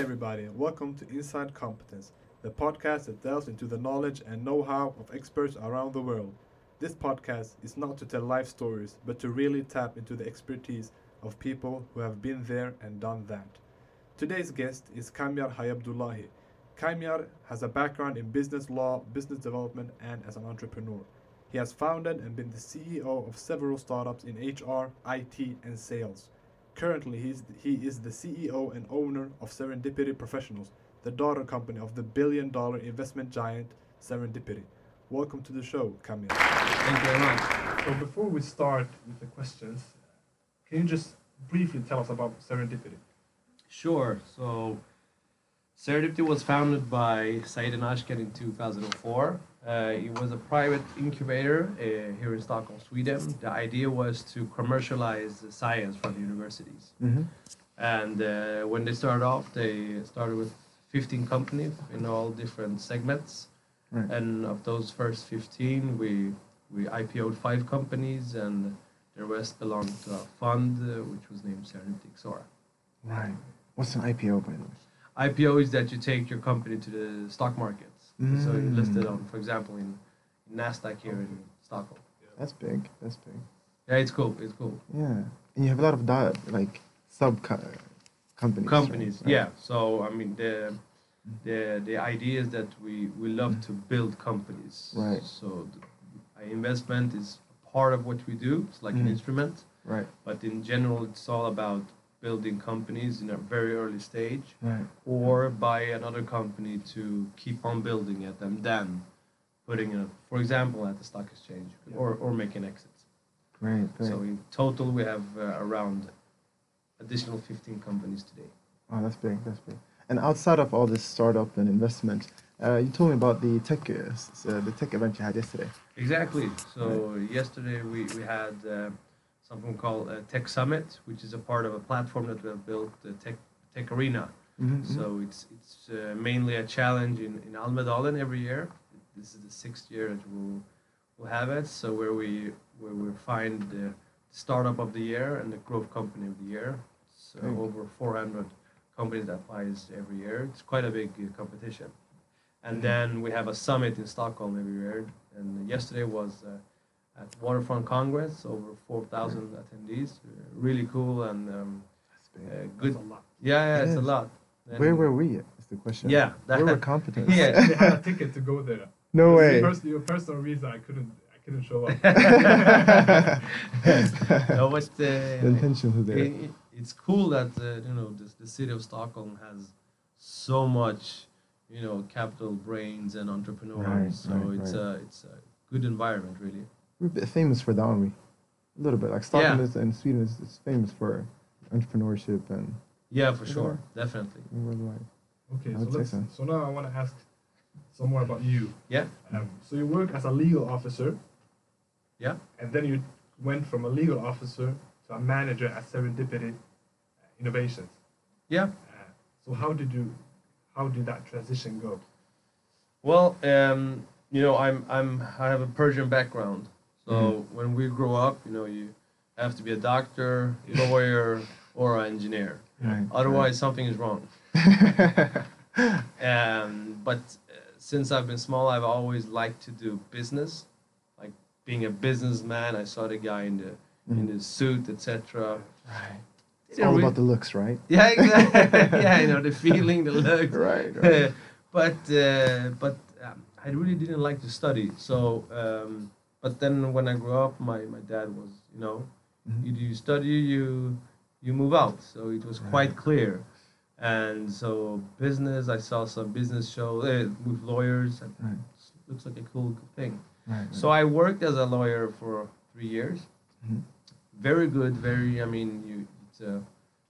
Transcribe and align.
everybody, 0.00 0.42
and 0.42 0.58
welcome 0.58 0.94
to 0.94 1.08
Inside 1.08 1.54
Competence, 1.54 2.12
the 2.42 2.50
podcast 2.50 3.06
that 3.06 3.22
delves 3.22 3.48
into 3.48 3.64
the 3.64 3.78
knowledge 3.78 4.20
and 4.26 4.44
know 4.44 4.62
how 4.62 4.92
of 5.00 5.14
experts 5.14 5.56
around 5.56 5.94
the 5.94 6.02
world. 6.02 6.34
This 6.80 6.92
podcast 6.92 7.54
is 7.64 7.78
not 7.78 7.96
to 7.96 8.04
tell 8.04 8.20
life 8.20 8.46
stories, 8.46 8.96
but 9.06 9.18
to 9.20 9.30
really 9.30 9.62
tap 9.62 9.96
into 9.96 10.14
the 10.14 10.26
expertise 10.26 10.92
of 11.22 11.38
people 11.38 11.82
who 11.94 12.00
have 12.00 12.20
been 12.20 12.44
there 12.44 12.74
and 12.82 13.00
done 13.00 13.24
that. 13.28 13.48
Today's 14.18 14.50
guest 14.50 14.84
is 14.94 15.10
Kamjar 15.10 15.56
Hajabdolahi. 15.56 16.26
Kamjar 16.78 17.24
has 17.48 17.62
a 17.62 17.68
background 17.68 18.18
in 18.18 18.30
business 18.30 18.68
law, 18.68 19.00
business 19.14 19.38
development, 19.38 19.88
and 20.02 20.22
as 20.28 20.36
an 20.36 20.44
entrepreneur. 20.44 21.00
He 21.50 21.56
has 21.56 21.72
founded 21.72 22.18
and 22.18 22.36
been 22.36 22.50
the 22.50 22.58
CEO 22.58 23.26
of 23.26 23.38
several 23.38 23.78
startups 23.78 24.24
in 24.24 24.36
HR, 24.36 24.90
IT, 25.08 25.56
and 25.64 25.78
sales. 25.78 26.28
Currently, 26.76 27.18
he's, 27.18 27.42
he 27.62 27.74
is 27.76 28.00
the 28.00 28.10
CEO 28.10 28.76
and 28.76 28.84
owner 28.90 29.30
of 29.40 29.50
Serendipity 29.50 30.16
Professionals, 30.16 30.72
the 31.04 31.10
daughter 31.10 31.42
company 31.42 31.80
of 31.80 31.94
the 31.94 32.02
billion 32.02 32.50
dollar 32.50 32.76
investment 32.76 33.30
giant 33.30 33.68
Serendipity. 33.98 34.60
Welcome 35.08 35.40
to 35.44 35.52
the 35.54 35.62
show, 35.62 35.94
Kamjar. 36.06 36.32
Thank 36.36 36.98
you 36.98 37.06
very 37.06 37.18
much. 37.18 37.84
So, 37.84 37.94
before 37.94 38.26
we 38.26 38.42
start 38.42 38.88
with 39.06 39.18
the 39.20 39.26
questions, 39.26 39.84
can 40.68 40.78
you 40.78 40.84
just 40.84 41.14
briefly 41.48 41.80
tell 41.80 42.00
us 42.00 42.10
about 42.10 42.38
Serendipity? 42.46 42.98
Sure. 43.68 44.20
So, 44.36 44.78
Serendipity 45.78 46.26
was 46.26 46.42
founded 46.42 46.90
by 46.90 47.40
Saeed 47.46 47.72
and 47.72 47.84
Ashkan 47.84 48.18
in 48.20 48.32
2004. 48.32 49.40
Uh, 49.66 49.92
it 49.96 50.16
was 50.20 50.30
a 50.30 50.36
private 50.36 50.82
incubator 50.96 51.68
uh, 51.80 51.82
here 52.20 52.34
in 52.34 52.40
Stockholm, 52.40 52.78
Sweden. 52.88 53.34
The 53.40 53.50
idea 53.50 53.90
was 53.90 54.22
to 54.34 54.46
commercialize 54.54 55.40
the 55.40 55.50
science 55.50 55.96
from 55.96 56.14
the 56.14 56.20
universities. 56.20 56.92
Mm-hmm. 57.02 57.22
And 57.78 58.22
uh, 58.22 58.62
when 58.62 58.84
they 58.84 58.92
started 58.92 59.24
off, 59.24 59.52
they 59.52 60.02
started 60.04 60.36
with 60.36 60.52
15 60.90 61.26
companies 61.26 61.72
in 61.92 62.06
all 62.06 62.30
different 62.30 62.80
segments. 62.80 63.48
Right. 63.90 64.08
And 64.10 64.46
of 64.46 64.62
those 64.62 64.90
first 64.90 65.26
15, 65.26 65.98
we 65.98 66.32
we 66.74 66.84
IPO'd 66.84 67.36
five 67.38 67.66
companies, 67.66 68.34
and 68.34 68.76
the 69.16 69.24
rest 69.24 69.58
belonged 69.58 69.94
to 70.04 70.10
a 70.14 70.18
fund 70.40 70.78
uh, 70.80 71.02
which 71.04 71.30
was 71.30 71.44
named 71.44 71.64
Serendipity 71.64 72.10
Ixora. 72.16 72.42
Right. 73.04 73.36
What's 73.76 73.94
an 73.94 74.02
IPO, 74.02 74.44
by 74.44 74.52
the 74.52 74.58
way? 74.58 75.28
IPO 75.28 75.62
is 75.62 75.70
that 75.70 75.92
you 75.92 75.98
take 75.98 76.28
your 76.28 76.40
company 76.40 76.76
to 76.76 76.90
the 76.90 77.30
stock 77.30 77.56
markets. 78.18 78.44
So 78.44 78.52
you 78.52 78.70
listed 78.70 79.04
Mm. 79.04 79.10
on, 79.12 79.24
for 79.26 79.36
example, 79.36 79.76
in 79.76 79.98
Nasdaq 80.54 81.00
here 81.00 81.12
in 81.12 81.38
Stockholm. 81.62 82.00
That's 82.38 82.52
big. 82.52 82.88
That's 83.00 83.16
big. 83.16 83.34
Yeah, 83.88 83.96
it's 83.96 84.10
cool. 84.10 84.36
It's 84.40 84.52
cool. 84.52 84.78
Yeah. 84.94 85.22
And 85.54 85.64
you 85.64 85.68
have 85.68 85.78
a 85.78 85.82
lot 85.82 85.94
of 85.94 86.04
di- 86.06 86.32
like 86.50 86.80
sub 87.08 87.42
co- 87.42 87.58
companies. 88.36 88.70
right? 88.70 88.78
Companies, 88.80 89.22
Right. 89.22 89.30
yeah. 89.32 89.48
So 89.56 90.02
I 90.02 90.10
mean, 90.10 90.34
the 90.36 90.74
the 91.44 91.80
the 91.84 91.96
idea 91.96 92.40
is 92.40 92.48
that 92.50 92.68
we 92.82 93.06
we 93.20 93.28
love 93.28 93.60
to 93.66 93.72
build 93.72 94.18
companies. 94.18 94.92
Right. 94.96 95.22
So 95.22 95.68
the, 95.72 95.80
our 96.36 96.44
investment 96.44 97.14
is 97.14 97.38
part 97.72 97.92
of 97.94 98.04
what 98.06 98.18
we 98.26 98.34
do. 98.34 98.66
It's 98.68 98.82
like 98.82 98.94
an 98.94 99.06
Mhm. 99.06 99.10
instrument, 99.16 99.64
Right. 99.84 100.06
but 100.24 100.44
in 100.44 100.62
general, 100.62 101.04
it's 101.04 101.28
all 101.28 101.46
about 101.46 101.84
building 102.26 102.56
companies 102.70 103.14
in 103.22 103.28
a 103.30 103.40
very 103.54 103.72
early 103.82 104.02
stage, 104.12 104.46
Right. 104.70 104.86
or 105.16 105.34
buy 105.66 105.80
another 106.00 106.22
company 106.36 106.74
to 106.94 107.02
keep 107.42 107.58
on 107.70 107.76
building 107.88 108.18
it 108.30 108.36
and 108.46 108.54
then 108.70 108.86
putting 109.68 109.90
it, 110.00 110.08
for 110.28 110.38
example, 110.44 110.80
at 110.90 110.94
the 111.00 111.04
stock 111.10 111.26
exchange 111.34 111.70
or 112.00 112.08
or 112.24 112.30
making 112.44 112.62
exits. 112.72 113.00
Great. 113.60 113.86
Great. 113.96 114.10
So 114.10 114.14
in 114.30 114.36
total, 114.62 114.86
we 114.98 115.02
have 115.12 115.26
uh, 115.38 115.64
around 115.66 116.00
additional 117.04 117.38
15 117.38 117.80
companies 117.88 118.22
today. 118.30 118.50
oh, 118.90 118.98
that's 119.02 119.18
big. 119.28 119.36
That's 119.46 119.62
big. 119.68 119.78
And 120.08 120.16
outside 120.28 120.60
of 120.64 120.68
all 120.74 120.86
this 120.94 121.04
startup 121.14 121.50
and 121.58 121.66
investment, 121.76 122.22
uh, 122.64 122.76
you 122.84 122.90
told 122.98 123.08
me 123.10 123.16
about 123.22 123.36
the 123.46 123.54
tech, 123.70 123.82
uh, 123.90 123.94
uh, 123.94 124.60
the 124.68 124.72
tech 124.80 124.90
event 124.98 125.12
you 125.18 125.24
had 125.28 125.34
yesterday. 125.42 125.68
Exactly. 126.04 126.48
So 126.74 126.84
yesterday 127.38 127.78
we, 127.92 128.00
we 128.18 128.22
had 128.36 128.54
uh, 128.76 128.90
something 129.48 129.76
called 129.76 130.10
Tech 130.28 130.48
Summit, 130.48 130.98
which 131.04 131.22
is 131.22 131.32
a 131.32 131.38
part 131.38 131.66
of 131.66 131.74
a 131.74 131.78
platform 131.78 132.26
that 132.26 132.42
we 132.42 132.48
have 132.50 132.66
built, 132.66 132.90
the 133.02 133.12
Tech 133.12 133.36
Tech 133.74 133.92
Arena. 133.92 134.28
Mm-hmm. 134.60 134.84
So 134.84 135.20
it's 135.22 135.46
it's 135.56 135.88
uh, 135.90 136.14
mainly 136.14 136.56
a 136.56 136.64
challenge 136.64 137.20
in, 137.20 137.34
in 137.46 137.52
Almedalen 137.52 138.18
every 138.18 138.40
year. 138.40 138.68
This 139.16 139.34
is 139.34 139.40
the 139.40 139.50
sixth 139.50 139.90
year 139.90 140.08
that 140.08 140.28
we'll, 140.30 140.62
we'll 141.16 141.28
have 141.28 141.48
it. 141.50 141.66
So 141.66 141.92
where 141.92 142.14
we 142.14 142.52
where 142.78 142.94
we 142.94 143.10
find 143.24 143.62
the 143.70 143.92
startup 144.30 144.78
of 144.78 144.92
the 144.92 145.00
year 145.00 145.36
and 145.36 145.52
the 145.52 145.58
growth 145.58 145.90
company 145.92 146.26
of 146.26 146.38
the 146.40 146.48
year. 146.50 146.78
So 147.16 147.38
over 147.58 147.86
400 147.98 148.44
companies 148.96 149.26
that 149.26 149.34
applies 149.34 149.90
every 149.96 150.18
year. 150.18 150.48
It's 150.52 150.62
quite 150.62 150.84
a 150.84 150.90
big 150.90 151.10
uh, 151.18 151.34
competition. 151.36 151.90
And 152.62 152.82
then 152.82 153.22
we 153.22 153.30
have 153.30 153.48
a 153.48 153.54
summit 153.54 153.96
in 153.96 154.06
Stockholm 154.06 154.58
every 154.58 154.72
year. 154.72 155.06
And 155.36 155.68
yesterday 155.68 156.04
was 156.04 156.42
uh, 156.46 156.58
at 157.20 157.28
Waterfront 157.40 157.86
Congress, 157.86 158.44
over 158.44 158.74
4,000 158.88 159.56
attendees. 159.56 160.18
Uh, 160.24 160.28
really 160.54 160.86
cool 160.92 161.22
and 161.24 161.48
um, 161.48 161.82
That's 162.12 162.28
uh, 162.36 162.40
good. 162.78 162.94
That's 162.94 163.04
a 163.04 163.08
lot. 163.08 163.22
Yeah, 163.42 163.64
yeah, 163.64 163.78
It 163.82 163.88
it's 163.88 163.96
a 163.96 164.00
lot. 164.00 164.28
And- 164.70 164.78
Where 164.78 164.94
were 164.94 165.12
we? 165.12 165.36
Is 165.58 165.66
the 165.70 165.76
question. 165.76 166.10
Yeah, 166.10 166.32
Where 166.46 166.64
were 166.64 166.74
that, 166.74 166.82
competence? 166.92 167.30
Yeah. 167.34 167.52
they 167.52 167.74
had 167.74 167.92
a 167.94 168.02
ticket 168.02 168.32
to 168.34 168.40
go 168.40 168.62
there. 168.62 168.88
no 169.12 169.32
It's 169.32 169.38
way. 169.38 169.60
the 169.60 169.66
First, 169.68 169.84
your 169.84 170.00
personal 170.00 170.40
reason 170.40 170.66
I 170.66 170.78
couldn't, 170.78 171.10
I 171.34 171.38
couldn't 171.44 171.62
show 171.62 171.86
up. 171.86 172.04
no, 174.50 174.68
but 174.70 174.84
uh, 174.84 174.88
the 174.98 175.46
intention 175.46 175.98
are 175.98 176.02
there. 176.02 176.18
it, 176.18 176.32
it- 176.44 176.50
it's 176.78 176.92
cool 176.92 177.30
that 177.30 177.52
uh, 177.58 177.80
you 177.88 177.94
know 177.94 178.12
the, 178.12 178.28
the 178.38 178.46
city 178.46 178.70
of 178.70 178.82
Stockholm 178.82 179.38
has 179.48 179.72
so 180.18 180.66
much 180.68 181.24
you 181.70 181.80
know 181.80 182.04
capital 182.12 182.52
brains 182.52 183.14
and 183.14 183.30
entrepreneurs. 183.30 183.86
Right, 183.86 184.12
so 184.12 184.30
right, 184.34 184.60
it's 184.60 184.74
right. 184.74 184.82
a 184.82 184.90
it's 185.04 185.24
a 185.24 185.38
good 185.72 185.86
environment 185.86 186.36
really. 186.38 186.66
We're 187.00 187.08
a 187.08 187.10
bit 187.10 187.28
famous 187.28 187.60
for 187.60 187.74
that, 187.74 187.82
aren't 187.82 188.00
we? 188.00 188.06
A 188.08 188.82
little 188.82 188.98
bit. 188.98 189.10
Like 189.10 189.24
Stockholm 189.24 189.58
Yeah. 189.58 189.64
is, 189.64 189.76
and 189.76 189.94
Sweden 189.94 190.22
is, 190.22 190.38
is 190.40 190.60
famous 190.64 190.92
for 190.92 191.24
entrepreneurship 191.74 192.48
and 192.50 192.74
Yeah, 193.10 193.32
for 193.34 193.44
Yeah. 193.44 193.52
sure, 193.52 193.78
definitely. 193.94 194.42
worldwide. 194.52 195.04
Okay, 195.54 195.72
so 195.74 195.88
let's. 195.90 196.10
so. 196.10 196.24
So 196.30 196.44
now 196.44 196.64
I 196.64 196.68
want 196.70 196.90
to 196.90 196.98
ask 196.98 197.14
some 197.92 198.10
more 198.10 198.22
about 198.22 198.42
you. 198.42 198.72
Yeah, 198.88 199.06
Um, 199.32 199.48
so 199.62 199.76
you 199.76 199.86
work 199.86 200.10
as 200.14 200.24
a 200.24 200.30
legal 200.30 200.68
officer, 200.68 201.16
yeah. 202.18 202.36
and 202.58 202.72
then 202.72 202.84
you 202.84 203.02
went 203.42 203.64
from 203.66 203.84
a 203.84 203.88
legal 203.88 204.18
officer 204.18 204.74
to 205.06 205.14
a 205.14 205.20
manager 205.20 205.68
at 205.68 205.84
Serendipity 205.84 206.54
Innovations. 207.38 207.88
Yeah. 208.48 208.64
Uh, 208.64 208.68
so 209.44 209.52
how 209.54 209.72
did 209.72 209.92
you, 209.92 210.12
how 210.74 210.88
did 210.88 211.06
that 211.06 211.24
transition 211.26 211.78
go? 211.78 212.00
Well, 213.02 213.36
um, 213.44 214.04
you 214.32 214.42
know, 214.42 214.56
I'm 214.56 214.84
I'm 214.88 215.22
I 215.38 215.48
have 215.48 215.60
a 215.60 215.66
Persian 215.68 216.08
background, 216.08 216.68
so 217.06 217.12
Mhm. 217.14 217.44
when 217.56 217.74
we 217.74 217.88
grow 217.88 218.14
up, 218.14 218.36
you 218.46 218.52
know, 218.52 218.64
you 218.64 218.94
have 219.38 219.54
to 219.56 219.62
be 219.62 219.72
a 219.72 219.76
doctor, 219.76 220.54
lawyer, 220.74 221.40
or 221.74 221.98
an 222.00 222.06
engineer. 222.14 222.58
Right. 222.82 223.06
Otherwise, 223.12 223.58
something 223.58 223.86
is 223.86 223.96
wrong. 223.96 224.26
Um, 226.22 226.98
but 227.04 227.18
uh, 227.18 227.52
since 227.78 228.10
I've 228.10 228.26
been 228.26 228.38
small, 228.38 228.68
I've 228.68 228.82
always 228.96 229.26
liked 229.26 229.60
to 229.64 229.70
do 229.70 230.00
business, 230.10 230.64
like 231.20 231.32
being 231.66 231.84
a 231.84 231.90
businessman. 231.90 232.74
I 232.74 232.84
saw 232.84 233.06
the 233.06 233.18
guy 233.18 233.42
in 233.44 233.58
the 233.58 233.72
in 234.08 234.16
Mhm. 234.26 234.32
the 234.32 234.40
suit, 234.42 234.88
etc. 234.88 235.58
Right. 235.86 236.20
It's 236.70 236.78
all 236.80 236.94
re- 236.94 237.02
about 237.02 237.14
the 237.14 237.20
looks, 237.32 237.54
right? 237.54 237.78
Yeah, 237.88 238.08
exactly. 238.08 239.00
yeah, 239.06 239.20
you 239.20 239.26
know 239.28 239.42
the 239.42 239.50
feeling, 239.52 240.04
the 240.04 240.12
look. 240.12 240.54
Right. 240.54 240.96
right. 240.96 241.32
but 241.72 241.98
uh, 242.10 242.70
but 242.80 242.96
um, 243.22 243.38
I 243.62 243.68
really 243.70 243.94
didn't 243.96 244.20
like 244.28 244.40
to 244.46 244.50
study. 244.50 244.90
So, 244.96 245.44
um, 245.62 246.10
but 246.42 246.60
then 246.60 246.92
when 246.92 247.08
I 247.08 247.14
grew 247.14 247.36
up, 247.38 247.58
my, 247.60 247.78
my 247.96 248.00
dad 248.00 248.34
was, 248.36 248.50
you 248.74 248.80
know, 248.80 249.06
Mhm. 249.48 249.64
either 249.66 249.78
you 249.80 249.94
study, 249.94 250.26
you 250.54 250.96
you 251.42 251.52
move 251.52 251.74
out. 251.74 252.02
So 252.02 252.30
it 252.30 252.44
was 252.44 252.58
quite 252.58 252.96
clear. 252.96 253.44
And 253.98 254.50
so 254.50 255.00
business, 255.18 255.68
I 255.68 255.78
saw 255.78 256.04
some 256.04 256.32
business 256.32 256.68
shows 256.68 257.04
uh, 257.04 257.28
with 257.46 257.62
lawyers, 257.62 258.20
and 258.22 258.34
Right. 258.40 258.58
it 258.78 259.08
looks 259.10 259.24
like 259.26 259.38
a 259.38 259.46
cool 259.52 259.76
thing. 259.94 260.18
Right. 260.48 260.66
So 260.74 260.88
I 260.88 261.04
worked 261.04 261.42
as 261.44 261.54
a 261.56 261.64
lawyer 261.64 262.08
for 262.18 262.48
three 262.72 262.88
years. 262.88 263.26
Mhm. 263.64 263.82
Very 264.48 264.66
good. 264.66 264.96
Very. 264.96 265.40
I 265.40 265.46
mean, 265.46 265.70
you, 265.88 266.08
it's 266.28 266.40
a 266.40 266.60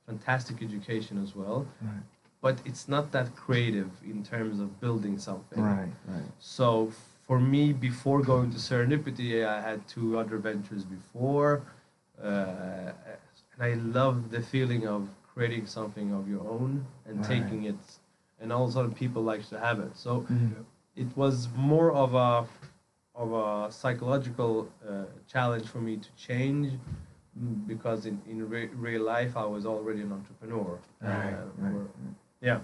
fantastic 0.07 0.63
education 0.63 1.17
as 1.25 1.35
well. 1.35 1.67
Right. 1.81 2.05
But 2.43 2.57
it's 2.67 2.87
not 2.89 3.11
that 3.13 3.35
creative 3.35 3.91
in 4.05 4.23
terms 4.23 4.61
of 4.61 4.69
building 4.81 5.19
something. 5.19 5.63
Right. 5.63 5.93
Right. 6.07 6.31
So 6.39 6.93
for 7.27 7.41
me, 7.41 7.73
before 7.73 8.23
going 8.23 8.51
to 8.53 8.57
Serendipity, 8.59 9.45
I 9.45 9.61
had 9.61 9.87
two 9.89 10.19
other 10.19 10.39
ventures 10.39 10.85
before, 10.85 11.63
uh, 12.23 12.93
and 13.53 13.61
I 13.61 13.75
love 13.75 14.31
the 14.31 14.41
feeling 14.41 14.87
of 14.87 15.09
creating 15.35 15.67
something 15.67 16.13
of 16.13 16.29
your 16.29 16.47
own 16.49 16.87
and 17.07 17.19
Right. 17.19 17.29
taking 17.29 17.65
it, 17.65 17.77
and 18.41 18.53
all 18.53 18.65
of 18.65 18.71
a 18.71 18.73
sudden 18.73 18.93
people 18.95 19.23
like 19.23 19.45
to 19.49 19.59
have 19.59 19.81
it. 19.81 19.97
So 19.97 20.21
Mhm. 20.23 20.65
it 20.95 21.17
was 21.17 21.49
more 21.57 21.93
of 21.93 22.15
a 22.15 22.47
of 23.25 23.33
a 23.33 23.73
psychological 23.73 24.69
uh, 24.87 25.05
challenge 25.27 25.67
for 25.67 25.79
me 25.81 25.97
to 25.97 26.11
change 26.17 26.79
mm, 27.39 27.67
because 27.67 28.05
in, 28.05 28.21
in 28.29 28.47
re- 28.47 28.67
real 28.89 29.03
life 29.03 29.39
I 29.39 29.47
was 29.47 29.65
already 29.65 30.03
an 30.03 30.13
entrepreneur. 30.13 30.79
Right. 31.01 31.33
Uh, 31.33 31.47
right. 31.57 31.75
or- 31.75 31.89
yeah. 32.43 32.61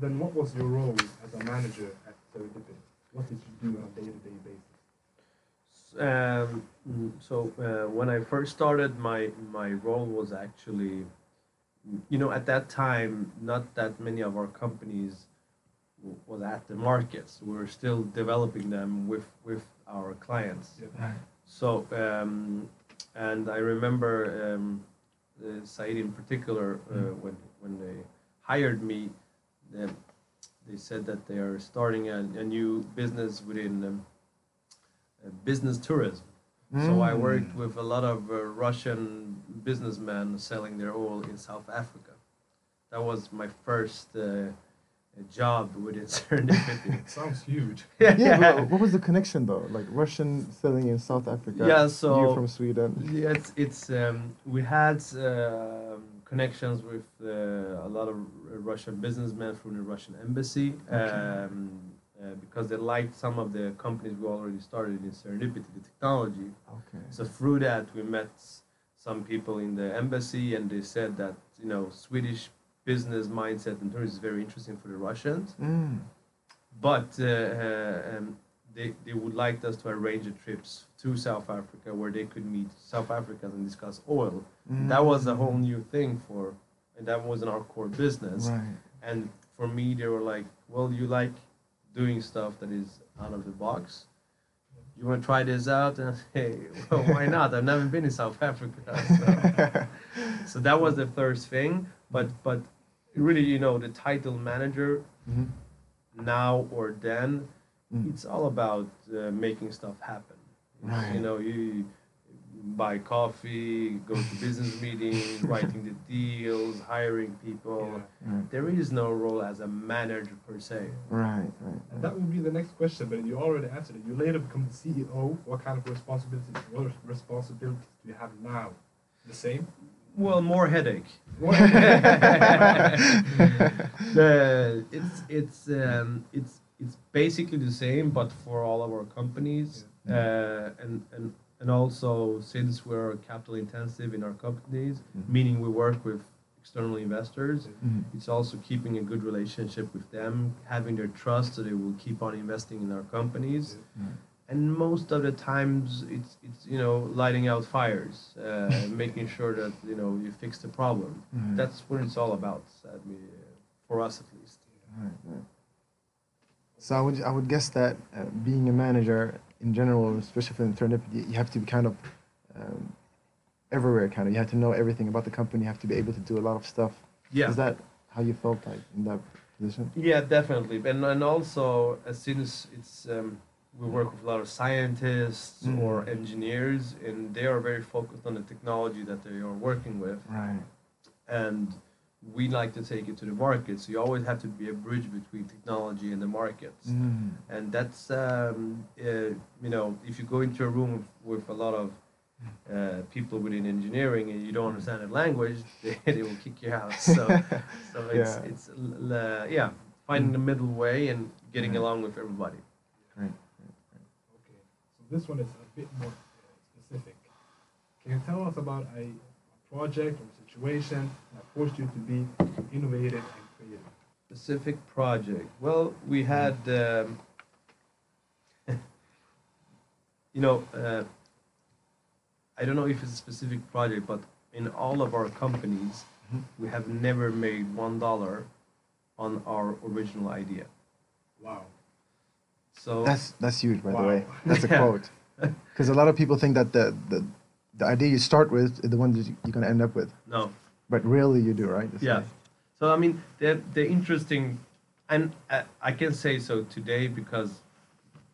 Then 0.00 0.20
what 0.20 0.32
was 0.34 0.54
your 0.54 0.68
role 0.68 0.94
as 1.24 1.34
a 1.34 1.42
manager 1.52 1.90
at 2.06 2.14
Serendipity? 2.32 2.76
What 3.18 3.28
did 3.28 3.40
you 3.46 3.72
do 3.72 3.78
on 3.78 3.84
a 3.84 4.00
day-to-day 4.00 4.36
basis? 4.44 5.98
Um, 5.98 6.62
so 7.18 7.50
uh, 7.58 7.90
when 7.90 8.08
I 8.08 8.20
first 8.20 8.52
started, 8.52 8.96
my 9.00 9.30
my 9.50 9.70
role 9.72 10.06
was 10.06 10.32
actually, 10.32 11.04
you 12.08 12.18
know, 12.18 12.30
at 12.30 12.46
that 12.46 12.68
time, 12.68 13.32
not 13.40 13.74
that 13.74 13.98
many 13.98 14.20
of 14.20 14.36
our 14.36 14.46
companies 14.46 15.26
was 16.28 16.42
at 16.42 16.62
the 16.68 16.76
markets. 16.76 17.40
We 17.44 17.56
were 17.56 17.66
still 17.66 18.04
developing 18.14 18.70
them 18.70 19.08
with 19.08 19.26
with 19.44 19.64
our 19.88 20.14
clients. 20.26 20.68
Yeah. 20.80 21.14
So, 21.44 21.68
um, 21.90 22.68
and 23.16 23.50
I 23.50 23.56
remember 23.74 24.14
um, 24.54 24.84
uh, 25.44 25.64
Saeed 25.64 25.96
in 25.96 26.12
particular, 26.12 26.78
uh, 26.88 26.94
Mm. 26.94 27.18
when 27.24 27.36
when 27.62 27.72
they 27.84 27.96
hired 28.42 28.80
me, 28.82 29.10
they, 29.72 29.86
they 30.68 30.76
said 30.76 31.06
that 31.06 31.26
they 31.26 31.38
are 31.38 31.58
starting 31.58 32.08
a, 32.08 32.18
a 32.38 32.44
new 32.44 32.82
business 32.94 33.42
within 33.46 33.84
um, 33.84 34.06
uh, 35.24 35.30
business 35.44 35.78
tourism. 35.78 36.24
So 36.84 37.00
I 37.00 37.14
worked 37.14 37.52
Mm. 37.56 37.60
with 37.62 37.78
a 37.78 37.82
lot 37.82 38.04
of 38.04 38.30
uh, 38.30 38.34
Russian 38.44 39.42
businessmen 39.64 40.38
selling 40.38 40.76
their 40.76 40.92
oil 40.94 41.22
in 41.22 41.38
South 41.38 41.66
Africa. 41.70 42.10
That 42.90 43.02
was 43.02 43.32
my 43.32 43.48
first 43.64 44.14
uh, 44.14 44.48
job 45.32 45.74
within 45.76 46.04
Serendipity. 46.16 47.08
Sounds 47.18 47.42
huge. 47.42 47.84
yeah, 47.98 48.38
but 48.38 48.68
what 48.70 48.80
was 48.82 48.92
the 48.92 48.98
connection 48.98 49.46
though? 49.46 49.64
Like 49.70 49.86
Russian 49.90 50.52
selling 50.52 50.88
in 50.88 50.98
South 50.98 51.26
Africa. 51.26 51.64
Yeah, 51.66 51.86
so 51.86 52.20
you 52.20 52.28
so 52.28 52.34
from 52.34 52.48
Sweden. 52.48 52.90
Yeah, 53.14 53.30
it's, 53.30 53.52
it's 53.56 53.88
um, 53.88 54.36
we 54.44 54.60
had 54.60 55.02
um 55.16 56.02
connections 56.28 56.82
with 56.82 57.06
uh, 57.24 57.86
a 57.86 57.90
lot 57.98 58.08
of 58.08 58.16
Russian 58.70 58.96
businessmen 58.96 59.54
from 59.54 59.74
the 59.76 59.82
Russian 59.82 60.14
embassy 60.26 60.74
um, 60.90 61.80
uh, 62.20 62.34
because 62.44 62.68
they 62.68 62.76
liked 62.76 63.14
some 63.14 63.38
of 63.38 63.52
the 63.52 63.72
companies 63.78 64.14
we 64.20 64.26
already 64.26 64.60
started 64.60 65.02
in 65.04 65.10
Serendipity, 65.10 65.66
the 65.74 65.80
technology. 65.90 66.50
Okay. 66.78 67.04
So 67.10 67.24
through 67.24 67.60
that, 67.60 67.86
we 67.94 68.02
met 68.02 68.30
some 68.98 69.22
people 69.24 69.58
in 69.58 69.74
the 69.76 69.88
embassy, 70.02 70.54
and 70.56 70.68
they 70.68 70.82
said 70.82 71.16
that 71.16 71.34
you 71.60 71.66
know 71.72 71.88
Swedish 71.90 72.50
business 72.84 73.26
mindset 73.28 73.80
and 73.82 73.92
tourism 73.92 74.14
is 74.16 74.18
very 74.18 74.40
interesting 74.46 74.76
for 74.82 74.88
the 74.88 74.96
Russians, 74.96 75.54
Mm. 75.60 75.98
but 76.80 77.10
uh, 77.20 77.24
uh, 77.26 78.16
um, 78.16 78.36
they 78.78 78.94
they 79.04 79.12
would 79.22 79.34
like 79.34 79.64
us 79.64 79.76
to 79.82 79.88
arrange 79.88 80.24
a 80.28 80.34
trips 80.44 80.70
to 81.02 81.16
South 81.16 81.50
Africa 81.50 81.88
where 82.00 82.12
they 82.16 82.24
could 82.32 82.46
meet 82.56 82.68
South 82.94 83.10
Africans 83.10 83.52
and 83.54 83.64
discuss 83.70 84.00
oil. 84.08 84.36
That 84.92 85.04
was 85.04 85.26
a 85.26 85.34
whole 85.34 85.58
new 85.70 85.84
thing 85.94 86.10
for, 86.28 86.54
and 86.96 87.06
that 87.08 87.20
wasn't 87.30 87.50
our 87.50 87.64
core 87.72 87.88
business. 88.04 88.42
Right. 88.48 88.76
And 89.02 89.28
for 89.56 89.66
me, 89.78 89.94
they 89.94 90.06
were 90.14 90.24
like, 90.34 90.46
"Well, 90.68 90.92
you 90.98 91.06
like 91.20 91.32
doing 92.00 92.20
stuff 92.30 92.52
that 92.60 92.70
is 92.70 93.00
out 93.20 93.32
of 93.32 93.44
the 93.48 93.50
box. 93.66 94.06
You 94.96 95.06
want 95.08 95.22
to 95.22 95.26
try 95.26 95.42
this 95.42 95.66
out?" 95.80 95.98
And 95.98 96.16
say, 96.16 96.22
"Hey, 96.34 96.52
well, 96.90 97.02
why 97.14 97.26
not? 97.26 97.52
I've 97.54 97.64
never 97.72 97.84
been 97.94 98.04
in 98.04 98.14
South 98.22 98.40
Africa." 98.50 98.90
So, 99.18 99.26
so 100.52 100.56
that 100.60 100.80
was 100.80 100.94
the 101.02 101.08
first 101.20 101.48
thing. 101.54 101.72
But 102.12 102.26
but 102.46 102.60
really, 103.16 103.44
you 103.54 103.58
know, 103.58 103.74
the 103.86 103.88
title 104.06 104.36
manager 104.50 105.02
Mhm. 105.28 105.48
now 106.14 106.66
or 106.70 106.94
then, 107.08 107.48
Mm. 107.94 108.12
it's 108.12 108.24
all 108.24 108.46
about 108.46 108.88
uh, 109.10 109.30
making 109.30 109.72
stuff 109.72 109.94
happen. 110.00 110.36
Right. 110.82 111.14
You 111.14 111.20
know, 111.20 111.38
you 111.38 111.86
buy 112.76 112.98
coffee, 112.98 113.90
go 113.90 114.14
to 114.14 114.34
business 114.40 114.80
meetings, 114.80 115.42
writing 115.42 115.84
the 115.84 115.94
deals, 116.12 116.80
hiring 116.80 117.36
people. 117.44 117.88
Yeah. 117.90 118.32
Right. 118.32 118.50
There 118.50 118.68
is 118.68 118.92
no 118.92 119.10
role 119.10 119.42
as 119.42 119.60
a 119.60 119.66
manager 119.66 120.36
per 120.46 120.58
se. 120.58 120.88
Right. 121.08 121.50
Right. 121.60 121.80
And 121.92 122.02
that 122.02 122.14
would 122.14 122.30
be 122.30 122.40
the 122.40 122.50
next 122.50 122.76
question, 122.76 123.08
but 123.08 123.24
you 123.24 123.38
already 123.38 123.68
answered 123.68 123.96
it. 123.96 124.02
You 124.06 124.14
later 124.14 124.38
become 124.38 124.68
the 124.68 124.74
CEO. 124.74 125.38
What 125.44 125.64
kind 125.64 125.78
of 125.78 125.88
responsibilities, 125.88 126.48
what 126.70 126.92
responsibilities 127.06 127.86
do 128.02 128.08
you 128.10 128.16
have 128.18 128.30
now? 128.42 128.70
The 129.26 129.34
same? 129.34 129.66
Well, 130.16 130.40
more 130.42 130.66
headache. 130.66 131.04
What? 131.38 131.56
the, 134.14 134.84
it's 134.90 135.22
it's 135.28 135.68
um, 135.68 136.24
it's 136.32 136.60
it's 136.80 136.96
basically 137.12 137.58
the 137.58 137.72
same, 137.72 138.10
but 138.10 138.30
for 138.44 138.62
all 138.62 138.82
of 138.82 138.92
our 138.92 139.04
companies, 139.04 139.84
uh, 140.08 140.70
and 140.82 141.02
and 141.12 141.32
and 141.60 141.70
also 141.70 142.40
since 142.40 142.86
we're 142.86 143.16
capital 143.30 143.56
intensive 143.56 144.14
in 144.14 144.22
our 144.22 144.34
companies, 144.46 144.96
Mhm. 145.00 145.28
meaning 145.28 145.60
we 145.60 145.68
work 145.68 146.04
with 146.04 146.22
external 146.60 146.96
investors, 146.96 147.68
Mhm. 147.68 148.04
it's 148.14 148.28
also 148.28 148.56
keeping 148.68 148.98
a 148.98 149.02
good 149.10 149.22
relationship 149.30 149.86
with 149.94 150.06
them, 150.10 150.54
having 150.64 150.94
their 150.96 151.08
trust, 151.22 151.54
so 151.54 151.62
they 151.62 151.72
will 151.82 151.94
keep 152.04 152.22
on 152.22 152.34
investing 152.34 152.78
in 152.86 152.90
our 152.92 153.04
companies. 153.18 153.66
Right. 153.96 154.16
And 154.50 154.60
most 154.86 155.12
of 155.12 155.20
the 155.22 155.32
times, 155.32 156.04
it's 156.16 156.32
it's 156.46 156.60
you 156.72 156.78
know 156.82 156.94
lighting 157.22 157.46
out 157.52 157.64
fires, 157.64 158.16
uh, 158.38 158.70
making 159.04 159.26
sure 159.36 159.52
that 159.60 159.72
you 159.90 159.96
know 160.00 160.10
you 160.24 160.30
fix 160.42 160.52
the 160.64 160.68
problem. 160.80 161.12
Right. 161.32 161.56
That's 161.60 161.78
what 161.88 161.98
it's 162.04 162.16
all 162.16 162.32
about. 162.40 162.64
I 162.94 162.96
mean, 163.08 163.28
uh, 163.28 163.44
for 163.88 163.96
us 164.06 164.14
at 164.22 164.28
least. 164.40 164.58
Right, 165.02 165.18
right. 165.32 165.44
So 166.78 166.94
I 166.96 167.00
would 167.00 167.22
I 167.22 167.30
would 167.30 167.48
guess 167.48 167.68
that 167.70 167.96
uh, 168.16 168.24
being 168.44 168.68
a 168.68 168.72
manager 168.72 169.40
in 169.60 169.74
general, 169.74 170.16
especially 170.18 170.56
for 170.56 170.66
Serendipity, 170.68 171.28
you 171.28 171.34
have 171.34 171.50
to 171.50 171.58
be 171.58 171.66
kind 171.66 171.86
of 171.86 171.96
um, 172.54 172.92
everywhere. 173.72 174.08
Kind 174.08 174.28
of, 174.28 174.34
you 174.34 174.38
have 174.38 174.50
to 174.50 174.56
know 174.56 174.72
everything 174.72 175.08
about 175.08 175.24
the 175.24 175.30
company. 175.30 175.64
You 175.64 175.68
have 175.68 175.80
to 175.80 175.86
be 175.86 175.96
able 175.96 176.12
to 176.12 176.20
do 176.20 176.38
a 176.38 176.44
lot 176.48 176.56
of 176.56 176.64
stuff. 176.66 176.92
Yeah. 177.32 177.50
Is 177.50 177.56
that 177.56 177.76
how 178.10 178.22
you 178.22 178.32
felt 178.34 178.64
like 178.66 178.80
in 178.96 179.04
that 179.04 179.18
position? 179.60 179.90
Yeah, 179.96 180.20
definitely. 180.20 180.76
And 180.88 181.04
and 181.04 181.22
also 181.24 181.98
as 182.06 182.18
soon 182.18 182.40
as 182.40 182.68
it's 182.72 183.08
um, 183.08 183.40
we 183.78 183.86
work 183.88 184.12
with 184.12 184.22
a 184.22 184.26
lot 184.26 184.40
of 184.40 184.48
scientists 184.48 185.66
Mm. 185.66 185.80
or 185.80 186.08
engineers, 186.08 186.94
and 187.04 187.34
they 187.34 187.46
are 187.46 187.60
very 187.60 187.82
focused 187.82 188.24
on 188.26 188.34
the 188.34 188.42
technology 188.42 189.02
that 189.04 189.22
they 189.24 189.36
are 189.48 189.52
working 189.52 189.98
with, 190.00 190.18
Right. 190.28 190.60
and 191.28 191.74
we 192.34 192.48
like 192.48 192.72
to 192.74 192.82
take 192.82 193.08
it 193.08 193.16
to 193.18 193.24
the 193.24 193.32
market. 193.32 193.80
So 193.80 193.92
you 193.92 194.00
always 194.00 194.24
have 194.26 194.40
to 194.42 194.46
be 194.48 194.68
a 194.68 194.72
bridge 194.72 195.06
between 195.18 195.44
technology 195.44 196.12
and 196.12 196.20
the 196.20 196.26
markets. 196.40 196.88
Mm. 196.88 197.30
and 197.54 197.72
that's 197.72 198.10
um, 198.10 198.84
uh, 199.00 199.30
you 199.64 199.70
know 199.74 199.86
if 200.08 200.18
you 200.18 200.24
go 200.24 200.40
into 200.46 200.64
a 200.64 200.68
room 200.78 200.92
with 201.24 201.48
a 201.48 201.52
lot 201.64 201.74
of 201.82 201.88
uh, 202.74 203.02
people 203.14 203.38
within 203.38 203.64
engineering 203.66 204.30
and 204.32 204.38
you 204.46 204.52
don't 204.52 204.68
understand 204.72 204.98
the 205.02 205.12
language 205.22 205.58
they, 205.82 205.94
they 206.16 206.22
will 206.22 206.36
kick 206.44 206.56
you 206.62 206.72
out 206.72 206.94
so 207.00 207.22
so 207.92 207.98
it's 208.16 208.34
Yeah. 208.36 208.50
it's 208.50 208.64
uh, 208.68 209.46
yeah 209.58 209.68
finding 210.08 210.32
the 210.38 210.44
middle 210.50 210.72
way 210.84 211.08
and 211.12 211.20
getting 211.54 211.72
Right. 211.72 211.82
along 211.82 211.98
with 212.06 212.14
everybody 212.22 212.60
Right. 213.22 213.36
Okay, 214.38 214.60
so 214.96 215.00
this 215.14 215.28
one 215.28 215.40
is 215.40 215.50
a 215.66 215.68
bit 215.78 215.88
more 216.00 216.12
uh, 216.12 216.54
specific. 216.72 217.16
Can 218.02 218.12
you 218.12 218.20
tell 218.30 218.40
us 218.48 218.56
about 218.56 218.84
a, 218.96 219.06
a 219.56 219.58
project 219.74 220.16
or 220.22 220.28
situation 220.48 221.10
that 221.34 221.44
forced 221.54 221.78
you 221.78 221.86
to 221.86 221.98
be 222.00 222.26
innovative 222.72 223.24
and 223.36 223.46
creative? 223.56 223.86
specific 224.26 224.76
project 224.94 225.48
well 225.60 225.94
we 226.06 226.22
had 226.22 226.56
um, 226.68 227.18
you 230.34 230.40
know 230.40 230.62
uh, 230.74 231.02
i 232.58 232.64
don't 232.64 232.76
know 232.76 232.86
if 232.86 233.02
it's 233.02 233.12
a 233.12 233.16
specific 233.16 233.60
project 233.72 234.06
but 234.06 234.20
in 234.52 234.68
all 234.68 235.02
of 235.02 235.14
our 235.14 235.28
companies 235.30 236.04
Mhm. 236.34 236.42
we 236.58 236.68
have 236.68 236.86
never 236.88 237.30
made 237.30 237.64
one 237.74 237.98
dollar 237.98 238.44
on 239.18 239.42
our 239.46 239.76
original 239.88 240.28
idea 240.28 240.66
Wow. 241.40 241.62
so 242.74 243.04
That's 243.04 243.32
that's 243.40 243.60
huge, 243.64 243.80
by 243.82 243.92
the 243.92 244.06
way. 244.10 244.24
That's 244.44 244.64
a 244.64 244.68
Yeah. 244.72 244.78
quote. 244.82 245.06
Because 245.72 245.88
a 245.88 245.94
lot 246.00 246.08
of 246.08 246.16
people 246.16 246.36
think 246.36 246.54
that 246.54 246.72
the, 246.72 246.84
the 247.12 247.24
the 247.78 247.86
idea 247.86 248.08
you 248.08 248.18
start 248.18 248.50
with 248.50 248.84
is 248.84 248.90
the 248.90 248.96
one 248.96 249.12
that 249.12 249.26
you- 249.26 249.36
you're 249.44 249.52
gonna 249.52 249.68
end 249.68 249.82
up 249.82 249.94
with, 249.94 250.12
no. 250.26 250.50
But 250.90 251.04
really 251.04 251.40
you 251.40 251.54
do, 251.54 251.66
right? 251.68 251.90
It's 251.94 252.02
yeah. 252.02 252.16
like- 252.18 252.24
so 252.78 252.92
i 252.94 252.96
mean 252.96 253.20
the 253.40 253.60
the 253.74 253.84
interesting 253.96 254.58
and 255.10 255.32
uh, 255.50 255.62
i 255.82 255.92
can 256.00 256.12
say 256.14 256.38
so 256.38 256.62
today 256.76 257.08
because 257.08 257.50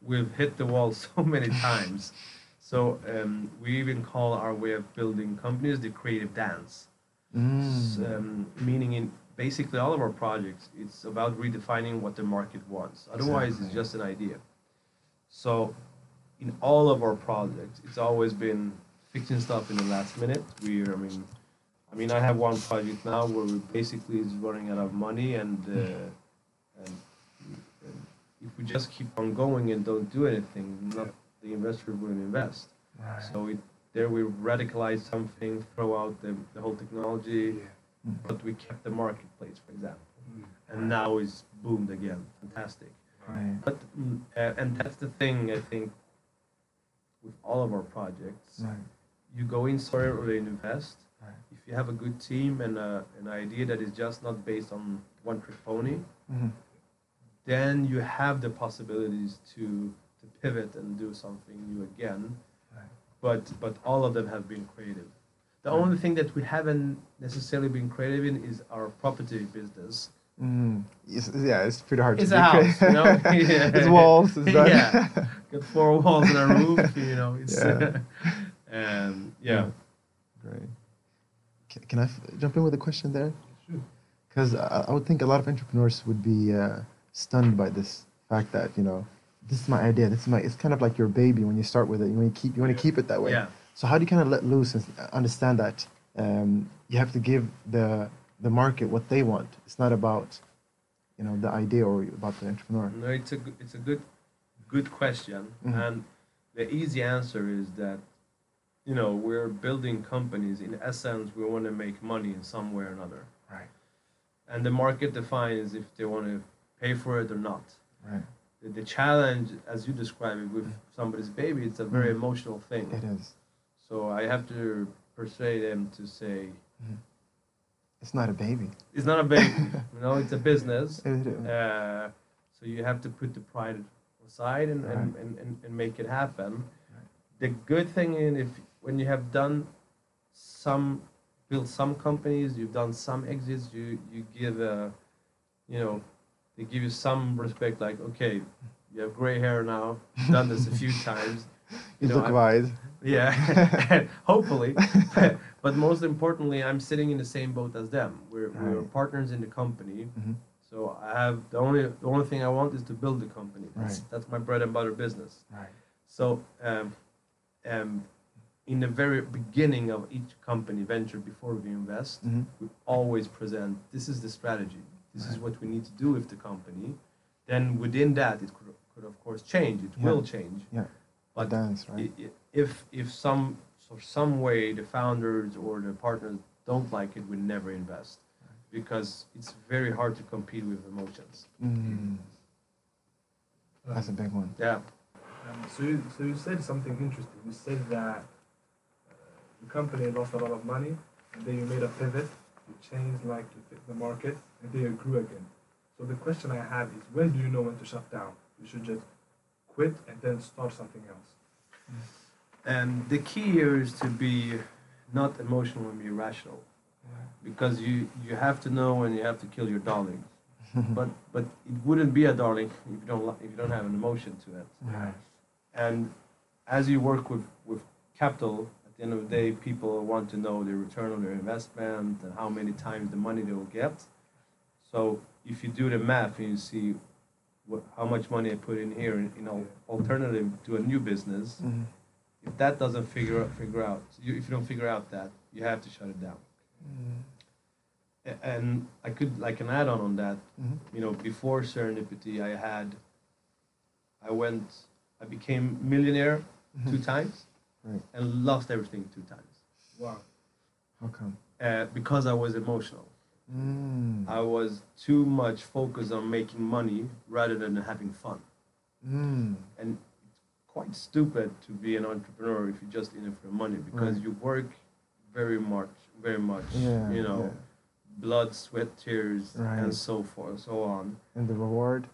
we've 0.03 0.33
hit 0.41 0.57
the 0.59 0.67
wall 0.67 0.93
so 1.07 1.23
many 1.23 1.49
times. 1.49 2.13
So 2.61 2.99
um, 3.15 3.51
we 3.63 3.71
even 3.83 4.03
call 4.03 4.33
our 4.33 4.55
way 4.55 4.73
of 4.73 4.85
building 4.95 5.31
companies 5.47 5.81
the 5.81 5.91
creative 5.91 6.33
dance. 6.35 6.89
Mm. 7.37 7.61
S- 7.61 7.99
um, 8.11 8.47
meaning 8.69 8.93
in 8.99 9.13
basically 9.37 9.79
all 9.79 9.93
of 9.97 10.01
our 10.01 10.15
projects 10.25 10.65
it's 10.83 11.05
about 11.05 11.39
redefining 11.45 12.01
what 12.01 12.15
the 12.17 12.23
market 12.23 12.63
wants. 12.77 13.09
Otherwise 13.15 13.61
it's 13.61 13.73
just 13.81 13.95
an 13.95 14.01
idea. 14.15 14.37
So 15.29 15.75
in 16.41 16.55
all 16.61 16.89
of 16.95 17.03
our 17.03 17.17
projects 17.17 17.81
it's 17.85 17.99
always 17.99 18.33
been 18.33 18.73
fixing 19.15 19.41
stuff 19.41 19.71
in 19.71 19.77
the 19.83 19.89
last 19.95 20.13
minute 20.23 20.43
we 20.65 20.73
i 20.83 20.97
mean 21.05 21.17
i 21.93 21.95
mean 22.01 22.11
i 22.19 22.21
have 22.29 22.37
one 22.49 22.59
project 22.71 23.01
now 23.15 23.23
where 23.35 23.47
we 23.53 23.59
basically 23.79 24.19
is 24.27 24.33
running 24.47 24.67
out 24.73 24.79
of 24.87 24.91
money 25.07 25.31
and 25.43 25.59
uh, 25.69 25.81
and, 26.83 26.95
and 27.87 27.97
if 28.47 28.51
we 28.59 28.63
just 28.75 28.87
keep 28.97 29.07
on 29.21 29.33
going 29.43 29.67
and 29.73 29.81
don't 29.91 30.09
do 30.19 30.23
anything 30.33 30.67
not 30.99 31.09
the 31.43 31.51
investor 31.59 31.93
wouldn't 32.01 32.23
invest 32.31 32.67
Right. 32.99 33.23
so 33.33 33.39
it, 33.53 33.59
there 33.93 34.09
we 34.09 34.23
radicalized 34.23 35.05
something, 35.15 35.65
throw 35.75 35.91
out 36.01 36.15
the, 36.23 36.33
the 36.55 36.61
whole 36.61 36.77
technology, 36.83 37.47
Yeah. 37.59 38.13
But 38.29 38.39
we 38.47 38.53
kept 38.67 38.81
the 38.89 38.91
marketplace, 39.05 39.59
for 39.65 39.73
example, 39.77 40.09
Mm. 40.31 40.45
and 40.71 40.81
now 40.99 41.09
it's 41.23 41.37
boomed 41.65 41.91
again. 41.99 42.21
Fantastic. 42.43 42.91
Right. 43.29 43.55
But 43.67 43.79
mm, 43.99 44.21
uh, 44.37 44.61
and 44.61 44.69
that's 44.79 44.97
the 45.05 45.11
thing 45.21 45.37
I 45.59 45.61
think 45.71 45.85
with 47.25 47.35
all 47.49 47.61
of 47.67 47.71
our 47.77 47.87
projects. 47.99 48.53
Right. 48.61 48.85
You 49.37 49.45
go 49.45 49.67
in 49.67 49.79
somewhere 49.79 50.15
early 50.15 50.39
and 50.39 50.49
invest. 50.49 50.97
If 51.53 51.59
you 51.67 51.75
have 51.75 51.89
a 51.89 51.93
good 51.93 52.21
team 52.21 52.61
and 52.61 52.77
a, 52.79 53.05
an 53.19 53.27
idea 53.29 53.65
that 53.67 53.81
is 53.81 53.91
just 53.91 54.23
not 54.23 54.45
based 54.45 54.71
on 54.73 55.01
one 55.23 55.41
trick 55.41 55.57
pony, 55.65 55.97
Mhm. 56.33 56.51
then 57.47 57.87
you 57.87 58.01
have 58.01 58.41
the 58.41 58.51
possibilities 58.51 59.39
to 59.55 59.93
to 60.21 60.27
pivot 60.43 60.75
and 60.77 60.99
do 60.99 61.13
something 61.13 61.57
new 61.69 61.83
again. 61.85 62.37
Right. 62.75 62.85
But 63.21 63.53
but 63.61 63.75
all 63.85 64.05
of 64.05 64.13
them 64.15 64.27
have 64.29 64.45
been 64.49 64.67
creative. 64.75 65.09
The 65.63 65.71
Right. 65.71 65.81
only 65.83 65.97
thing 65.97 66.15
that 66.17 66.35
we 66.35 66.43
haven't 66.43 66.99
necessarily 67.21 67.69
been 67.79 67.89
creative 67.89 68.25
in 68.31 68.45
is 68.45 68.63
our 68.71 68.89
property 69.03 69.45
business. 69.59 70.11
Mm. 70.43 70.83
Yes, 71.07 71.31
yeah, 71.35 71.63
it's 71.69 71.81
pretty 71.81 72.03
hard 72.03 72.21
It's 72.21 72.31
to 72.31 72.37
a 72.37 72.41
be 72.41 72.69
house, 72.69 72.83
you 72.83 72.91
know? 72.99 73.05
Yeah. 73.05 73.71
it's 73.79 73.89
walls. 73.99 74.37
It's 74.37 74.53
that. 74.53 74.69
Yeah. 74.69 75.27
Got 75.53 75.65
four 75.65 75.99
walls 76.01 76.29
and 76.31 76.39
a 76.45 76.47
roof, 76.59 76.97
you 76.97 77.17
know. 77.21 77.35
It's 77.43 77.57
Yeah. 77.65 77.99
Um, 78.75 79.35
yeah. 79.43 79.71
Great. 80.43 80.69
Can, 81.71 81.83
can 81.91 81.99
I 82.01 82.05
f- 82.05 82.21
jump 82.39 82.57
in 82.57 82.63
with 82.65 82.75
a 82.75 82.83
question 82.87 83.13
there? 83.13 83.33
Sure. 83.67 83.81
Because 84.29 84.55
I, 84.55 84.85
I 84.89 84.93
would 84.93 85.07
think 85.07 85.23
a 85.23 85.27
lot 85.27 85.41
of 85.41 85.49
entrepreneurs 85.49 86.05
would 86.07 86.23
be 86.23 86.55
uh, 86.55 86.81
stunned 87.13 87.57
by 87.57 87.71
this 87.71 88.05
fact 88.29 88.53
that 88.53 88.71
you 88.77 88.83
know 88.83 89.07
this 89.49 89.61
is 89.61 89.69
my 89.69 89.81
idea. 89.81 90.09
This 90.09 90.23
is 90.23 90.29
my. 90.29 90.39
It's 90.39 90.57
kind 90.57 90.75
of 90.75 90.81
like 90.83 90.99
your 90.99 91.09
baby 91.09 91.45
when 91.45 91.57
you 91.57 91.63
start 91.63 91.89
with 91.89 92.03
it. 92.03 92.07
You 92.09 92.19
want 92.19 92.35
to 92.35 92.41
keep. 92.41 92.57
You 92.57 92.63
want 92.63 92.77
to 92.77 92.83
keep 92.83 92.99
it 92.99 93.07
that 93.09 93.21
way. 93.23 93.31
Yeah. 93.33 93.47
So 93.75 93.87
how 93.87 93.99
do 93.99 94.03
you 94.03 94.07
kind 94.07 94.23
of 94.23 94.29
let 94.29 94.45
loose 94.45 94.75
and 94.75 94.85
understand 95.13 95.59
that 95.59 95.87
um, 96.17 96.69
you 96.89 96.99
have 96.99 97.13
to 97.13 97.19
give 97.19 97.47
the 97.71 98.11
the 98.41 98.51
market 98.51 98.87
what 98.89 99.09
they 99.09 99.23
want? 99.23 99.49
It's 99.67 99.79
not 99.79 99.93
about 99.93 100.39
you 101.19 101.25
know 101.25 101.37
the 101.41 101.49
idea 101.49 101.85
or 101.87 102.03
about 102.03 102.39
the 102.41 102.49
entrepreneur. 102.49 102.91
No, 102.97 103.09
it's 103.09 103.33
a 103.33 103.37
good, 103.37 103.55
it's 103.61 103.75
a 103.75 103.79
good 103.79 104.03
good 104.69 104.91
question, 104.91 105.53
Mhm. 105.65 105.87
and 105.87 106.05
the 106.55 106.69
easy 106.71 107.03
answer 107.03 107.49
is 107.49 107.67
that 107.77 107.99
you 108.85 108.95
know 108.95 109.13
we're 109.15 109.49
building 109.49 110.03
companies. 110.03 110.61
In 110.61 110.79
essence, 110.83 111.31
we 111.37 111.45
want 111.45 111.65
to 111.65 111.71
make 111.71 112.03
money 112.03 112.31
in 112.31 112.43
some 112.43 112.73
way 112.75 112.85
or 112.85 112.89
another, 112.99 113.25
Right. 113.51 113.69
and 114.49 114.65
the 114.65 114.71
market 114.71 115.13
defines 115.15 115.75
if 115.75 115.85
they 115.97 116.05
want 116.05 116.27
to 116.27 116.43
pay 116.81 116.95
for 116.95 117.21
it 117.21 117.31
or 117.31 117.37
not. 117.39 117.65
Right. 118.11 118.23
The, 118.63 118.69
the 118.71 118.83
challenge, 118.85 119.51
as 119.67 119.87
you 119.87 119.93
describe 119.95 120.39
it, 120.39 120.51
with 120.51 120.73
somebody's 120.95 121.31
baby, 121.31 121.65
it's 121.65 121.81
a 121.81 121.85
very 121.85 122.09
Mhm. 122.13 122.17
emotional 122.17 122.59
thing. 122.71 122.91
It 122.93 123.05
is. 123.05 123.35
So 123.89 124.09
I 124.11 124.23
have 124.27 124.47
to 124.49 124.87
persuade 125.17 125.61
them 125.71 125.91
to 125.97 126.07
say 126.07 126.49
It's 128.03 128.13
not 128.15 128.29
a 128.29 128.35
baby. 128.35 128.71
it's 128.93 129.07
not 129.07 129.19
a 129.19 129.25
baby. 129.25 129.55
you 129.95 130.01
know, 130.01 130.15
it's 130.15 130.33
a 130.33 130.37
business. 130.37 131.01
It 131.07 131.27
is. 131.27 131.47
Uh, 131.47 132.11
so 132.53 132.67
you 132.67 132.85
have 132.85 133.01
to 133.03 133.09
put 133.09 133.33
the 133.33 133.41
pride 133.41 133.83
aside 134.27 134.69
and, 134.69 134.85
and, 134.85 135.15
Right. 135.15 135.23
and, 135.23 135.39
and, 135.39 135.51
and 135.65 135.75
make 135.77 135.99
it 135.99 136.07
happen. 136.09 136.65
The 137.39 137.49
good 137.49 137.89
thing 137.89 138.15
in 138.15 138.37
if 138.37 138.49
when 138.85 138.99
you 139.01 139.07
have 139.07 139.33
done 139.33 139.67
some 140.33 141.03
built 141.49 141.69
some 141.69 141.95
companies, 141.95 142.57
you've 142.59 142.73
done 142.73 142.93
some 142.93 143.27
exits, 143.29 143.71
you 143.75 143.99
you 144.13 144.27
give 144.39 144.61
a 144.61 144.93
you 145.69 145.79
know 145.79 146.01
they 146.57 146.65
give 146.65 146.83
you 146.83 146.91
some 146.91 147.39
respect 147.41 147.81
like 147.81 147.99
okay 148.01 148.41
you 148.95 149.01
have 149.03 149.15
gray 149.15 149.39
hair 149.39 149.63
now 149.65 149.97
done 150.31 150.49
this 150.49 150.67
a 150.69 150.71
few 150.71 150.93
times 151.11 151.47
You 152.01 152.09
know, 152.09 152.17
look 152.17 152.29
wise. 152.31 152.69
yeah 153.03 153.33
hopefully 154.25 154.75
but 155.63 155.75
most 155.77 156.03
importantly 156.03 156.63
i'm 156.63 156.79
sitting 156.81 157.11
in 157.11 157.19
the 157.19 157.25
same 157.25 157.53
boat 157.53 157.75
as 157.75 157.89
them 157.91 158.21
we're, 158.31 158.51
we're 158.51 158.83
partners 158.99 159.33
in 159.33 159.41
the 159.41 159.47
company 159.61 160.01
Mhm. 160.21 160.35
so 160.71 160.77
I 161.03 161.11
have 161.25 161.37
the 161.51 161.59
only 161.59 161.83
the 162.03 162.07
only 162.15 162.27
thing 162.31 162.41
I 162.43 162.49
want 162.59 162.75
is 162.75 162.83
to 162.91 162.95
build 163.03 163.19
the 163.25 163.31
company. 163.41 163.69
That's, 163.77 163.99
Right. 164.01 164.11
that's 164.11 164.27
my 164.35 164.39
bread 164.47 164.61
and 164.65 164.73
butter 164.77 164.93
business. 165.05 165.33
Right. 165.59 165.73
So 166.19 166.25
um, 166.71 166.87
um, 167.75 167.91
in 168.67 168.81
the 168.81 168.89
very 168.89 169.21
beginning 169.21 169.91
of 169.91 170.07
each 170.11 170.31
company 170.45 170.83
venture 170.83 171.19
before 171.19 171.55
we 171.55 171.71
invest, 171.71 172.25
Mhm. 172.27 172.47
we 172.61 172.69
always 172.87 173.29
present 173.29 173.77
this 173.93 174.09
is 174.09 174.21
the 174.23 174.29
strategy. 174.31 174.83
This 175.15 175.27
is 175.29 175.39
what 175.39 175.61
we 175.61 175.69
need 175.69 175.85
to 175.85 175.93
do 175.93 176.11
with 176.13 176.29
the 176.29 176.37
company. 176.37 176.97
Then 177.47 177.79
within 177.79 178.15
that, 178.15 178.43
it 178.43 178.51
could, 178.55 178.75
could 178.95 179.05
of 179.05 179.23
course 179.23 179.43
change. 179.43 179.83
It 179.85 179.93
Yeah. 179.97 180.05
will 180.07 180.23
change. 180.23 180.65
Yeah. 180.73 180.87
But 181.35 181.51
dance, 181.51 181.89
right? 181.89 182.11
i- 182.19 182.23
i- 182.25 182.31
if 182.53 182.87
if 182.93 183.13
some 183.13 183.57
so 183.79 183.99
some 183.99 184.41
way 184.41 184.73
the 184.73 184.85
founders 184.85 185.57
or 185.57 185.81
the 185.81 185.93
partners 185.93 186.39
don't 186.67 186.91
like 186.93 187.17
it, 187.19 187.25
we 187.29 187.37
never 187.37 187.71
invest 187.71 188.19
because 188.71 189.27
it's 189.37 189.53
very 189.69 189.91
hard 189.93 190.17
to 190.17 190.23
compete 190.25 190.65
with 190.65 190.83
emotions. 190.87 191.47
Mm. 191.63 192.17
That's 193.87 194.09
a 194.09 194.13
big 194.13 194.33
one. 194.33 194.55
Yeah. 194.59 194.81
Um, 195.47 195.69
so, 195.69 195.83
you, 195.83 196.03
so 196.17 196.25
you 196.25 196.35
said 196.35 196.65
something 196.65 196.97
interesting. 196.99 197.41
You 197.45 197.53
said 197.53 197.81
that 197.91 198.25
the 199.65 199.73
company 199.73 200.11
lost 200.11 200.33
a 200.35 200.39
lot 200.39 200.51
of 200.51 200.65
money, 200.65 200.97
and 201.35 201.45
then 201.45 201.59
you 201.59 201.67
made 201.67 201.83
a 201.83 201.89
pivot. 201.89 202.29
You 202.69 202.75
changed 202.91 203.25
like 203.25 203.49
to 203.51 203.57
fit 203.69 203.87
the 203.87 203.95
market, 203.95 204.37
and 204.63 204.73
then 204.73 204.83
you 204.83 204.91
grew 204.91 205.19
again. 205.19 205.47
So 205.99 206.05
the 206.05 206.15
question 206.15 206.51
I 206.51 206.63
have 206.75 206.89
is, 206.89 207.03
when 207.13 207.31
do 207.33 207.39
you 207.39 207.49
know 207.49 207.63
when 207.63 207.77
to 207.79 207.85
shut 207.85 208.11
down? 208.11 208.33
You 208.61 208.67
should 208.67 208.85
just 208.85 209.03
quit 209.69 209.95
and 210.09 210.17
then 210.23 210.41
start 210.41 210.73
something 210.73 211.03
else. 211.09 211.31
And 212.65 213.09
the 213.09 213.19
key 213.19 213.51
here 213.51 213.81
is 213.81 213.93
to 214.01 214.09
be 214.09 214.59
not 215.13 215.39
emotional 215.39 215.91
and 215.91 216.03
be 216.03 216.09
rational, 216.09 216.61
because 217.45 217.81
you 217.81 218.09
you 218.27 218.37
have 218.37 218.61
to 218.61 218.71
know 218.71 218.95
when 218.95 219.15
you 219.17 219.23
have 219.23 219.39
to 219.41 219.47
kill 219.47 219.69
your 219.69 219.81
darling. 219.93 220.25
but 220.99 221.09
but 221.33 221.45
it 221.45 221.79
wouldn't 221.85 222.13
be 222.15 222.25
a 222.25 222.33
darling 222.33 222.71
if 222.93 223.01
you 223.01 223.07
don't 223.07 223.37
if 223.45 223.51
you 223.51 223.57
don't 223.57 223.71
have 223.79 223.87
an 223.87 223.95
emotion 223.95 224.37
to 224.45 224.49
it. 224.61 224.67
Right. 224.83 225.15
And 225.75 226.11
as 226.67 226.89
you 226.89 226.99
work 227.01 227.31
with 227.31 227.45
with 227.67 227.83
capital, 228.19 228.71
at 228.95 228.99
the 228.99 229.03
end 229.05 229.13
of 229.13 229.29
the 229.29 229.37
day, 229.37 229.51
people 229.53 230.05
want 230.05 230.31
to 230.31 230.37
know 230.37 230.63
the 230.63 230.73
return 230.75 231.11
on 231.13 231.23
their 231.23 231.33
investment 231.33 232.23
and 232.23 232.33
how 232.35 232.49
many 232.49 232.71
times 232.73 233.11
the 233.11 233.17
money 233.17 233.43
they 233.43 233.53
will 233.53 233.65
get. 233.65 234.05
So 234.93 235.21
if 235.45 235.65
you 235.65 235.69
do 235.71 235.91
the 235.91 235.99
math 235.99 236.39
and 236.39 236.51
you 236.51 236.57
see 236.57 236.95
what, 237.67 237.83
how 237.97 238.05
much 238.05 238.31
money 238.31 238.53
I 238.53 238.55
put 238.55 238.79
in 238.79 238.95
here 238.95 239.15
in, 239.15 239.33
in 239.37 239.49
al- 239.49 239.67
alternative 239.89 240.49
to 240.67 240.77
a 240.77 240.79
new 240.79 241.01
business, 241.01 241.61
Mhm. 241.61 241.85
if 242.47 242.57
that 242.59 242.79
doesn't 242.79 243.07
figure 243.07 243.43
out, 243.43 243.51
figure 243.55 243.83
out, 243.83 244.03
you, 244.23 244.37
if 244.37 244.45
you 244.45 244.51
don't 244.55 244.65
figure 244.65 244.87
out 244.87 245.11
that, 245.11 245.31
you 245.53 245.65
have 245.65 245.81
to 245.81 245.91
shut 245.91 246.09
it 246.09 246.21
down. 246.21 246.37
Mm. 246.87 247.23
A- 248.27 248.47
And 248.47 248.87
I 249.03 249.11
could 249.11 249.39
like 249.41 249.61
an 249.61 249.71
add-on 249.71 250.01
on 250.01 250.15
that. 250.17 250.37
Mhm. 250.61 250.79
You 250.93 251.01
know, 251.01 251.13
before 251.13 251.63
Serendipity, 251.63 252.41
I 252.41 252.55
had, 252.55 252.95
I 254.23 254.31
went, 254.31 254.87
I 255.21 255.25
became 255.25 255.79
millionaire 255.83 256.45
two 256.91 256.99
times, 256.99 257.47
Right. 257.85 258.01
and 258.15 258.45
lost 258.45 258.71
everything 258.71 259.09
two 259.15 259.23
times 259.23 259.55
Wow. 259.99 260.19
How 261.01 261.09
come? 261.09 261.37
uh, 261.61 261.85
because 261.93 262.27
I 262.27 262.33
was 262.33 262.55
emotional. 262.55 263.07
Mm. 263.55 264.27
I 264.29 264.41
was 264.41 264.83
too 264.97 265.25
much 265.27 265.63
focused 265.63 266.13
on 266.13 266.31
making 266.31 266.63
money 266.63 267.09
rather 267.29 267.57
than 267.59 267.77
having 267.77 268.13
fun. 268.13 268.41
Mm. 269.07 269.57
And 269.79 269.99
it's 270.27 270.41
quite 270.67 270.95
stupid 270.95 271.51
to 271.67 271.73
be 271.73 271.97
an 271.97 272.07
entrepreneur 272.07 272.71
if 272.71 272.77
you're 272.81 272.91
just 272.91 273.13
in 273.15 273.27
it 273.27 273.35
for 273.43 273.49
money 273.49 273.77
because 273.77 274.15
Right. 274.17 274.25
you 274.25 274.31
work 274.41 274.71
very 275.33 275.61
much, 275.61 275.91
very 276.23 276.39
much. 276.39 276.65
Yeah. 276.75 277.11
you 277.11 277.23
know, 277.23 277.43
yeah. 277.45 277.61
blood, 278.19 278.55
sweat, 278.55 278.97
tears, 278.97 279.55
Right. 279.59 279.79
and 279.81 279.95
so 279.95 280.23
forth, 280.23 280.61
so 280.61 280.83
on. 280.83 281.17
And 281.35 281.47
the 281.47 281.55
reward. 281.55 282.09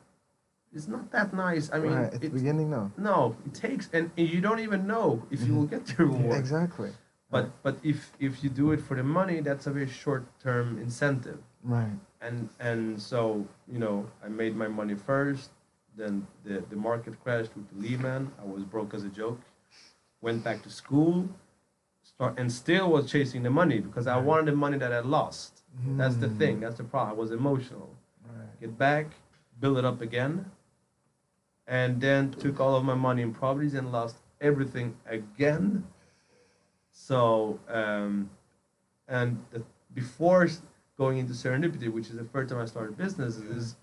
It's 0.72 0.86
not 0.86 1.10
that 1.10 1.34
nice. 1.34 1.70
I 1.72 1.78
mean, 1.80 1.92
right. 1.92 2.12
The 2.12 2.26
it, 2.26 2.32
beginning, 2.34 2.70
no. 2.70 2.92
no, 2.96 3.36
it 3.44 3.54
takes, 3.54 3.88
and 3.92 4.10
you 4.16 4.40
don't 4.40 4.60
even 4.60 4.86
know 4.86 5.22
if 5.30 5.42
you 5.42 5.54
will 5.54 5.66
get 5.66 5.84
the 5.86 6.04
reward. 6.04 6.38
Exactly. 6.38 6.90
But 7.30 7.50
but 7.62 7.76
if 7.82 8.12
if 8.20 8.42
you 8.44 8.50
do 8.50 8.70
it 8.72 8.80
for 8.80 8.96
the 8.96 9.02
money, 9.02 9.40
that's 9.40 9.66
a 9.66 9.70
very 9.72 9.88
short 9.88 10.24
term 10.40 10.78
incentive. 10.78 11.38
Right. 11.62 11.98
And 12.20 12.48
and 12.60 13.00
so 13.02 13.46
you 13.72 13.78
know, 13.78 14.06
I 14.24 14.28
made 14.28 14.54
my 14.56 14.68
money 14.68 14.94
first. 14.94 15.50
Then 15.96 16.26
the 16.44 16.62
the 16.70 16.76
market 16.76 17.14
crashed 17.24 17.50
with 17.56 17.66
the 17.70 17.78
Lehman. 17.88 18.30
I 18.40 18.44
was 18.46 18.62
broke 18.64 18.94
as 18.94 19.02
a 19.04 19.08
joke. 19.08 19.40
Went 20.22 20.44
back 20.44 20.62
to 20.62 20.70
school. 20.70 21.28
Start 22.02 22.38
and 22.38 22.50
still 22.50 22.90
was 22.90 23.10
chasing 23.10 23.42
the 23.42 23.50
money 23.50 23.78
because 23.80 24.06
I 24.06 24.18
wanted 24.18 24.46
the 24.46 24.56
money 24.56 24.78
that 24.78 24.92
I 24.92 25.00
lost. 25.00 25.62
That's 25.96 26.16
the 26.16 26.28
Mm. 26.28 26.38
thing. 26.38 26.60
That's 26.60 26.76
the 26.76 26.84
problem. 26.84 27.16
I 27.16 27.20
was 27.20 27.30
emotional. 27.30 27.88
Right. 28.26 28.60
Get 28.60 28.76
back, 28.78 29.06
build 29.60 29.78
it 29.78 29.84
up 29.84 30.00
again, 30.00 30.50
and 31.70 32.00
then 32.00 32.32
took 32.32 32.58
all 32.60 32.74
of 32.74 32.84
my 32.84 32.94
money 32.94 33.22
in 33.22 33.32
properties 33.32 33.74
and 33.74 33.90
lost 33.92 34.16
everything 34.40 34.94
again. 35.06 35.84
So, 36.90 37.60
um, 37.68 38.28
and 39.06 39.42
the, 39.52 39.62
before 39.94 40.48
going 40.98 41.18
into 41.18 41.32
serendipity, 41.32 41.88
which 41.90 42.08
is 42.08 42.16
the 42.16 42.24
first 42.24 42.50
time 42.50 42.60
I 42.60 42.64
started 42.66 42.98
business, 42.98 43.36
is 43.36 43.76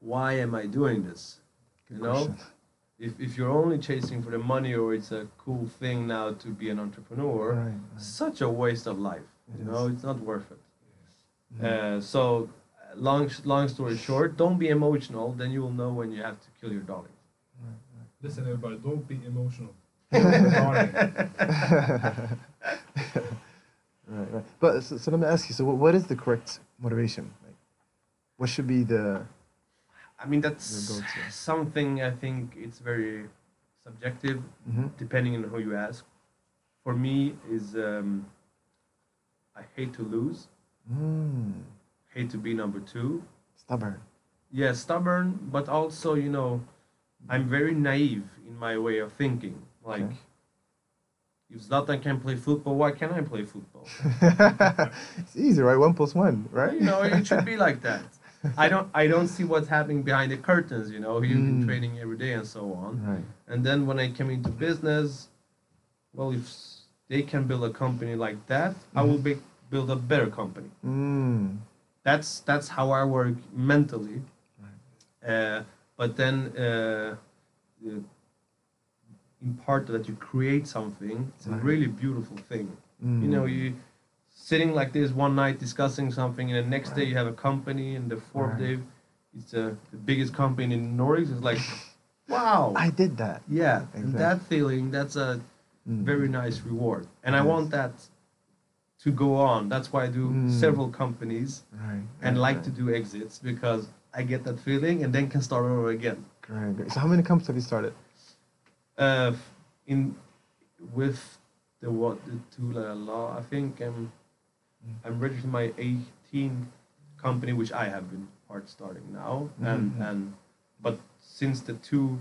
why 0.00 0.32
am 0.32 0.54
I 0.54 0.64
doing 0.66 1.04
this? 1.04 1.40
Good 1.88 1.98
you 1.98 2.02
know, 2.04 2.24
question. 2.26 2.36
if, 2.98 3.20
if 3.20 3.36
you're 3.36 3.50
only 3.50 3.78
chasing 3.78 4.22
for 4.22 4.30
the 4.30 4.38
money 4.38 4.74
or 4.74 4.94
it's 4.94 5.12
a 5.12 5.28
cool 5.36 5.66
thing 5.78 6.06
now 6.06 6.32
to 6.32 6.48
be 6.48 6.70
an 6.70 6.80
entrepreneur, 6.80 7.52
Right. 7.52 7.64
right. 7.66 7.74
such 8.00 8.40
a 8.40 8.48
waste 8.48 8.86
of 8.86 8.98
life. 8.98 9.28
It 9.54 9.58
you 9.58 9.64
know, 9.70 9.88
it's 9.88 10.02
not 10.02 10.18
worth 10.20 10.50
it. 10.50 11.64
Uh, 11.64 12.00
so, 12.00 12.44
uh, 12.44 12.46
long 12.96 13.30
long 13.44 13.68
story 13.68 13.96
short, 13.96 14.36
don't 14.36 14.58
be 14.58 14.68
emotional. 14.68 15.32
Then 15.32 15.50
you 15.50 15.62
will 15.62 15.72
know 15.72 15.90
when 15.90 16.12
you 16.12 16.22
have 16.22 16.40
to 16.40 16.48
kill 16.60 16.72
your 16.72 16.82
darling. 16.82 17.12
Listen, 18.22 18.44
everybody, 18.44 18.76
don't 18.78 19.06
be 19.06 19.20
emotional. 19.26 19.74
Right, 24.08 24.32
right. 24.32 24.44
But 24.60 24.82
so, 24.84 24.96
so 24.98 25.10
let 25.10 25.18
me 25.20 25.26
ask 25.26 25.48
you. 25.48 25.54
So, 25.54 25.64
what, 25.64 25.76
what 25.76 25.94
is 25.94 26.06
the 26.06 26.14
correct 26.14 26.60
motivation? 26.80 27.24
Like, 27.44 27.56
what 28.36 28.48
should 28.48 28.66
be 28.68 28.84
the? 28.84 29.22
I 30.18 30.26
mean, 30.26 30.40
that's 30.40 30.90
something 31.28 32.02
I 32.02 32.10
think 32.12 32.54
it's 32.56 32.78
very 32.78 33.26
subjective, 33.84 34.42
Mm-hmm. 34.68 34.86
depending 34.96 35.34
on 35.36 35.42
who 35.44 35.58
you 35.58 35.76
ask. 35.76 36.04
For 36.84 36.94
me, 36.94 37.34
is 37.50 37.74
um, 37.74 38.26
I 39.56 39.62
hate 39.74 39.92
to 39.94 40.02
lose, 40.02 40.46
Mm, 40.92 41.62
hate 42.16 42.30
to 42.30 42.38
be 42.38 42.54
number 42.54 42.80
two. 42.80 43.22
stubborn. 43.54 44.00
Yeah, 44.50 44.72
stubborn, 44.72 45.38
but 45.52 45.68
also, 45.68 46.14
you 46.14 46.30
know, 46.30 46.60
I'm 47.28 47.48
very 47.48 47.74
naive 47.74 48.24
in 48.48 48.56
my 48.58 48.78
way 48.78 48.98
of 48.98 49.12
thinking. 49.12 49.56
Like, 49.84 50.02
Okay. 50.02 50.16
if 51.50 51.60
Zlatan 51.68 52.00
can 52.02 52.18
play 52.20 52.36
football, 52.36 52.74
why 52.76 52.90
can't 52.92 53.12
I 53.12 53.20
play 53.22 53.44
football? 53.44 53.86
it's 55.18 55.36
easy, 55.36 55.60
right? 55.62 55.76
One 55.76 55.94
plus 55.94 56.14
one, 56.14 56.48
right? 56.52 56.74
You 56.74 56.80
know, 56.90 57.02
it 57.02 57.26
should 57.26 57.44
be 57.44 57.56
like 57.66 57.82
that. 57.82 58.02
I 58.56 58.68
don't, 58.68 58.88
I 58.94 59.06
don't 59.08 59.28
see 59.28 59.44
what's 59.44 59.68
happening 59.68 60.02
behind 60.02 60.30
the 60.32 60.36
curtains. 60.36 60.90
You 60.90 61.00
know, 61.00 61.20
you've 61.20 61.44
been 61.44 61.62
Mm. 61.62 61.66
training 61.66 61.98
every 61.98 62.16
day 62.16 62.32
and 62.38 62.46
so 62.46 62.72
on. 62.84 62.92
Right. 63.04 63.24
And 63.48 63.64
then 63.66 63.86
when 63.88 63.98
I 63.98 64.10
came 64.12 64.30
into 64.30 64.50
business, 64.50 65.28
well, 66.14 66.30
if 66.32 66.44
they 67.08 67.22
can 67.22 67.42
build 67.50 67.64
a 67.64 67.70
company 67.84 68.14
like 68.14 68.38
that, 68.46 68.74
I 68.94 69.02
will 69.02 69.18
be, 69.18 69.36
build 69.70 69.90
a 69.90 69.96
better 69.96 70.28
company. 70.40 70.70
Mm. 70.84 71.56
That's 72.06 72.38
that's 72.50 72.68
how 72.68 72.92
I 72.92 73.02
work 73.02 73.34
mentally. 73.52 74.22
Uh, 75.26 75.62
but 75.96 76.16
then, 76.16 76.56
uh, 76.56 77.16
in 79.42 79.54
part 79.66 79.88
that 79.88 80.06
you 80.08 80.14
create 80.14 80.68
something, 80.68 81.32
it's 81.36 81.46
a 81.48 81.50
really 81.68 81.88
beautiful 81.88 82.36
thing. 82.36 82.68
Mm. 83.04 83.22
You 83.22 83.28
know, 83.28 83.44
you 83.46 83.74
sitting 84.30 84.72
like 84.72 84.92
this 84.92 85.10
one 85.10 85.34
night 85.34 85.58
discussing 85.58 86.12
something, 86.12 86.46
and 86.52 86.64
the 86.64 86.70
next 86.70 86.90
day 86.94 87.02
you 87.10 87.16
have 87.16 87.26
a 87.26 87.32
company, 87.48 87.96
and 87.96 88.08
the 88.08 88.18
fourth 88.32 88.52
Right. 88.52 88.76
day 88.76 88.78
it's 89.36 89.52
uh, 89.52 89.74
the 89.90 89.96
biggest 90.10 90.32
company 90.32 90.74
in 90.74 90.96
Nordics. 90.96 91.30
It's 91.34 91.42
like, 91.50 91.58
wow, 92.28 92.72
I 92.76 92.90
did 92.90 93.16
that. 93.16 93.42
yeah, 93.48 93.78
and 93.94 94.04
Exactly. 94.14 94.18
that 94.24 94.38
feeling, 94.50 94.92
that's 94.92 95.16
a 95.16 95.40
Mm. 95.88 96.02
very 96.12 96.28
nice 96.28 96.58
reward, 96.70 97.04
and 97.24 97.32
I 97.40 97.42
want 97.42 97.70
that 97.70 97.92
to 99.06 99.12
go 99.12 99.36
on. 99.36 99.68
That's 99.68 99.92
why 99.92 100.02
I 100.04 100.08
do 100.08 100.24
Mm. 100.30 100.50
several 100.50 100.88
companies 101.02 101.62
Right. 101.72 102.02
and 102.22 102.36
right, 102.36 102.46
like 102.48 102.60
to 102.64 102.70
do 102.80 102.92
exits 102.92 103.38
because 103.38 103.82
I 104.12 104.22
get 104.32 104.42
that 104.44 104.58
feeling, 104.58 105.04
and 105.04 105.10
then 105.14 105.28
can 105.34 105.42
start 105.42 105.64
over 105.64 105.90
again. 105.90 106.24
Great, 106.42 106.76
great. 106.76 106.90
So, 106.92 106.98
how 107.00 107.06
many 107.06 107.22
companies 107.22 107.46
have 107.46 107.56
you 107.56 107.62
started? 107.72 107.94
Uh, 108.98 109.32
in 109.86 110.16
with 111.00 111.20
the 111.80 111.90
what 111.90 112.16
the 112.26 112.36
Tula 112.54 112.94
law, 112.94 113.24
I 113.38 113.42
think 113.52 113.80
I'm 113.80 114.10
Mm. 114.84 114.94
I'm 115.04 115.16
registering 115.20 115.52
my 115.60 115.66
18th 115.78 116.66
company, 117.24 117.52
which 117.60 117.72
I 117.72 117.86
have 117.94 118.04
been 118.10 118.26
part 118.48 118.68
starting 118.68 119.06
now, 119.12 119.48
and 119.62 119.82
Mhm. 119.92 120.08
and 120.08 120.20
but 120.86 120.96
since 121.20 121.60
the 121.68 121.74
two 121.90 122.18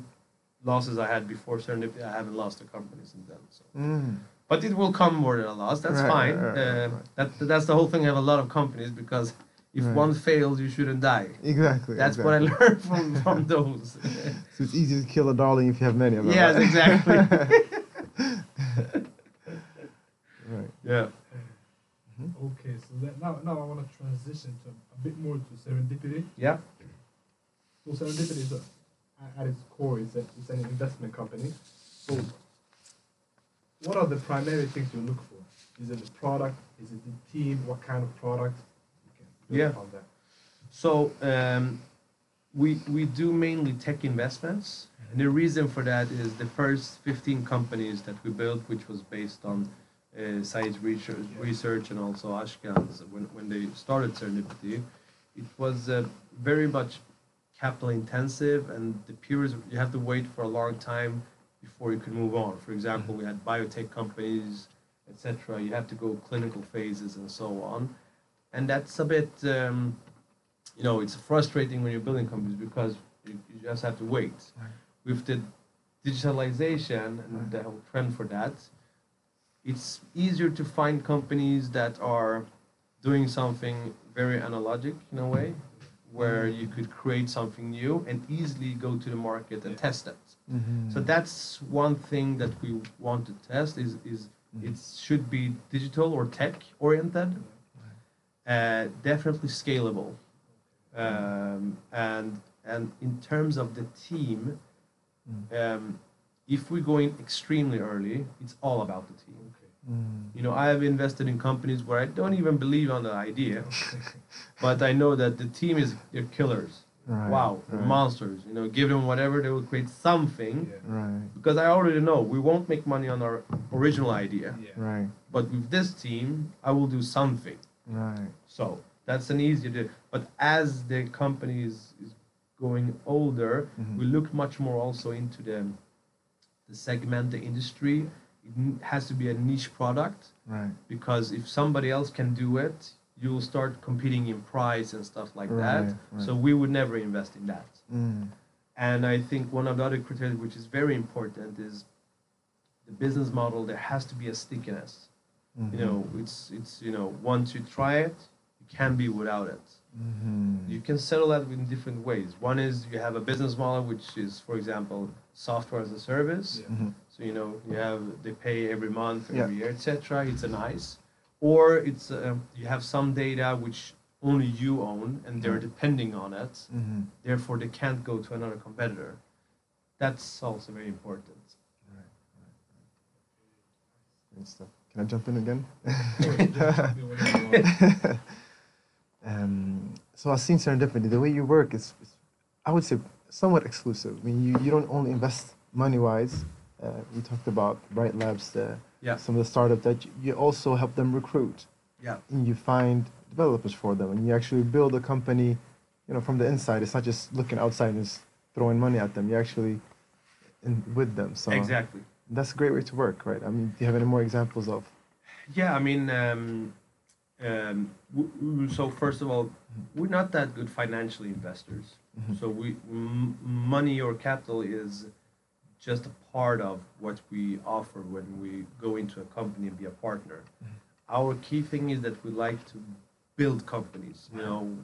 losses 0.64 0.98
I 0.98 1.08
had 1.16 1.28
before 1.28 1.58
Serendipity, 1.60 2.02
I 2.12 2.14
haven't 2.20 2.36
lost 2.44 2.62
a 2.62 2.66
company 2.66 3.04
since 3.06 3.26
then. 3.32 3.42
So, 3.58 3.64
Mm. 3.76 4.20
But 4.48 4.64
it 4.64 4.74
will 4.76 4.92
come 4.94 5.16
more 5.16 5.38
than 5.38 5.46
a 5.46 5.54
loss. 5.54 5.80
That's 5.82 5.96
Right, 6.02 6.12
fine. 6.12 6.36
right, 6.38 6.56
right, 6.56 6.58
uh, 6.58 6.90
right. 6.90 7.04
That 7.16 7.30
that's 7.48 7.66
the 7.66 7.74
whole 7.76 7.88
thing. 7.88 8.02
I 8.04 8.06
have 8.06 8.18
a 8.18 8.22
lot 8.22 8.40
of 8.40 8.48
companies 8.50 8.92
because 8.92 9.34
if 9.74 9.84
Right. 9.86 9.96
one 9.96 10.14
fails, 10.14 10.60
you 10.60 10.70
shouldn't 10.70 11.02
die. 11.02 11.30
Exactly. 11.44 11.96
That's 11.98 12.18
what 12.18 12.34
I 12.34 12.40
learned 12.40 12.82
from 12.82 13.16
from 13.24 13.46
those. 13.54 13.98
So 14.58 14.64
it's 14.64 14.76
easy 14.76 15.02
to 15.02 15.08
kill 15.08 15.30
a 15.30 15.34
darling 15.34 15.68
if 15.70 15.80
you 15.80 15.86
have 15.86 15.96
many 15.96 16.16
of 16.18 16.26
them. 16.26 16.34
Yes, 16.34 16.56
right? 16.56 16.64
exactly. 16.64 17.18
right. 20.48 20.72
yeah. 20.84 21.08
Okay, 22.42 22.76
so 22.80 23.06
that, 23.06 23.20
now, 23.22 23.38
now 23.44 23.52
I 23.60 23.66
want 23.66 23.86
to 23.92 23.98
transition 23.98 24.58
to 24.64 24.70
a 24.70 24.98
bit 25.04 25.18
more 25.18 25.36
to 25.36 25.70
serendipity. 25.70 26.24
Yeah. 26.38 26.58
So 27.84 27.92
serendipity 27.92 28.38
is 28.38 28.52
a, 28.54 28.62
at 29.38 29.48
its 29.48 29.60
core 29.78 30.00
is 30.00 30.16
a, 30.16 30.20
it's 30.40 30.50
an 30.50 30.60
investment 30.62 31.14
company. 31.14 31.52
So 32.08 32.18
what 33.86 33.98
are 33.98 34.06
the 34.06 34.18
primary 34.18 34.66
things 34.66 34.90
you 34.94 35.02
look 35.02 35.18
for? 35.30 35.84
Is 35.84 35.90
it 35.90 36.04
the 36.04 36.12
product? 36.12 36.58
Is 36.84 36.92
it 36.92 37.00
the 37.06 37.32
team? 37.32 37.66
What 37.66 37.82
kind 37.82 38.04
of 38.04 38.16
product? 38.18 38.58
Yeah. 39.50 39.72
So 40.72 41.12
um, 41.22 41.82
we 42.54 42.82
we 42.90 43.06
do 43.06 43.32
mainly 43.32 43.74
tech 43.74 44.04
investments, 44.04 44.88
and 45.12 45.20
the 45.20 45.30
reason 45.30 45.68
for 45.68 45.84
that 45.84 46.10
is 46.12 46.34
the 46.36 46.46
first 46.46 47.00
15 47.00 47.46
companies 47.46 48.02
that 48.04 48.16
we 48.24 48.32
built, 48.32 48.62
which 48.68 48.88
was 48.88 49.02
based 49.02 49.46
on 49.46 49.70
uh, 50.18 50.44
Saeed's 50.44 50.80
research, 50.80 51.26
research 51.38 51.92
and 51.92 52.00
also 52.00 52.30
Ashkan's 52.30 53.04
when 53.12 53.26
when 53.34 53.50
they 53.50 53.68
started 53.76 54.16
Serendipity, 54.16 54.82
it 55.36 55.46
was 55.58 55.90
uh, 55.90 56.06
very 56.42 56.68
much 56.68 57.00
capital 57.60 57.90
intensive, 57.90 58.70
and 58.70 59.00
the 59.08 59.14
periods 59.14 59.54
you 59.70 59.78
have 59.78 59.92
to 59.92 60.00
wait 60.00 60.26
for 60.28 60.44
a 60.44 60.48
long 60.48 60.76
time 60.80 61.22
before 61.66 61.92
you 61.94 62.00
could 62.00 62.14
move 62.14 62.36
on. 62.36 62.58
For 62.60 62.72
example, 62.72 63.16
we 63.16 63.26
had 63.26 63.44
biotech 63.44 63.90
companies, 63.92 64.68
etc. 65.10 65.62
You 65.62 65.74
have 65.74 65.88
to 65.88 65.96
go 65.96 66.10
clinical 66.30 66.62
phases 66.62 67.18
and 67.18 67.30
so 67.30 67.48
on, 67.62 67.94
and 68.54 68.70
that's 68.70 69.00
a 69.00 69.06
bit. 69.06 69.32
Um, 69.44 69.98
you 70.78 70.84
know, 70.84 71.00
it's 71.00 71.16
frustrating 71.16 71.84
when 71.84 71.92
you're 71.92 72.08
building 72.10 72.28
companies 72.28 72.58
because 72.58 72.96
you, 73.26 73.40
you 73.50 73.62
just 73.62 73.84
have 73.84 73.98
to 73.98 74.06
wait. 74.06 74.40
Right. 74.60 74.70
With 75.06 75.26
the 75.26 75.40
digitalization 76.06 77.24
and 77.26 77.52
the 77.52 77.64
whole 77.64 77.82
trend 77.92 78.16
for 78.16 78.26
that, 78.26 78.54
it's 79.64 80.02
easier 80.14 80.50
to 80.50 80.64
find 80.64 81.04
companies 81.04 81.70
that 81.72 82.00
are 82.02 82.46
doing 83.02 83.28
something 83.28 83.94
very 84.14 84.40
analogic 84.40 84.96
in 85.12 85.20
a 85.20 85.28
way, 85.28 85.54
where 86.12 86.48
you 86.48 86.68
could 86.68 86.90
create 86.90 87.30
something 87.30 87.70
new 87.72 88.06
and 88.08 88.26
easily 88.30 88.74
go 88.74 88.98
to 88.98 89.10
the 89.10 89.16
market 89.16 89.66
and 89.66 89.78
test 89.78 90.08
it. 90.08 90.18
Mhm. 90.52 90.92
So 90.94 91.00
that's 91.02 91.62
one 91.62 91.96
thing 91.96 92.38
that 92.38 92.52
we 92.62 92.82
want 93.00 93.26
to 93.28 93.34
test 93.48 93.78
is 93.78 93.98
is 94.06 94.30
Mhm. 94.56 94.64
it 94.70 94.78
should 95.06 95.30
be 95.30 95.56
digital 95.70 96.14
or 96.14 96.26
tech 96.26 96.64
oriented, 96.80 97.32
uh, 98.48 98.88
definitely 99.04 99.50
scalable, 99.50 100.16
um, 100.96 101.78
and 101.92 102.40
and 102.66 102.92
in 103.02 103.20
terms 103.22 103.58
of 103.58 103.76
the 103.76 103.84
team, 104.08 104.60
Mm. 105.30 105.52
um, 105.62 106.00
if 106.48 106.70
we 106.72 106.82
go 106.82 106.98
in 106.98 107.16
extremely 107.20 107.80
early, 107.80 108.26
it's 108.42 108.56
all 108.62 108.82
about 108.82 109.08
the 109.08 109.14
team. 109.26 109.55
Okay. 109.88 109.94
Mm. 109.96 110.36
You 110.36 110.42
know, 110.42 110.54
I 110.54 110.68
have 110.68 110.84
invested 110.84 111.28
in 111.28 111.38
companies 111.40 111.84
where 111.84 112.00
I 112.00 112.06
don't 112.06 112.34
even 112.34 112.58
believe 112.58 112.90
on 112.92 113.04
the 113.04 113.12
idea, 113.12 113.64
but 114.62 114.82
I 114.82 114.92
know 114.94 115.16
that 115.16 115.38
the 115.38 115.46
team 115.46 115.78
is 115.78 115.96
they're 116.12 116.24
killers. 116.24 116.82
Right, 117.08 117.30
Wow, 117.30 117.62
right, 117.70 117.86
monsters. 117.86 118.42
You 118.48 118.54
know, 118.56 118.68
give 118.68 118.90
them 118.90 119.06
whatever, 119.06 119.40
they 119.40 119.50
will 119.50 119.62
create 119.62 119.90
something 119.90 120.58
Yeah. 120.72 120.78
Right. 121.00 121.22
because 121.36 121.56
I 121.58 121.68
already 121.68 122.00
know 122.00 122.20
we 122.22 122.40
won't 122.40 122.68
make 122.68 122.88
money 122.88 123.08
on 123.10 123.22
our 123.22 123.44
original 123.72 124.10
idea, 124.10 124.56
Yeah. 124.60 124.72
Right. 124.76 125.08
but 125.32 125.44
with 125.52 125.70
this 125.70 125.94
team, 125.94 126.52
I 126.64 126.72
will 126.72 126.88
do 126.88 127.04
something. 127.04 127.58
Right. 127.86 128.32
So 128.48 128.80
that's 129.06 129.30
an 129.30 129.40
easier 129.40 129.72
to. 129.78 129.90
But 130.10 130.24
as 130.40 130.84
the 130.86 131.04
company 131.10 131.64
is, 131.64 131.94
is 132.04 132.12
going 132.60 133.00
older, 133.06 133.70
Mhm. 133.80 133.98
we 134.00 134.06
look 134.06 134.34
much 134.34 134.60
more 134.60 134.78
also 134.86 135.12
into 135.12 135.44
the 135.44 135.60
the 136.70 136.76
segment, 136.76 137.30
the 137.30 137.38
industry. 137.40 138.10
It 138.46 138.82
has 138.84 139.08
to 139.08 139.14
be 139.14 139.30
a 139.30 139.34
niche 139.34 139.74
product 139.74 140.28
Right. 140.48 140.72
because 140.88 141.32
if 141.32 141.48
somebody 141.48 141.90
else 141.90 142.10
can 142.12 142.34
do 142.34 142.58
it, 142.58 142.92
you 143.22 143.32
will 143.32 143.42
start 143.42 143.82
competing 143.82 144.28
in 144.28 144.42
price 144.42 144.94
and 144.94 145.04
stuff 145.06 145.30
like 145.36 145.50
that. 145.50 145.86
Right, 145.86 145.96
right. 146.12 146.22
So 146.22 146.36
we 146.36 146.54
would 146.54 146.70
never 146.70 146.98
invest 146.98 147.36
in 147.36 147.46
that. 147.48 147.66
Mm. 147.92 148.28
And 148.78 149.06
I 149.06 149.22
think 149.22 149.52
one 149.54 149.68
of 149.68 149.78
the 149.78 149.84
other 149.84 149.98
criteria 150.00 150.36
which 150.36 150.56
is 150.56 150.66
very 150.66 150.96
important 150.96 151.58
is 151.60 151.86
the 152.86 152.92
business 152.92 153.32
model. 153.34 153.66
There 153.66 153.78
has 153.78 154.06
to 154.06 154.16
be 154.16 154.28
a 154.28 154.36
stickiness. 154.36 155.08
Mhm. 155.60 155.72
You 155.74 155.80
know, 155.86 156.08
it's 156.22 156.52
it's 156.52 156.82
you 156.82 156.92
know 156.92 157.08
once 157.24 157.56
you 157.56 157.62
try 157.62 157.94
it, 158.08 158.16
you 158.60 158.68
can't 158.78 158.98
be 158.98 159.08
without 159.08 159.48
it. 159.48 159.66
Mhm. 159.98 160.68
You 160.70 160.82
can 160.82 160.98
settle 161.00 161.30
that 161.30 161.44
in 161.44 161.66
different 161.74 162.06
ways. 162.06 162.36
One 162.42 162.60
is 162.60 162.86
you 162.92 163.00
have 163.00 163.16
a 163.16 163.22
business 163.22 163.58
model 163.58 163.84
which 163.86 164.18
is, 164.18 164.42
for 164.42 164.56
example, 164.58 165.10
software 165.34 165.82
as 165.82 165.92
a 165.94 166.00
service. 166.00 166.50
Yeah. 166.62 166.76
Mhm. 166.76 166.94
So 167.16 167.24
you 167.24 167.34
know 167.34 167.62
you 167.70 167.76
have 167.78 168.02
they 168.24 168.32
pay 168.34 168.72
every 168.72 168.90
month, 168.90 169.30
every 169.30 169.56
Yeah. 169.56 169.60
year, 169.66 169.70
etc. 169.70 170.26
It's 170.28 170.44
a 170.44 170.50
nice, 170.50 171.00
or 171.40 171.78
it's 171.78 172.12
uh, 172.12 172.36
you 172.58 172.68
have 172.68 172.84
some 172.84 173.14
data 173.14 173.56
which 173.56 173.94
only 174.22 174.48
you 174.48 174.82
own 174.82 175.22
and 175.26 175.42
they're 175.42 175.54
Right. 175.54 175.62
depending 175.62 176.14
on 176.16 176.34
it. 176.34 176.68
Mhm. 176.74 177.06
Therefore, 177.24 177.58
they 177.58 177.70
can't 177.70 178.04
go 178.04 178.18
to 178.18 178.34
another 178.34 178.58
competitor. 178.58 179.16
That's 179.98 180.44
also 180.44 180.72
very 180.74 180.88
important. 180.88 181.38
Right. 181.96 182.04
Great 184.34 184.48
stuff. 184.48 184.68
Can 184.92 185.02
I 185.02 185.06
jump 185.06 185.28
in 185.30 185.38
again? 185.38 185.66
Of 185.86 186.26
course, 186.26 186.38
just 186.38 186.54
jump 186.78 186.98
in 186.98 187.10
whenever 187.10 187.38
you 187.40 187.48
want. 188.04 188.20
Um, 189.26 189.94
so 190.14 190.32
I've 190.32 190.40
seen 190.42 190.58
serendipity. 190.58 191.10
The 191.10 191.20
way 191.20 191.30
you 191.32 191.46
work 191.46 191.74
is, 191.74 191.94
is 192.02 192.10
I 192.66 192.72
would 192.72 192.84
say, 192.84 193.00
somewhat 193.30 193.66
exclusive. 193.66 194.20
I 194.22 194.26
mean, 194.26 194.44
you, 194.44 194.60
you 194.64 194.70
don't 194.70 194.88
only 194.90 195.12
invest 195.12 195.56
money 195.74 195.98
wise. 195.98 196.46
Uh, 196.82 196.92
we 197.16 197.22
talked 197.22 197.48
about 197.48 197.78
Bright 197.92 198.16
Labs, 198.16 198.56
Yeah. 199.02 199.16
some 199.18 199.36
of 199.36 199.40
the 199.44 199.50
startup 199.50 199.82
that 199.84 200.06
you, 200.06 200.12
you 200.22 200.34
also 200.34 200.76
help 200.76 200.96
them 200.96 201.14
recruit. 201.14 201.66
Yeah. 202.04 202.18
And 202.30 202.48
you 202.48 202.56
find 202.56 203.06
developers 203.30 203.74
for 203.74 203.96
them, 203.96 204.12
and 204.12 204.28
you 204.28 204.36
actually 204.36 204.64
build 204.64 204.94
a 204.96 205.00
company, 205.00 205.58
you 206.08 206.14
know, 206.14 206.22
from 206.22 206.38
the 206.38 206.46
inside. 206.46 206.84
It's 206.84 206.94
not 206.94 207.04
just 207.04 207.34
looking 207.34 207.58
outside 207.60 207.90
and 207.96 208.04
just 208.04 208.22
throwing 208.54 208.80
money 208.80 209.00
at 209.00 209.14
them. 209.14 209.30
You're 209.30 209.40
actually 209.40 209.80
in, 210.64 210.84
with 210.94 211.16
them. 211.16 211.34
So 211.36 211.52
Exactly. 211.52 212.02
that's 212.30 212.52
a 212.54 212.56
great 212.56 212.74
way 212.74 212.82
to 212.82 212.96
work, 212.96 213.26
right? 213.26 213.42
I 213.44 213.50
mean, 213.50 213.68
do 213.70 213.76
you 213.80 213.86
have 213.86 213.96
any 213.96 214.06
more 214.06 214.22
examples 214.22 214.68
of? 214.68 214.84
Yeah, 215.54 215.74
I 215.76 215.80
mean, 215.80 216.10
um, 216.10 216.74
um, 217.42 217.92
so 218.72 218.90
first 218.90 219.22
of 219.22 219.30
all, 219.30 219.50
we're 219.96 220.08
not 220.20 220.32
that 220.34 220.54
good 220.56 220.70
financially 220.70 221.30
investors. 221.30 221.96
Mhm. 222.20 222.40
So 222.40 222.50
we 222.50 222.76
m- 222.90 223.38
money 223.44 224.00
or 224.02 224.14
capital 224.14 224.62
is 224.62 225.08
just 225.86 226.08
a 226.08 226.12
part 226.34 226.62
of 226.62 226.80
what 227.00 227.22
we 227.32 227.60
offer 227.66 228.02
when 228.02 228.26
we 228.42 228.66
go 228.82 228.96
into 228.96 229.22
a 229.22 229.26
company 229.26 229.68
and 229.68 229.78
be 229.78 229.86
a 229.86 229.96
partner. 230.08 230.42
Our 231.10 231.36
key 231.36 231.62
thing 231.62 231.92
is 231.92 232.02
that 232.02 232.16
we 232.26 232.32
like 232.32 232.66
to 232.72 232.84
build 233.36 233.66
companies. 233.68 234.30
You 234.34 234.40
know, 234.40 234.78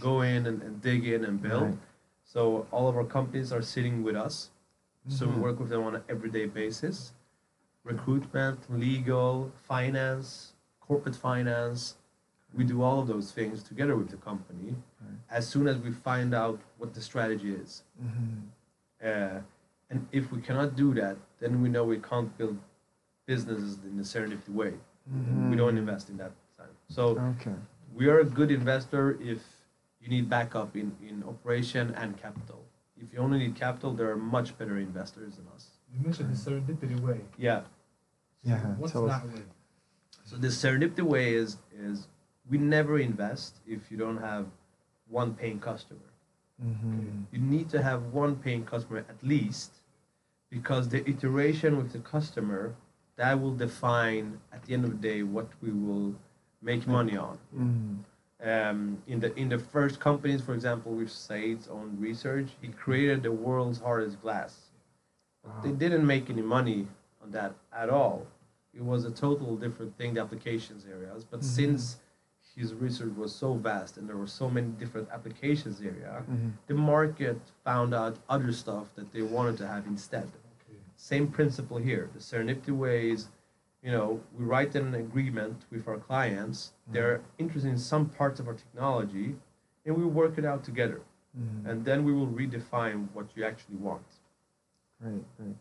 go 0.00 0.22
in 0.22 0.46
and, 0.46 0.62
and 0.62 0.80
dig 0.80 1.06
in 1.06 1.24
and 1.26 1.40
build. 1.42 1.62
Right. 1.62 1.78
So 2.24 2.66
all 2.70 2.88
of 2.88 2.96
our 2.96 3.04
companies 3.04 3.52
are 3.52 3.60
sitting 3.60 4.02
with 4.02 4.16
us. 4.16 4.50
So 5.08 5.26
we 5.26 5.34
Mhm. 5.34 5.40
work 5.46 5.56
with 5.60 5.68
them 5.68 5.82
on 5.88 5.94
an 5.96 6.04
everyday 6.08 6.46
basis. 6.46 7.12
Recruitment, 7.84 8.58
legal, 8.70 9.50
finance, 9.72 10.54
corporate 10.80 11.16
finance. 11.16 11.96
We 12.58 12.64
do 12.64 12.82
all 12.82 12.98
of 13.02 13.06
those 13.12 13.28
things 13.38 13.62
together 13.62 13.94
with 14.00 14.08
the 14.14 14.16
company. 14.30 14.70
Right. 15.02 15.18
As 15.38 15.46
soon 15.52 15.68
as 15.68 15.76
we 15.86 15.92
find 15.92 16.34
out 16.34 16.58
what 16.78 16.94
the 16.94 17.02
strategy 17.10 17.52
is, 17.54 17.72
Mhm. 18.02 18.40
uh, 19.10 19.40
and 19.90 20.06
if 20.12 20.30
we 20.32 20.40
cannot 20.40 20.76
do 20.76 20.94
that, 20.94 21.16
then 21.40 21.62
we 21.62 21.68
know 21.68 21.84
we 21.84 21.98
can't 21.98 22.36
build 22.38 22.58
businesses 23.26 23.78
in 23.84 23.96
the 23.96 24.02
serendipity 24.02 24.50
way. 24.54 24.74
We 25.50 25.56
don't 25.56 25.74
Mhm. 25.74 25.78
invest 25.78 26.10
in 26.10 26.16
that 26.18 26.32
time. 26.58 26.74
So 26.88 27.18
Okay. 27.36 27.54
we 27.94 28.08
are 28.08 28.20
a 28.20 28.24
good 28.24 28.50
investor 28.50 29.16
if 29.20 29.42
you 30.00 30.08
need 30.08 30.28
backup 30.28 30.76
in, 30.76 30.96
in 31.02 31.22
operation 31.24 31.94
and 31.94 32.16
capital. 32.16 32.64
If 32.96 33.12
you 33.12 33.18
only 33.20 33.38
need 33.38 33.54
capital, 33.54 33.94
there 33.94 34.10
are 34.10 34.16
much 34.16 34.56
better 34.58 34.76
investors 34.78 35.36
than 35.36 35.46
us. 35.54 35.70
You 35.92 36.00
mentioned 36.00 36.30
the 36.34 36.36
serendipity 36.36 36.98
way. 37.00 37.20
Yeah. 37.38 37.62
Yeah. 38.42 38.60
What's 38.76 38.92
tell 38.92 39.08
us. 39.10 39.22
that 39.22 39.32
way? 39.32 39.42
So 40.24 40.36
the 40.36 40.48
serendipity 40.48 41.02
way 41.02 41.34
is 41.34 41.56
is 41.72 42.08
we 42.50 42.58
never 42.58 42.98
invest 42.98 43.60
if 43.66 43.90
you 43.90 43.96
don't 43.96 44.18
have 44.18 44.46
one 45.06 45.34
paying 45.34 45.60
customer. 45.60 46.00
Mhm. 46.62 47.24
You 47.30 47.40
need 47.40 47.68
to 47.70 47.82
have 47.82 48.12
one 48.12 48.36
paying 48.36 48.64
customer 48.64 48.98
at 49.08 49.22
least, 49.22 49.77
because 50.50 50.88
the 50.88 51.08
iteration 51.08 51.76
with 51.76 51.92
the 51.92 51.98
customer 52.00 52.74
that 53.16 53.40
will 53.40 53.54
define 53.54 54.40
at 54.52 54.62
the 54.64 54.74
end 54.74 54.84
of 54.84 54.90
the 54.90 54.96
day 55.08 55.22
what 55.22 55.48
we 55.60 55.70
will 55.70 56.14
make 56.62 56.86
money 56.86 57.16
on. 57.16 57.38
Mhm. 57.54 58.04
Um, 58.40 59.02
in 59.08 59.18
the 59.18 59.34
in 59.36 59.48
the 59.48 59.58
first 59.58 59.98
companies, 59.98 60.40
for 60.40 60.54
example, 60.54 60.92
with 60.92 61.10
Saeed's 61.10 61.66
own 61.68 61.96
research, 61.98 62.48
he 62.60 62.68
created 62.68 63.22
the 63.24 63.32
world's 63.32 63.80
hardest 63.80 64.20
glass. 64.22 64.70
But 65.42 65.62
They 65.62 65.72
didn't 65.72 66.06
make 66.06 66.30
any 66.30 66.42
money 66.42 66.86
on 67.22 67.30
that 67.32 67.54
at 67.72 67.90
all. 67.90 68.26
It 68.72 68.84
was 68.84 69.04
a 69.04 69.10
total 69.10 69.56
different 69.56 69.96
thing, 69.96 70.14
the 70.14 70.20
applications 70.20 70.86
areas. 70.86 71.24
But 71.24 71.40
Mhm. 71.40 71.44
since 71.44 71.98
his 72.58 72.74
research 72.74 73.14
was 73.16 73.32
so 73.34 73.54
vast 73.54 73.96
and 73.96 74.08
there 74.08 74.16
were 74.16 74.26
so 74.26 74.50
many 74.50 74.68
different 74.82 75.08
applications 75.16 75.80
area, 75.80 76.22
Mhm. 76.28 76.52
the 76.66 76.74
market 76.74 77.38
found 77.64 77.94
out 77.94 78.14
other 78.28 78.52
stuff 78.52 78.86
that 78.96 79.12
they 79.12 79.22
wanted 79.22 79.56
to 79.58 79.66
have 79.66 79.86
instead. 79.86 80.26
Okay. 80.60 80.78
Same 80.96 81.26
principle 81.28 81.78
here. 81.78 82.04
The 82.16 82.18
serendipity 82.30 82.76
way 82.84 83.10
is, 83.10 83.28
you 83.82 83.92
know, 83.92 84.20
we 84.36 84.44
write 84.44 84.74
an 84.74 84.94
agreement 84.94 85.56
with 85.70 85.86
our 85.86 85.98
clients. 85.98 86.72
They're 86.94 87.20
interested 87.38 87.70
in 87.70 87.78
some 87.78 88.04
parts 88.20 88.40
of 88.40 88.48
our 88.48 88.54
technology, 88.64 89.36
and 89.84 89.96
we 89.96 90.04
work 90.04 90.36
it 90.40 90.44
out 90.44 90.64
together. 90.64 91.00
Mhm. 91.38 91.66
And 91.68 91.84
then 91.84 91.98
we 92.04 92.12
will 92.12 92.26
redefine 92.42 92.98
what 93.14 93.26
you 93.36 93.44
actually 93.44 93.76
want. 93.76 94.06
Great, 95.00 95.24
great. 95.36 95.56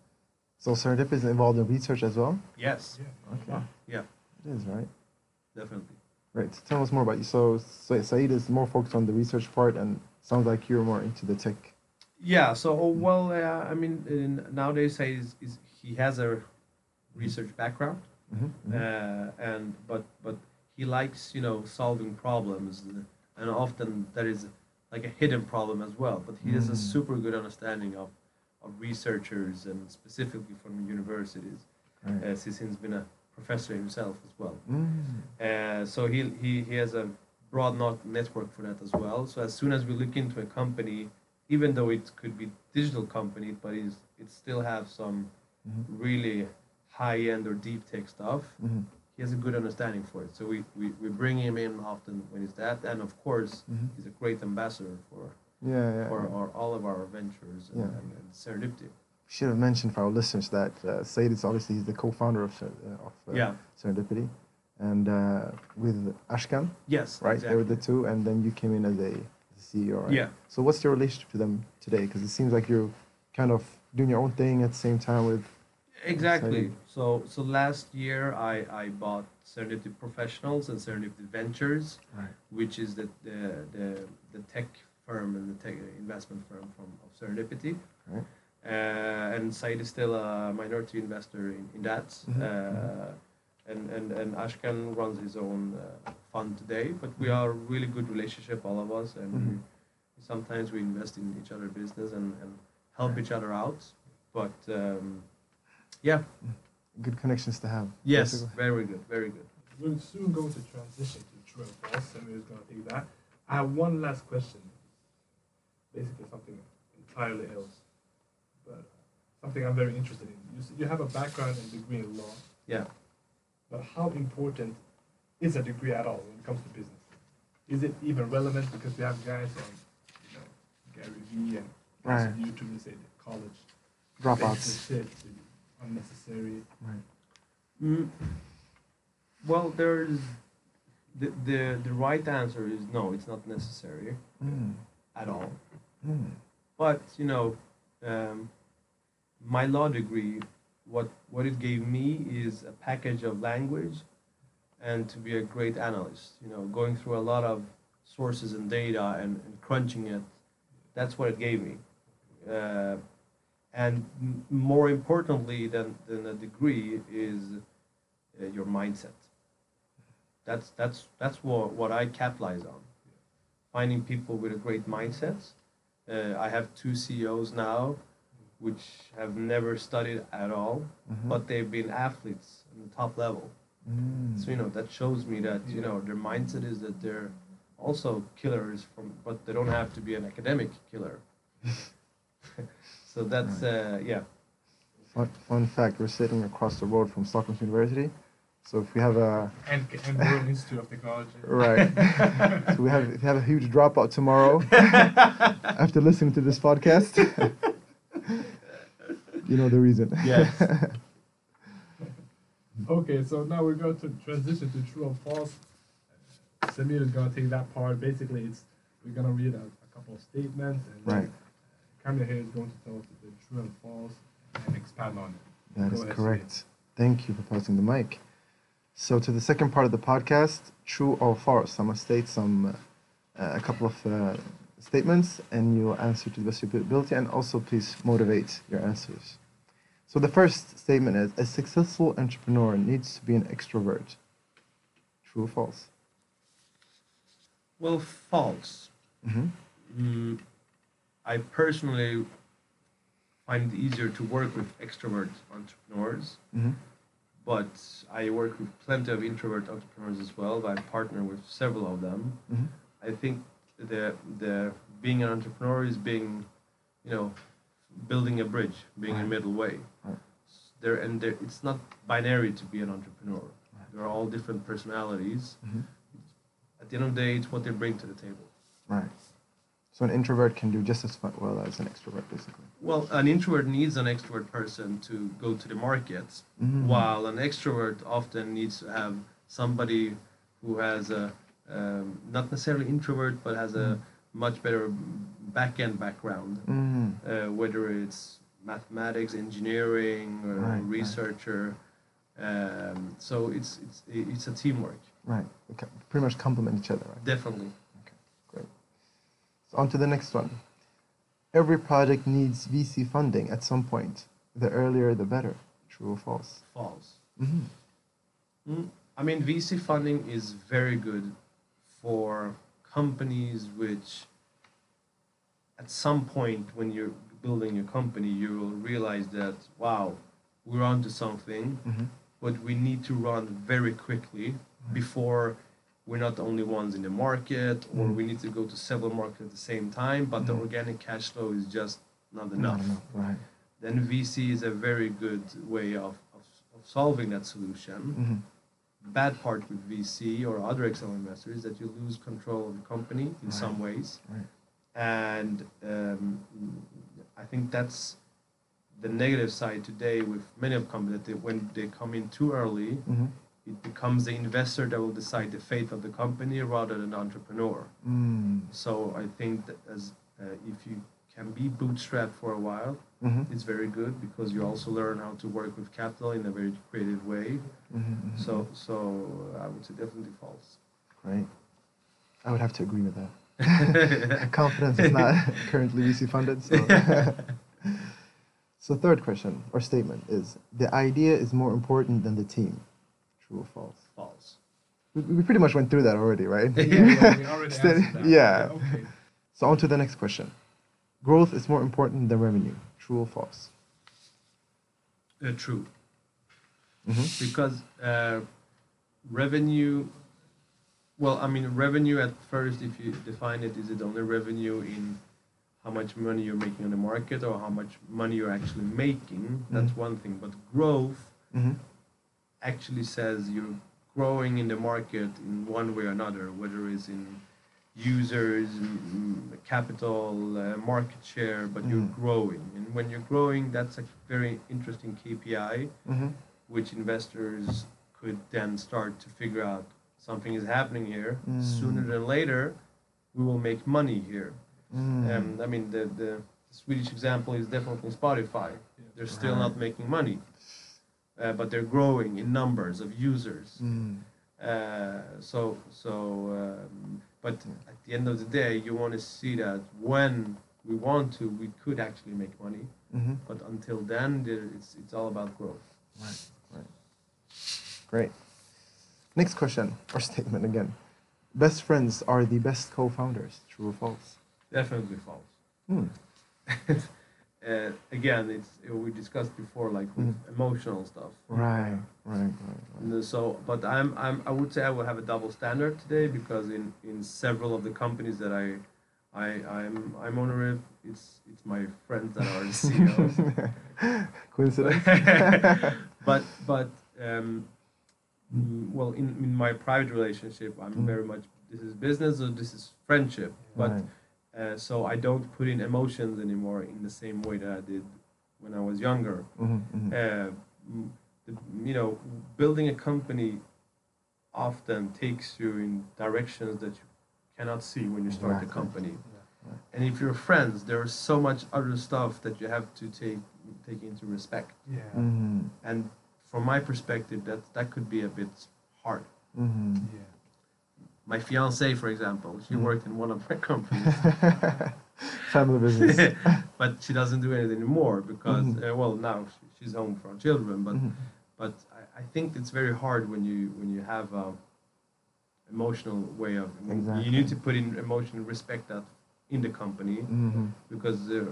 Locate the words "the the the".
82.96-84.08, 83.26-84.40, 141.20-141.94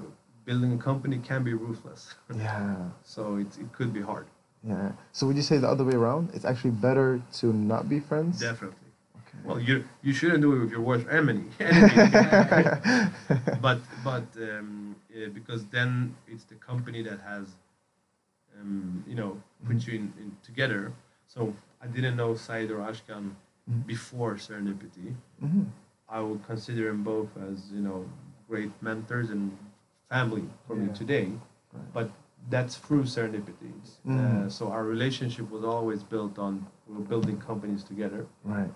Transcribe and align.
building 0.45 0.71
a 0.73 0.77
company 0.89 1.17
can 1.29 1.43
be 1.43 1.53
ruthless 1.53 2.01
Yeah. 2.45 2.75
so 3.03 3.21
it, 3.43 3.47
it 3.63 3.69
could 3.77 3.91
be 3.93 4.01
hard 4.01 4.27
Yeah. 4.63 4.91
So 5.11 5.27
would 5.27 5.35
you 5.41 5.43
say 5.51 5.57
the 5.59 5.69
other 5.73 5.83
way 5.89 5.93
around? 6.03 6.23
It's 6.35 6.45
actually 6.51 6.75
better 6.87 7.09
to 7.39 7.45
not 7.53 7.83
be 7.93 7.99
friends? 7.99 8.39
definitely. 8.39 8.84
Well 9.45 9.59
you 9.59 9.83
you 10.01 10.13
shouldn't 10.13 10.41
do 10.41 10.53
it 10.55 10.59
with 10.63 10.71
your 10.71 10.81
worst 10.81 11.07
enemy 11.09 11.45
but 13.61 13.79
but 14.03 14.25
um, 14.49 14.95
uh, 15.15 15.29
because 15.33 15.65
then 15.67 16.15
it's 16.27 16.43
the 16.45 16.55
company 16.55 17.01
that 17.03 17.19
has 17.31 17.45
um, 18.59 19.03
you 19.07 19.15
know 19.15 19.41
put 19.67 19.85
you 19.87 19.93
in, 19.99 20.13
in 20.21 20.31
together 20.43 20.91
so 21.27 21.53
i 21.81 21.87
didn't 21.87 22.15
know 22.15 22.35
Saeed 22.35 22.71
or 22.71 22.79
ashkan 22.91 23.31
Mhm. 23.69 23.85
before 23.87 24.33
serendipity 24.45 25.07
Mhm. 25.41 25.65
i 26.07 26.19
would 26.25 26.41
consider 26.45 26.83
them 26.89 27.01
both 27.03 27.29
as 27.49 27.57
you 27.75 27.81
know 27.87 27.99
great 28.49 28.71
mentors 28.81 29.29
and 29.31 29.43
family 30.09 30.47
for 30.67 30.75
me 30.75 30.87
today 30.93 31.27
Right. 31.73 31.93
but 31.97 32.07
that's 32.53 32.75
through 32.83 33.05
serendipity 33.15 33.73
uh, 34.05 34.09
Mhm. 34.09 34.51
so 34.57 34.63
our 34.75 34.83
relationship 34.95 35.45
was 35.55 35.63
always 35.75 36.01
built 36.13 36.37
on 36.37 36.53
we 36.87 36.91
were 36.97 37.07
building 37.13 37.37
companies 37.49 37.83
together 37.91 38.21
Right. 38.43 38.71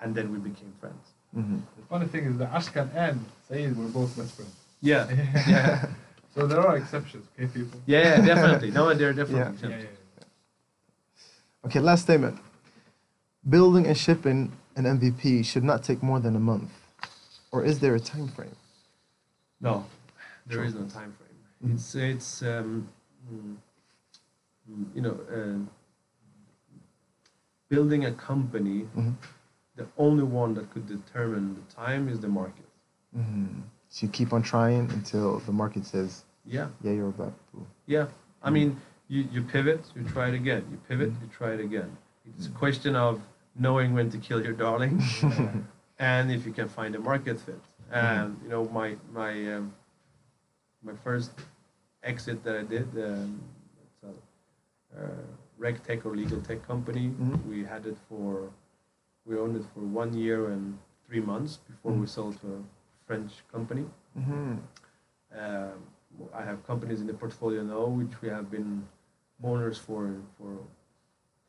And 0.00 0.14
then 0.14 0.26
we 0.32 0.38
became 0.38 0.72
friends 0.80 1.06
Mhm. 1.36 1.60
The 1.76 1.84
funny 1.92 2.06
thing 2.12 2.24
is 2.30 2.36
that 2.38 2.50
Ashkan 2.58 2.88
and 2.94 3.18
Saeed 3.48 3.76
were 3.76 3.86
both 3.98 4.16
best 4.16 4.32
friends. 4.36 4.54
yeah 4.80 5.04
yeah 5.54 5.86
So 6.34 6.46
there 6.46 6.60
are 6.66 6.76
exceptions, 6.76 7.24
okay, 7.34 7.46
people? 7.56 7.78
yeah, 7.86 8.02
yeah 8.02 8.16
definitely 8.32 8.70
no 8.78 8.82
there 8.94 9.10
are 9.10 9.18
definitely 9.20 9.40
Yeah. 9.40 9.50
Yeah, 9.50 9.54
exceptions. 9.54 9.84
yeah, 9.84 9.98
yeah. 10.18 11.66
Okay, 11.66 11.80
last 11.80 12.02
statement. 12.08 12.36
Building 13.54 13.84
and 13.90 13.96
shipping 14.06 14.40
an 14.76 14.84
MVP 14.98 15.44
should 15.50 15.64
not 15.64 15.82
take 15.88 16.00
more 16.02 16.20
than 16.20 16.34
a 16.36 16.40
month. 16.52 16.70
Or 17.52 17.64
is 17.70 17.78
there 17.82 17.94
a 17.94 18.00
time 18.00 18.28
frame? 18.36 18.56
No, 19.60 19.84
there 20.46 20.58
Sure. 20.58 20.64
is 20.68 20.74
no 20.74 20.84
time 20.98 21.12
frame. 21.18 21.38
Mhm. 21.62 21.74
It's 21.74 21.94
it's 21.94 22.42
um, 22.42 22.88
mm, 23.32 23.56
mm, 24.70 24.84
you 24.96 25.02
know 25.06 25.16
uh, 25.36 25.58
building 27.68 28.04
a 28.06 28.12
company. 28.12 28.78
Mhm. 28.96 29.14
The 29.80 29.86
only 29.96 30.24
one 30.24 30.52
that 30.54 30.68
could 30.72 30.86
determine 30.86 31.54
the 31.54 31.66
time 31.74 32.10
is 32.12 32.20
the 32.20 32.28
market. 32.28 32.68
Mhm. 33.16 33.62
So 33.88 34.04
you 34.04 34.12
keep 34.12 34.30
on 34.36 34.42
trying 34.42 34.90
until 34.98 35.38
the 35.48 35.52
market 35.52 35.86
says, 35.86 36.24
Yeah, 36.44 36.68
yeah, 36.82 36.92
you're 36.92 37.08
about 37.08 37.32
to. 37.52 37.66
yeah. 37.86 38.06
I 38.42 38.50
mean, 38.50 38.76
you, 39.08 39.20
you 39.34 39.40
pivot, 39.42 39.82
you 39.96 40.02
try 40.14 40.26
it 40.28 40.34
again. 40.34 40.62
You 40.70 40.78
pivot, 40.88 41.10
Mhm. 41.12 41.22
you 41.22 41.28
try 41.38 41.50
it 41.56 41.60
again. 41.68 41.90
It's 42.28 42.46
a 42.46 42.54
question 42.64 42.94
of 42.94 43.14
knowing 43.66 43.94
when 43.96 44.10
to 44.10 44.18
kill 44.18 44.40
your 44.46 44.52
darling, 44.64 44.94
and 46.10 46.30
if 46.30 46.40
you 46.46 46.52
can 46.52 46.68
find 46.68 46.94
a 46.94 47.02
market 47.10 47.40
fit. 47.46 47.62
And 47.90 48.38
you 48.42 48.48
know, 48.52 48.62
my 48.80 48.88
my 49.20 49.32
um, 49.54 49.72
my 50.88 50.94
first 51.06 51.32
exit 52.02 52.38
that 52.44 52.54
I 52.62 52.64
did, 52.74 52.88
um, 53.08 53.40
it's 53.84 54.00
a 54.10 54.12
uh, 55.00 55.22
reg 55.58 55.76
tech 55.86 56.04
or 56.06 56.12
legal 56.22 56.40
tech 56.48 56.60
company. 56.72 57.06
We 57.48 57.64
had 57.64 57.86
it 57.86 57.98
for, 58.08 58.50
we 59.26 59.36
owned 59.38 59.56
it 59.56 59.64
for 59.74 59.80
one 59.80 60.12
year 60.14 60.50
and 60.50 60.78
three 61.06 61.20
months 61.20 61.58
before 61.68 61.92
we 61.92 62.06
Mhm. 62.06 62.08
sold 62.08 62.40
to 62.40 62.54
a 62.56 62.62
French 63.06 63.44
company. 63.52 63.86
Mhm. 64.16 64.60
Um, 65.32 65.78
I 66.34 66.42
have 66.42 66.64
companies 66.66 67.00
in 67.00 67.06
the 67.06 67.14
portfolio 67.14 67.62
now 67.62 67.86
which 67.86 68.20
we 68.20 68.28
have 68.28 68.50
been 68.50 68.88
owners 69.42 69.78
for 69.78 70.20
for 70.36 70.58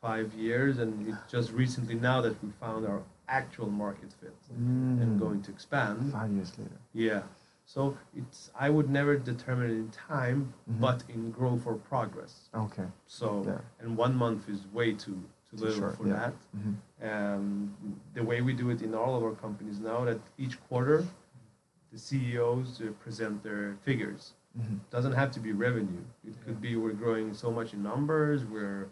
five 0.01 0.33
years, 0.33 0.79
and 0.79 1.07
it's 1.07 1.31
just 1.31 1.51
recently 1.51 1.93
now 1.95 2.21
that 2.21 2.41
we 2.43 2.49
found 2.59 2.85
our 2.87 3.03
actual 3.27 3.69
market 3.69 4.11
fit 4.13 4.35
and 4.49 4.99
Mm. 4.99 5.19
going 5.19 5.41
to 5.43 5.51
expand. 5.51 6.11
Five 6.11 6.31
years 6.31 6.57
later. 6.57 6.77
Yeah. 6.93 7.23
So 7.65 7.97
it's 8.15 8.51
I 8.55 8.69
would 8.69 8.89
never 8.89 9.15
determine 9.17 9.69
it 9.71 9.75
in 9.85 9.89
time, 9.91 10.53
Mhm. 10.67 10.79
but 10.81 11.03
in 11.09 11.31
growth 11.31 11.65
or 11.67 11.75
progress. 11.75 12.49
Okay. 12.53 12.87
So 13.05 13.43
Yeah. 13.45 13.61
and 13.79 13.95
one 13.97 14.15
month 14.15 14.49
is 14.49 14.67
way 14.73 14.93
too 14.93 15.23
too 15.51 15.57
Too 15.57 15.63
little 15.65 15.79
short, 15.81 15.97
for 15.97 16.07
yeah. 16.07 16.13
that. 16.13 16.33
Mhm. 16.57 16.75
Um, 17.11 17.75
the 18.13 18.23
way 18.23 18.41
we 18.41 18.53
do 18.53 18.69
it 18.69 18.81
in 18.81 18.93
all 18.95 19.15
of 19.17 19.23
our 19.23 19.35
companies 19.35 19.79
now, 19.79 20.05
that 20.05 20.19
each 20.37 20.55
quarter, 20.67 21.03
the 21.91 21.97
CEOs 21.99 22.81
uh, 22.81 22.91
present 23.03 23.43
their 23.43 23.75
figures. 23.83 24.33
Mhm. 24.57 24.79
Doesn't 24.89 25.13
have 25.13 25.31
to 25.31 25.39
be 25.39 25.51
revenue. 25.51 26.03
It 26.25 26.35
could 26.45 26.59
be 26.61 26.75
we're 26.75 26.93
growing 26.93 27.33
so 27.33 27.51
much 27.51 27.73
in 27.73 27.83
numbers, 27.83 28.45
we're 28.45 28.87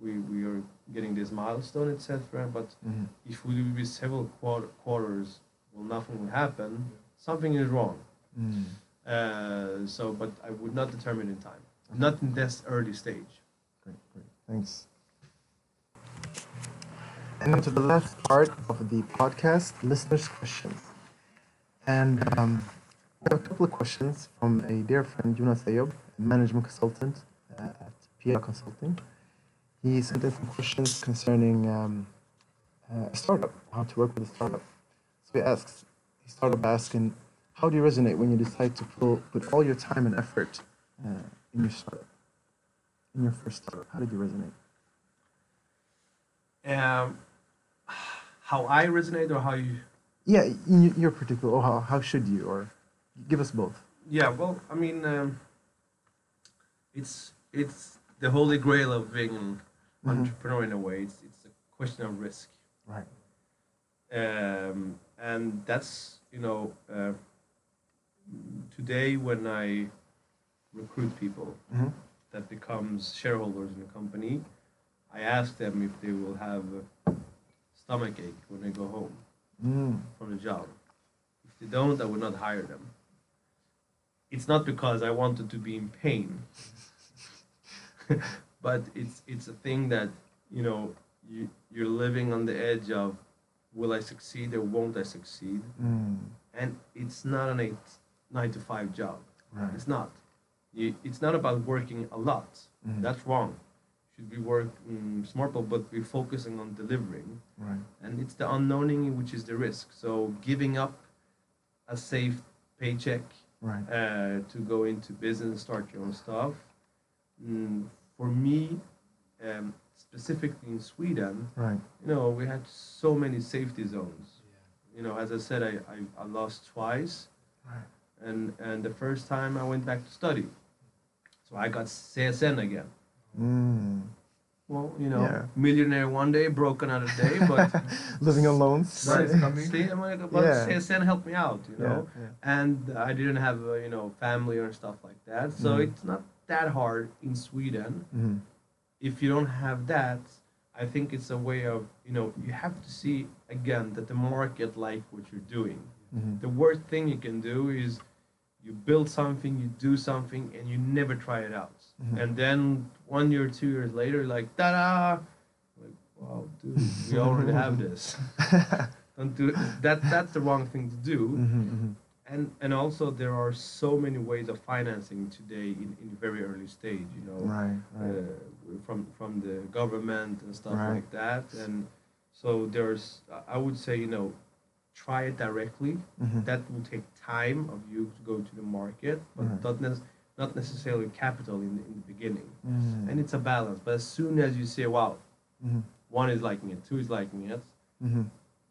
we, 0.00 0.18
we 0.18 0.44
are 0.44 0.60
getting 0.92 1.14
this 1.14 1.30
milestone, 1.30 1.88
etc. 1.94 2.46
But 2.52 2.68
Mhm. 2.86 3.06
if 3.32 3.44
we 3.46 3.54
do 3.54 3.72
this 3.74 3.90
several 4.02 4.24
quarter, 4.40 4.66
quarters, 4.84 5.40
well, 5.72 5.84
nothing 5.84 6.18
will 6.20 6.32
happen. 6.42 6.90
Something 7.16 7.54
is 7.54 7.68
wrong. 7.68 7.96
Mm. 8.38 8.64
Uh, 9.06 9.86
so, 9.86 10.12
but 10.12 10.32
I 10.42 10.50
would 10.50 10.74
not 10.74 10.90
determine 10.90 11.28
in 11.28 11.36
time. 11.36 11.62
Not 11.96 12.20
in 12.22 12.34
this 12.34 12.62
early 12.66 12.92
stage. 12.92 13.32
Great, 13.84 13.96
great. 14.12 14.26
Thanks. 14.48 14.88
And 17.44 17.62
to 17.62 17.70
the 17.70 17.80
last 17.80 18.16
part 18.22 18.48
of 18.70 18.88
the 18.90 19.02
podcast, 19.02 19.74
listeners' 19.82 20.28
questions. 20.28 20.80
And 21.86 22.26
um, 22.38 22.64
we 23.20 23.28
have 23.30 23.44
a 23.44 23.48
couple 23.48 23.66
of 23.66 23.72
questions 23.72 24.30
from 24.38 24.60
a 24.60 24.82
dear 24.88 25.04
friend, 25.04 25.36
Jonas 25.36 25.62
Ayob, 25.64 25.92
a 26.18 26.22
management 26.22 26.64
consultant 26.64 27.22
at 27.58 27.92
PR 28.22 28.38
Consulting. 28.38 28.98
He 29.82 30.00
sent 30.00 30.24
in 30.24 30.30
some 30.30 30.46
questions 30.46 31.04
concerning 31.04 31.68
um, 31.68 32.06
uh, 32.90 33.10
a 33.12 33.16
startup, 33.16 33.52
how 33.72 33.84
to 33.84 33.98
work 34.00 34.14
with 34.14 34.30
a 34.30 34.34
startup. 34.34 34.62
So 35.24 35.38
he 35.38 35.40
asks, 35.40 35.84
he 36.24 36.30
started 36.30 36.62
by 36.62 36.72
asking, 36.72 37.14
how 37.52 37.68
do 37.68 37.76
you 37.76 37.82
resonate 37.82 38.16
when 38.16 38.30
you 38.30 38.38
decide 38.38 38.74
to 38.76 38.84
pull, 38.84 39.22
put 39.32 39.52
all 39.52 39.62
your 39.62 39.74
time 39.74 40.06
and 40.06 40.18
effort 40.18 40.60
uh, 41.04 41.22
in 41.54 41.64
your 41.64 41.70
startup? 41.70 42.06
in 43.14 43.22
your 43.22 43.32
first 43.32 43.62
startup? 43.62 43.86
How 43.92 44.00
did 44.00 44.10
you 44.10 44.18
resonate? 44.18 44.52
Um, 46.66 47.18
how 48.44 48.66
I 48.66 48.86
resonate 48.86 49.30
or 49.30 49.40
how 49.40 49.54
you 49.54 49.76
Yeah, 50.26 50.44
in 50.66 50.94
your 50.96 51.10
particular, 51.10 51.52
or 51.54 51.62
how, 51.62 51.80
how 51.80 52.00
should 52.00 52.26
you, 52.28 52.46
or 52.46 52.68
give 53.28 53.40
us 53.40 53.50
both. 53.50 53.76
Yeah, 54.08 54.28
well, 54.30 54.60
I 54.70 54.74
mean, 54.74 55.04
um, 55.04 55.40
it's 56.94 57.32
it's 57.52 57.98
the 58.20 58.30
holy 58.30 58.58
grail 58.58 58.92
of 58.92 59.12
being 59.12 59.36
an 59.36 59.60
Mhm. 60.04 60.18
entrepreneur 60.18 60.64
in 60.64 60.72
a 60.72 60.78
way. 60.78 61.02
It's 61.02 61.22
it's 61.28 61.44
a 61.46 61.50
question 61.76 62.06
of 62.06 62.18
risk, 62.20 62.48
Right. 62.86 63.08
um, 64.12 64.98
and 65.18 65.62
that's 65.66 66.20
you 66.32 66.40
know 66.40 66.72
uh, 66.92 67.12
today 68.76 69.16
when 69.16 69.46
I 69.46 69.88
recruit 70.72 71.12
people 71.20 71.54
Mhm. 71.72 71.92
that 72.32 72.48
becomes 72.48 73.14
shareholders 73.14 73.70
in 73.74 73.80
the 73.80 73.92
company, 73.92 74.44
I 75.12 75.20
ask 75.20 75.56
them 75.56 75.82
if 75.82 75.92
they 76.00 76.12
will 76.12 76.34
have 76.34 76.64
a 76.74 77.03
stomach 77.84 78.18
ache 78.18 78.34
when 78.48 78.60
they 78.62 78.70
go 78.70 78.86
home 78.88 79.16
Mm. 79.64 80.00
from 80.18 80.30
the 80.30 80.36
job. 80.42 80.66
If 81.46 81.52
they 81.60 81.66
don't, 81.66 82.00
I 82.00 82.04
would 82.04 82.20
not 82.20 82.34
hire 82.34 82.62
them. 82.62 82.90
It's 84.30 84.48
not 84.48 84.64
because 84.66 85.02
I 85.02 85.10
wanted 85.10 85.48
to 85.50 85.58
be 85.58 85.76
in 85.76 85.90
pain, 85.90 86.42
but 88.62 88.82
it's 88.94 89.22
it's 89.26 89.48
a 89.48 89.52
thing 89.52 89.88
that 89.90 90.08
you 90.50 90.62
know 90.62 90.94
you 91.28 91.48
you're 91.70 91.88
living 92.04 92.32
on 92.32 92.44
the 92.46 92.56
edge 92.72 92.90
of 92.90 93.16
will 93.72 93.92
I 93.92 94.00
succeed 94.00 94.54
or 94.54 94.60
won't 94.62 94.96
I 94.96 95.02
succeed, 95.04 95.62
Mm. 95.80 96.18
and 96.54 96.76
it's 96.94 97.24
not 97.24 97.48
an 97.50 97.60
eight 97.60 97.86
nine 98.30 98.50
to 98.52 98.60
five 98.60 98.92
job. 98.92 99.18
Right. 99.52 99.72
It's 99.74 99.86
not. 99.86 100.10
You, 100.72 100.96
it's 101.04 101.22
not 101.22 101.34
about 101.36 101.64
working 101.64 102.08
a 102.10 102.18
lot. 102.18 102.58
Mhm. 102.86 103.02
That's 103.02 103.24
wrong. 103.26 103.54
Should 104.16 104.30
be 104.30 104.38
working 104.38 105.24
smarter, 105.26 105.60
but 105.60 105.90
be 105.90 106.00
focusing 106.00 106.60
on 106.60 106.74
delivering 106.74 107.40
Right. 107.58 107.80
and 108.02 108.20
it's 108.20 108.34
the 108.34 108.48
unknowing 108.48 109.16
which 109.18 109.34
is 109.34 109.42
the 109.44 109.56
risk. 109.56 109.92
So 109.92 110.28
giving 110.40 110.78
up 110.78 110.96
a 111.88 111.96
safe 111.96 112.40
paycheck 112.78 113.22
Right. 113.60 113.82
uh, 113.90 114.40
to 114.48 114.58
go 114.58 114.84
into 114.84 115.12
business, 115.12 115.62
start 115.62 115.92
your 115.92 116.02
own 116.02 116.12
stuff. 116.12 116.54
Mm, 117.42 117.88
for 118.16 118.28
me, 118.28 118.80
um, 119.42 119.74
specifically 119.96 120.68
in 120.68 120.78
Sweden, 120.78 121.50
Right. 121.56 121.80
you 122.00 122.14
know, 122.14 122.30
we 122.30 122.46
had 122.46 122.64
so 122.68 123.14
many 123.16 123.40
safety 123.40 123.84
zones. 123.84 124.42
You 124.94 125.02
know, 125.02 125.16
as 125.16 125.32
I 125.32 125.38
said, 125.38 125.62
I, 125.64 125.72
I, 125.92 125.98
I 126.18 126.24
lost 126.24 126.66
twice, 126.66 127.28
Right. 127.66 127.88
and 128.20 128.54
and 128.60 128.84
the 128.84 128.94
first 128.94 129.26
time 129.26 129.56
I 129.58 129.64
went 129.64 129.84
back 129.84 130.04
to 130.04 130.10
study, 130.10 130.48
so 131.42 131.56
I 131.56 131.68
got 131.68 131.86
CSN 131.88 132.58
again. 132.60 132.88
Mm. 133.40 134.02
Well, 134.68 134.92
you 134.98 135.10
know, 135.10 135.20
Yeah. 135.22 135.42
millionaire 135.56 136.08
one 136.08 136.32
day, 136.32 136.46
broke 136.48 136.82
another 136.82 137.06
day, 137.22 137.38
but 137.46 137.70
Living 138.20 138.46
on 138.46 138.58
loans. 138.58 139.04
But, 139.06 139.28
Right. 139.28 139.40
coming. 139.40 139.66
see, 139.66 139.82
I'm 139.90 140.00
like, 140.00 140.18
but 140.30 140.44
Yeah. 140.44 140.66
CSN 140.66 141.02
helped 141.04 141.26
me 141.26 141.34
out, 141.34 141.60
you 141.70 141.76
know. 141.76 142.08
Yeah. 142.18 142.28
And 142.42 142.78
I 142.96 143.12
didn't 143.12 143.36
have, 143.36 143.58
uh, 143.66 143.74
you 143.74 143.90
know, 143.90 144.12
family 144.20 144.56
or 144.58 144.72
stuff 144.72 144.96
like 145.04 145.22
that. 145.26 145.52
So 145.52 145.76
Mhm. 145.76 145.82
it's 145.88 146.02
not 146.04 146.22
that 146.46 146.68
hard 146.68 147.10
in 147.22 147.34
Sweden. 147.34 148.04
Mm. 148.16 148.40
If 149.00 149.22
you 149.22 149.28
don't 149.28 149.50
have 149.64 149.86
that, 149.88 150.20
I 150.74 150.86
think 150.86 151.12
it's 151.12 151.30
a 151.30 151.36
way 151.38 151.66
of, 151.66 151.86
you 152.06 152.12
know, 152.16 152.32
you 152.44 152.52
have 152.52 152.80
to 152.80 152.90
see 152.90 153.28
again 153.50 153.92
that 153.94 154.06
the 154.06 154.14
market 154.14 154.76
like 154.76 155.02
what 155.12 155.24
you're 155.30 155.48
doing. 155.58 155.80
Mhm. 156.16 156.40
The 156.40 156.48
worst 156.48 156.82
thing 156.90 157.06
you 157.08 157.18
can 157.18 157.40
do 157.40 157.68
is 157.68 158.00
you 158.64 158.72
build 158.72 159.08
something, 159.10 159.58
you 159.58 159.68
do 159.78 159.96
something, 159.96 160.52
and 160.58 160.68
you 160.68 160.78
never 160.78 161.14
try 161.14 161.40
it 161.40 161.52
out. 161.52 161.78
Mhm. 162.02 162.20
And 162.22 162.36
then 162.36 162.90
one 163.06 163.30
year, 163.30 163.48
two 163.48 163.68
years 163.68 163.92
later, 163.92 164.24
like, 164.24 164.46
ta-da! 164.56 165.20
Like, 165.82 165.92
wow, 166.18 166.44
dude, 166.62 166.80
we 167.12 167.18
already 167.26 167.52
have 167.52 167.78
this. 167.78 168.16
Don't 169.16 169.34
do 169.36 169.48
it. 169.48 169.56
That. 169.82 170.02
That's 170.10 170.32
the 170.32 170.40
wrong 170.40 170.66
thing 170.66 170.90
to 170.90 170.96
do. 170.96 171.20
Mhm, 171.28 171.64
mhm. 171.70 171.94
And 172.26 172.50
and 172.62 172.72
also 172.72 173.10
there 173.10 173.34
are 173.34 173.52
so 173.52 173.90
many 173.98 174.18
ways 174.18 174.48
of 174.48 174.58
financing 174.60 175.28
today 175.30 175.68
in, 175.84 175.90
in 176.02 176.08
very 176.20 176.42
early 176.42 176.66
stage. 176.66 177.06
You 177.18 177.22
know, 177.28 177.38
Right. 177.56 177.76
Right. 177.94 178.16
uh, 178.18 178.78
from 178.86 179.06
from 179.18 179.40
the 179.46 179.56
government 179.80 180.42
and 180.42 180.52
stuff 180.56 180.74
Right. 180.74 180.94
like 180.96 181.10
that. 181.10 181.44
And 181.64 181.86
so 182.32 182.66
there's, 182.66 183.20
I 183.46 183.58
would 183.58 183.76
say, 183.76 183.94
you 184.04 184.08
know, 184.08 184.32
try 184.94 185.22
it 185.24 185.36
directly. 185.36 185.98
Mhm. 186.22 186.44
That 186.44 186.60
will 186.70 186.82
take 186.82 187.02
time 187.20 187.68
of 187.70 187.80
you 187.92 188.10
to 188.16 188.20
go 188.24 188.40
to 188.40 188.56
the 188.56 188.62
market, 188.62 189.20
but 189.36 189.44
Right. 189.46 189.64
not, 189.64 189.80
nec- 189.80 190.02
not 190.38 190.54
necessarily 190.56 191.08
capital 191.10 191.56
in 191.60 191.76
the, 191.76 191.84
in 191.84 191.94
the 191.94 192.06
beginning. 192.12 192.48
Mm. 192.66 193.08
And 193.08 193.20
it's 193.20 193.34
a 193.34 193.38
balance. 193.38 193.80
But 193.84 193.94
as 193.94 194.04
soon 194.04 194.38
as 194.38 194.56
you 194.56 194.66
say, 194.66 194.86
wow, 194.86 195.16
Mhm. 195.64 195.82
one 196.10 196.30
is 196.30 196.40
liking 196.42 196.70
it, 196.70 196.84
two 196.84 196.98
is 196.98 197.10
liking 197.10 197.50
it, 197.50 197.60
Mhm. 198.02 198.26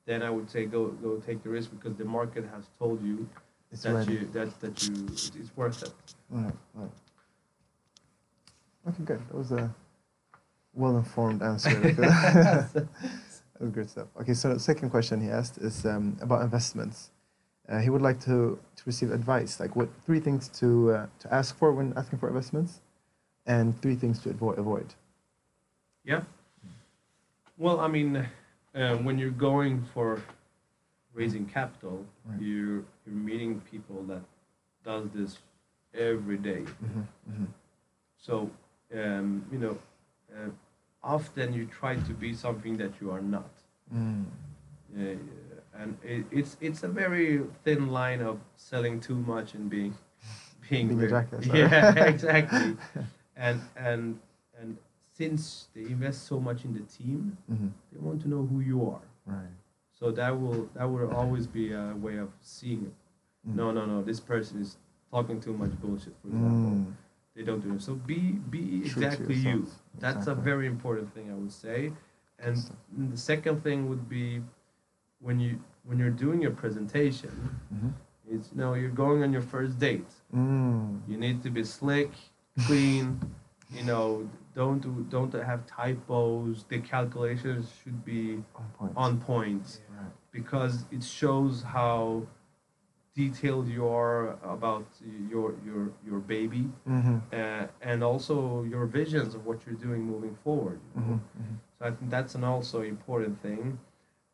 then 0.05 0.21
I 0.23 0.29
would 0.29 0.49
say 0.49 0.65
go 0.65 0.91
go 1.05 1.17
take 1.19 1.43
the 1.43 1.49
risk 1.49 1.71
because 1.71 1.95
the 1.97 2.05
market 2.05 2.45
has 2.53 2.69
told 2.79 3.01
you 3.03 3.27
It's 3.71 3.83
that 3.83 3.93
ready. 3.95 4.13
you 4.13 4.25
that 4.33 4.59
that 4.61 4.75
you 4.87 5.05
it's 5.07 5.51
worth 5.57 5.83
it. 5.83 5.93
Right, 6.29 6.53
right. 6.75 6.91
Okay, 8.87 9.03
good. 9.03 9.19
That 9.29 9.35
was 9.37 9.51
a 9.51 9.73
well-informed 10.73 11.41
answer. 11.41 11.69
that 13.63 13.67
was 13.67 13.75
good 13.75 13.89
stuff. 13.89 14.07
Okay, 14.21 14.33
so 14.33 14.53
the 14.53 14.59
second 14.59 14.89
question 14.89 15.21
he 15.21 15.29
asked 15.29 15.57
is 15.57 15.85
um, 15.85 16.17
about 16.21 16.41
investments. 16.41 17.11
Uh, 17.69 17.79
he 17.79 17.89
would 17.89 18.01
like 18.01 18.19
to, 18.19 18.59
to 18.75 18.83
receive 18.85 19.11
advice, 19.11 19.59
like 19.59 19.75
what 19.75 19.89
three 20.05 20.19
things 20.19 20.49
to 20.49 20.91
uh, 20.91 21.05
to 21.19 21.33
ask 21.33 21.57
for 21.57 21.71
when 21.71 21.93
asking 21.95 22.19
for 22.19 22.27
investments, 22.27 22.81
and 23.45 23.81
three 23.81 23.95
things 23.95 24.19
to 24.19 24.29
avoid. 24.29 24.59
avoid. 24.59 24.93
Yeah. 26.03 26.23
Well, 27.57 27.79
I 27.79 27.87
mean, 27.87 28.27
uh, 28.75 28.97
when 28.97 29.17
you're 29.17 29.29
going 29.31 29.83
for 29.93 30.21
raising 31.13 31.45
capital, 31.45 32.05
Right. 32.25 32.41
you're 32.41 32.83
you're 33.05 33.15
meeting 33.15 33.61
people 33.71 34.03
that 34.07 34.23
does 34.83 35.09
this 35.15 35.39
every 35.93 36.37
day. 36.37 36.63
Mm-hmm, 36.83 36.99
mm-hmm, 37.31 37.45
So 38.17 38.49
um, 38.93 39.45
you 39.51 39.57
know, 39.59 39.77
uh, 40.35 40.49
often 41.01 41.53
you 41.53 41.65
try 41.65 41.95
to 41.95 42.13
be 42.13 42.33
something 42.33 42.75
that 42.77 42.91
you 42.99 43.11
are 43.11 43.21
not. 43.21 43.52
Mm. 43.93 44.25
Uh, 44.95 45.15
and 45.79 45.97
it, 46.03 46.23
it's 46.31 46.55
it's 46.61 46.83
a 46.83 46.87
very 46.87 47.41
thin 47.63 47.87
line 47.91 48.21
of 48.21 48.39
selling 48.55 48.99
too 48.99 49.15
much 49.15 49.55
and 49.55 49.69
being 49.69 49.93
being, 50.69 50.87
Being 50.87 50.99
very- 50.99 51.09
jackass. 51.11 51.45
Yeah, 51.53 52.05
exactly. 52.13 52.75
and 53.35 53.59
and 53.75 54.19
and 54.59 54.77
since 55.11 55.67
they 55.75 55.81
invest 55.81 56.25
so 56.27 56.39
much 56.39 56.63
in 56.65 56.73
the 56.73 56.81
team, 56.97 57.37
Mm-hmm. 57.51 57.67
they 57.91 57.99
want 57.99 58.21
to 58.21 58.27
know 58.29 58.45
who 58.45 58.59
you 58.61 58.87
are. 58.89 59.01
Right. 59.25 59.53
So 59.99 60.11
that 60.11 60.39
will 60.39 60.69
that 60.75 60.85
will 60.85 61.09
always 61.15 61.47
be 61.47 61.71
a 61.73 61.93
way 61.95 62.17
of 62.17 62.29
seeing 62.41 62.81
it. 62.83 62.93
Mm. 63.49 63.55
No, 63.55 63.71
no, 63.71 63.85
no. 63.85 64.01
This 64.03 64.19
person 64.19 64.61
is 64.61 64.77
talking 65.11 65.39
too 65.41 65.53
much 65.53 65.71
bullshit. 65.81 66.13
For 66.21 66.27
example, 66.27 66.71
Mm. 66.71 66.93
they 67.35 67.43
don't 67.43 67.61
do 67.61 67.73
it. 67.75 67.81
So 67.81 67.95
be 67.95 68.19
be 68.55 68.81
True 68.81 69.03
exactly 69.03 69.35
you. 69.35 69.65
That's 69.99 70.27
a 70.27 70.35
very 70.35 70.67
important 70.67 71.13
thing 71.15 71.31
I 71.31 71.35
would 71.35 71.51
say. 71.51 71.91
And 72.43 72.57
the 73.11 73.17
second 73.17 73.63
thing 73.63 73.89
would 73.89 74.07
be 74.09 74.41
when 75.21 75.39
you 75.39 75.59
when 75.85 75.97
you're 75.99 76.09
doing 76.25 76.41
your 76.41 76.51
presentation, 76.51 77.31
Mm-hmm. 77.73 77.89
it's 78.33 78.49
you 78.51 78.57
know 78.61 78.73
you're 78.73 78.89
going 79.05 79.23
on 79.23 79.31
your 79.33 79.41
first 79.41 79.79
date. 79.79 80.11
Mm. 80.35 81.01
You 81.07 81.17
need 81.17 81.41
to 81.43 81.49
be 81.49 81.63
slick, 81.63 82.11
clean. 82.67 83.19
you 83.77 83.83
know, 83.83 84.29
don't 84.55 84.79
do 84.81 85.05
don't 85.09 85.33
have 85.33 85.65
typos. 85.65 86.65
The 86.69 86.79
calculations 86.79 87.71
should 87.83 88.03
be 88.05 88.43
On 88.55 88.65
point. 88.77 88.93
on 88.95 89.19
point 89.19 89.79
Right. 89.89 90.11
because 90.31 90.85
it 90.91 91.03
shows 91.03 91.63
how 91.63 92.23
detailed 93.15 93.67
you 93.67 93.87
are 93.87 94.37
about 94.55 94.87
your 95.29 95.53
your 95.65 95.91
your 96.05 96.19
baby 96.19 96.65
Mm-hmm. 96.87 97.17
uh, 97.31 97.67
and 97.81 98.03
also 98.03 98.63
your 98.63 98.85
visions 98.87 99.35
of 99.35 99.45
what 99.45 99.57
you're 99.65 99.75
doing 99.87 100.01
moving 100.03 100.35
forward. 100.43 100.79
know. 100.95 101.01
Mm-hmm. 101.01 101.55
So 101.77 101.85
I 101.85 101.91
think 101.91 102.09
that's 102.09 102.35
an 102.35 102.43
also 102.43 102.81
important 102.81 103.41
thing. 103.41 103.79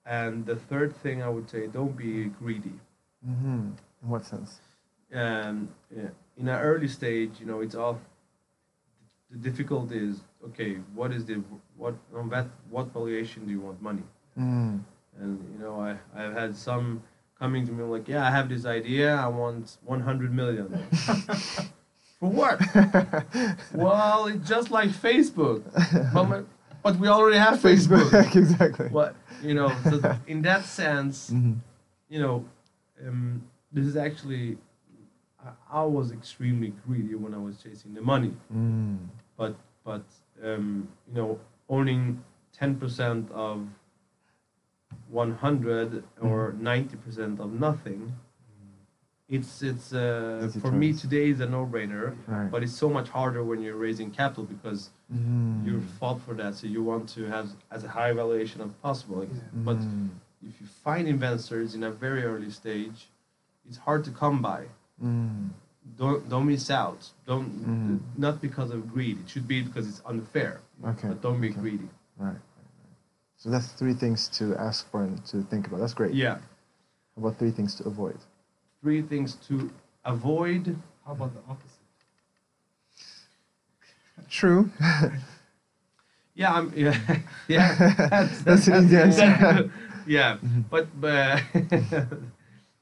And 0.06 0.46
the 0.46 0.56
third 0.56 0.96
thing 1.04 1.22
I 1.22 1.30
would 1.30 1.50
say, 1.50 1.68
don't 1.68 1.96
be 1.96 2.26
greedy. 2.42 2.78
Mm-hmm. 3.28 3.60
In 4.04 4.10
what 4.10 4.26
sense? 4.26 4.60
Um, 5.14 5.70
yeah, 5.96 6.10
in 6.38 6.48
an 6.48 6.60
early 6.60 6.88
stage, 6.88 7.32
you 7.40 7.46
know, 7.46 7.60
it's 7.62 7.76
all. 7.76 8.00
The 9.32 9.38
difficulty 9.38 9.98
is 10.10 10.22
okay. 10.48 10.78
What 10.96 11.12
is 11.12 11.26
the 11.26 11.36
what 11.78 11.96
on 12.16 12.30
that 12.30 12.48
what 12.70 12.88
valuation 12.94 13.46
do 13.46 13.52
you 13.52 13.60
want 13.62 13.80
money? 13.82 14.04
Mm. 14.38 14.80
And 15.20 15.34
you 15.54 15.60
know, 15.64 15.80
I 15.80 15.92
I've 16.16 16.34
had 16.34 16.56
some 16.56 17.04
coming 17.40 17.66
to 17.66 17.72
me 17.72 17.84
like, 17.84 18.08
yeah, 18.08 18.26
I 18.28 18.32
have 18.32 18.50
this 18.50 18.66
idea. 18.66 19.16
I 19.16 19.28
want 19.28 19.78
100 19.84 20.34
million. 20.34 20.86
For 22.20 22.30
what? 22.30 22.60
well, 23.74 24.26
it's 24.26 24.48
just 24.48 24.72
like 24.72 24.90
Facebook. 24.90 25.64
But, 26.14 26.24
my- 26.26 26.44
but 26.84 26.98
we 26.98 27.08
already 27.08 27.38
have 27.38 27.60
Facebook. 27.60 28.36
exactly. 28.36 28.88
What 28.90 29.16
you 29.44 29.54
know? 29.54 29.70
So 29.90 30.16
in 30.28 30.42
that 30.44 30.66
sense, 30.66 31.30
Mm-hmm. 31.30 31.54
you 32.10 32.20
know, 32.20 32.46
um, 33.08 33.42
this 33.72 33.86
is 33.86 33.96
actually. 33.98 34.58
I, 35.46 35.80
I 35.82 35.84
was 35.84 36.12
extremely 36.12 36.74
greedy 36.86 37.16
when 37.16 37.34
I 37.34 37.38
was 37.38 37.56
chasing 37.64 37.94
the 37.94 38.02
money, 38.02 38.34
Mm. 38.54 38.98
but 39.38 39.56
but 39.86 40.04
um, 40.44 40.88
you 41.08 41.14
know, 41.16 41.40
owning 41.70 42.22
ten 42.52 42.76
percent 42.76 43.30
of 43.32 43.66
one 45.10 45.32
hundred 45.32 46.04
or 46.22 46.54
ninety 46.60 46.96
percent 46.98 47.40
of 47.40 47.54
nothing. 47.54 48.14
It's 49.28 49.62
it's 49.62 49.94
uh, 49.94 50.42
Easy 50.46 50.60
for 50.60 50.72
me 50.72 50.92
today 50.94 51.30
is 51.30 51.40
a 51.40 51.46
no-brainer, 51.46 52.16
Right. 52.28 52.50
but 52.50 52.64
it's 52.64 52.74
so 52.74 52.90
much 52.90 53.10
harder 53.10 53.44
when 53.44 53.62
you're 53.62 53.78
raising 53.78 54.10
capital 54.12 54.44
because 54.46 54.90
Mm. 55.14 55.66
you 55.66 55.82
fought 56.00 56.22
for 56.22 56.36
that, 56.36 56.54
so 56.54 56.68
you 56.68 56.84
want 56.84 57.10
to 57.10 57.24
have 57.26 57.50
as 57.72 57.84
a 57.84 57.88
high 57.90 58.14
valuation 58.14 58.62
as 58.62 58.72
possible. 58.88 59.28
But 59.68 59.78
Mm. 59.78 60.10
if 60.48 60.62
you 60.62 60.68
find 60.68 61.08
investors 61.08 61.74
in 61.76 61.84
a 61.84 61.90
very 61.92 62.24
early 62.24 62.52
stage, 62.52 63.10
it's 63.68 63.78
hard 63.78 64.04
to 64.06 64.12
come 64.12 64.40
by. 64.42 64.62
Mm. 65.04 65.50
Don't 65.98 66.28
don't 66.30 66.46
miss 66.46 66.70
out. 66.70 67.02
Don't 67.26 67.50
Mm. 67.50 68.00
not 68.18 68.40
because 68.42 68.70
of 68.72 68.80
greed. 68.94 69.16
It 69.24 69.30
should 69.30 69.48
be 69.48 69.62
because 69.68 69.86
it's 69.92 70.02
unfair. 70.06 70.60
Okay. 70.92 71.08
But 71.10 71.22
don't 71.22 71.42
be 71.42 71.50
okay. 71.52 71.60
greedy. 71.62 71.90
Right, 72.18 72.28
right, 72.28 72.34
right. 72.34 72.42
So 73.40 73.50
that's 73.50 73.68
three 73.70 73.94
things 73.94 74.28
to 74.38 74.54
ask 74.58 74.90
for 74.92 75.04
and 75.04 75.26
to 75.28 75.42
think 75.44 75.66
about. 75.68 75.80
That's 75.80 75.94
great. 75.94 76.14
Yeah. 76.14 76.36
How 77.16 77.20
about 77.28 77.40
three 77.40 77.52
things 77.52 77.74
to 77.76 77.86
avoid? 77.86 78.18
Three 78.82 79.02
things 79.02 79.36
to 79.48 79.72
avoid. 80.04 80.76
How 81.06 81.14
about 81.14 81.34
the 81.34 81.42
opposite? 81.50 81.80
True. 84.30 84.70
Yeah, 86.36 86.54
I'm. 86.54 86.72
Yeah, 86.78 86.96
yeah. 87.50 87.76
That's 88.46 88.68
an 88.68 88.86
easy 88.86 88.96
answer. 88.98 89.20
that- 89.20 89.70
yeah, 90.08 90.38
but 90.70 90.88
but 91.02 91.44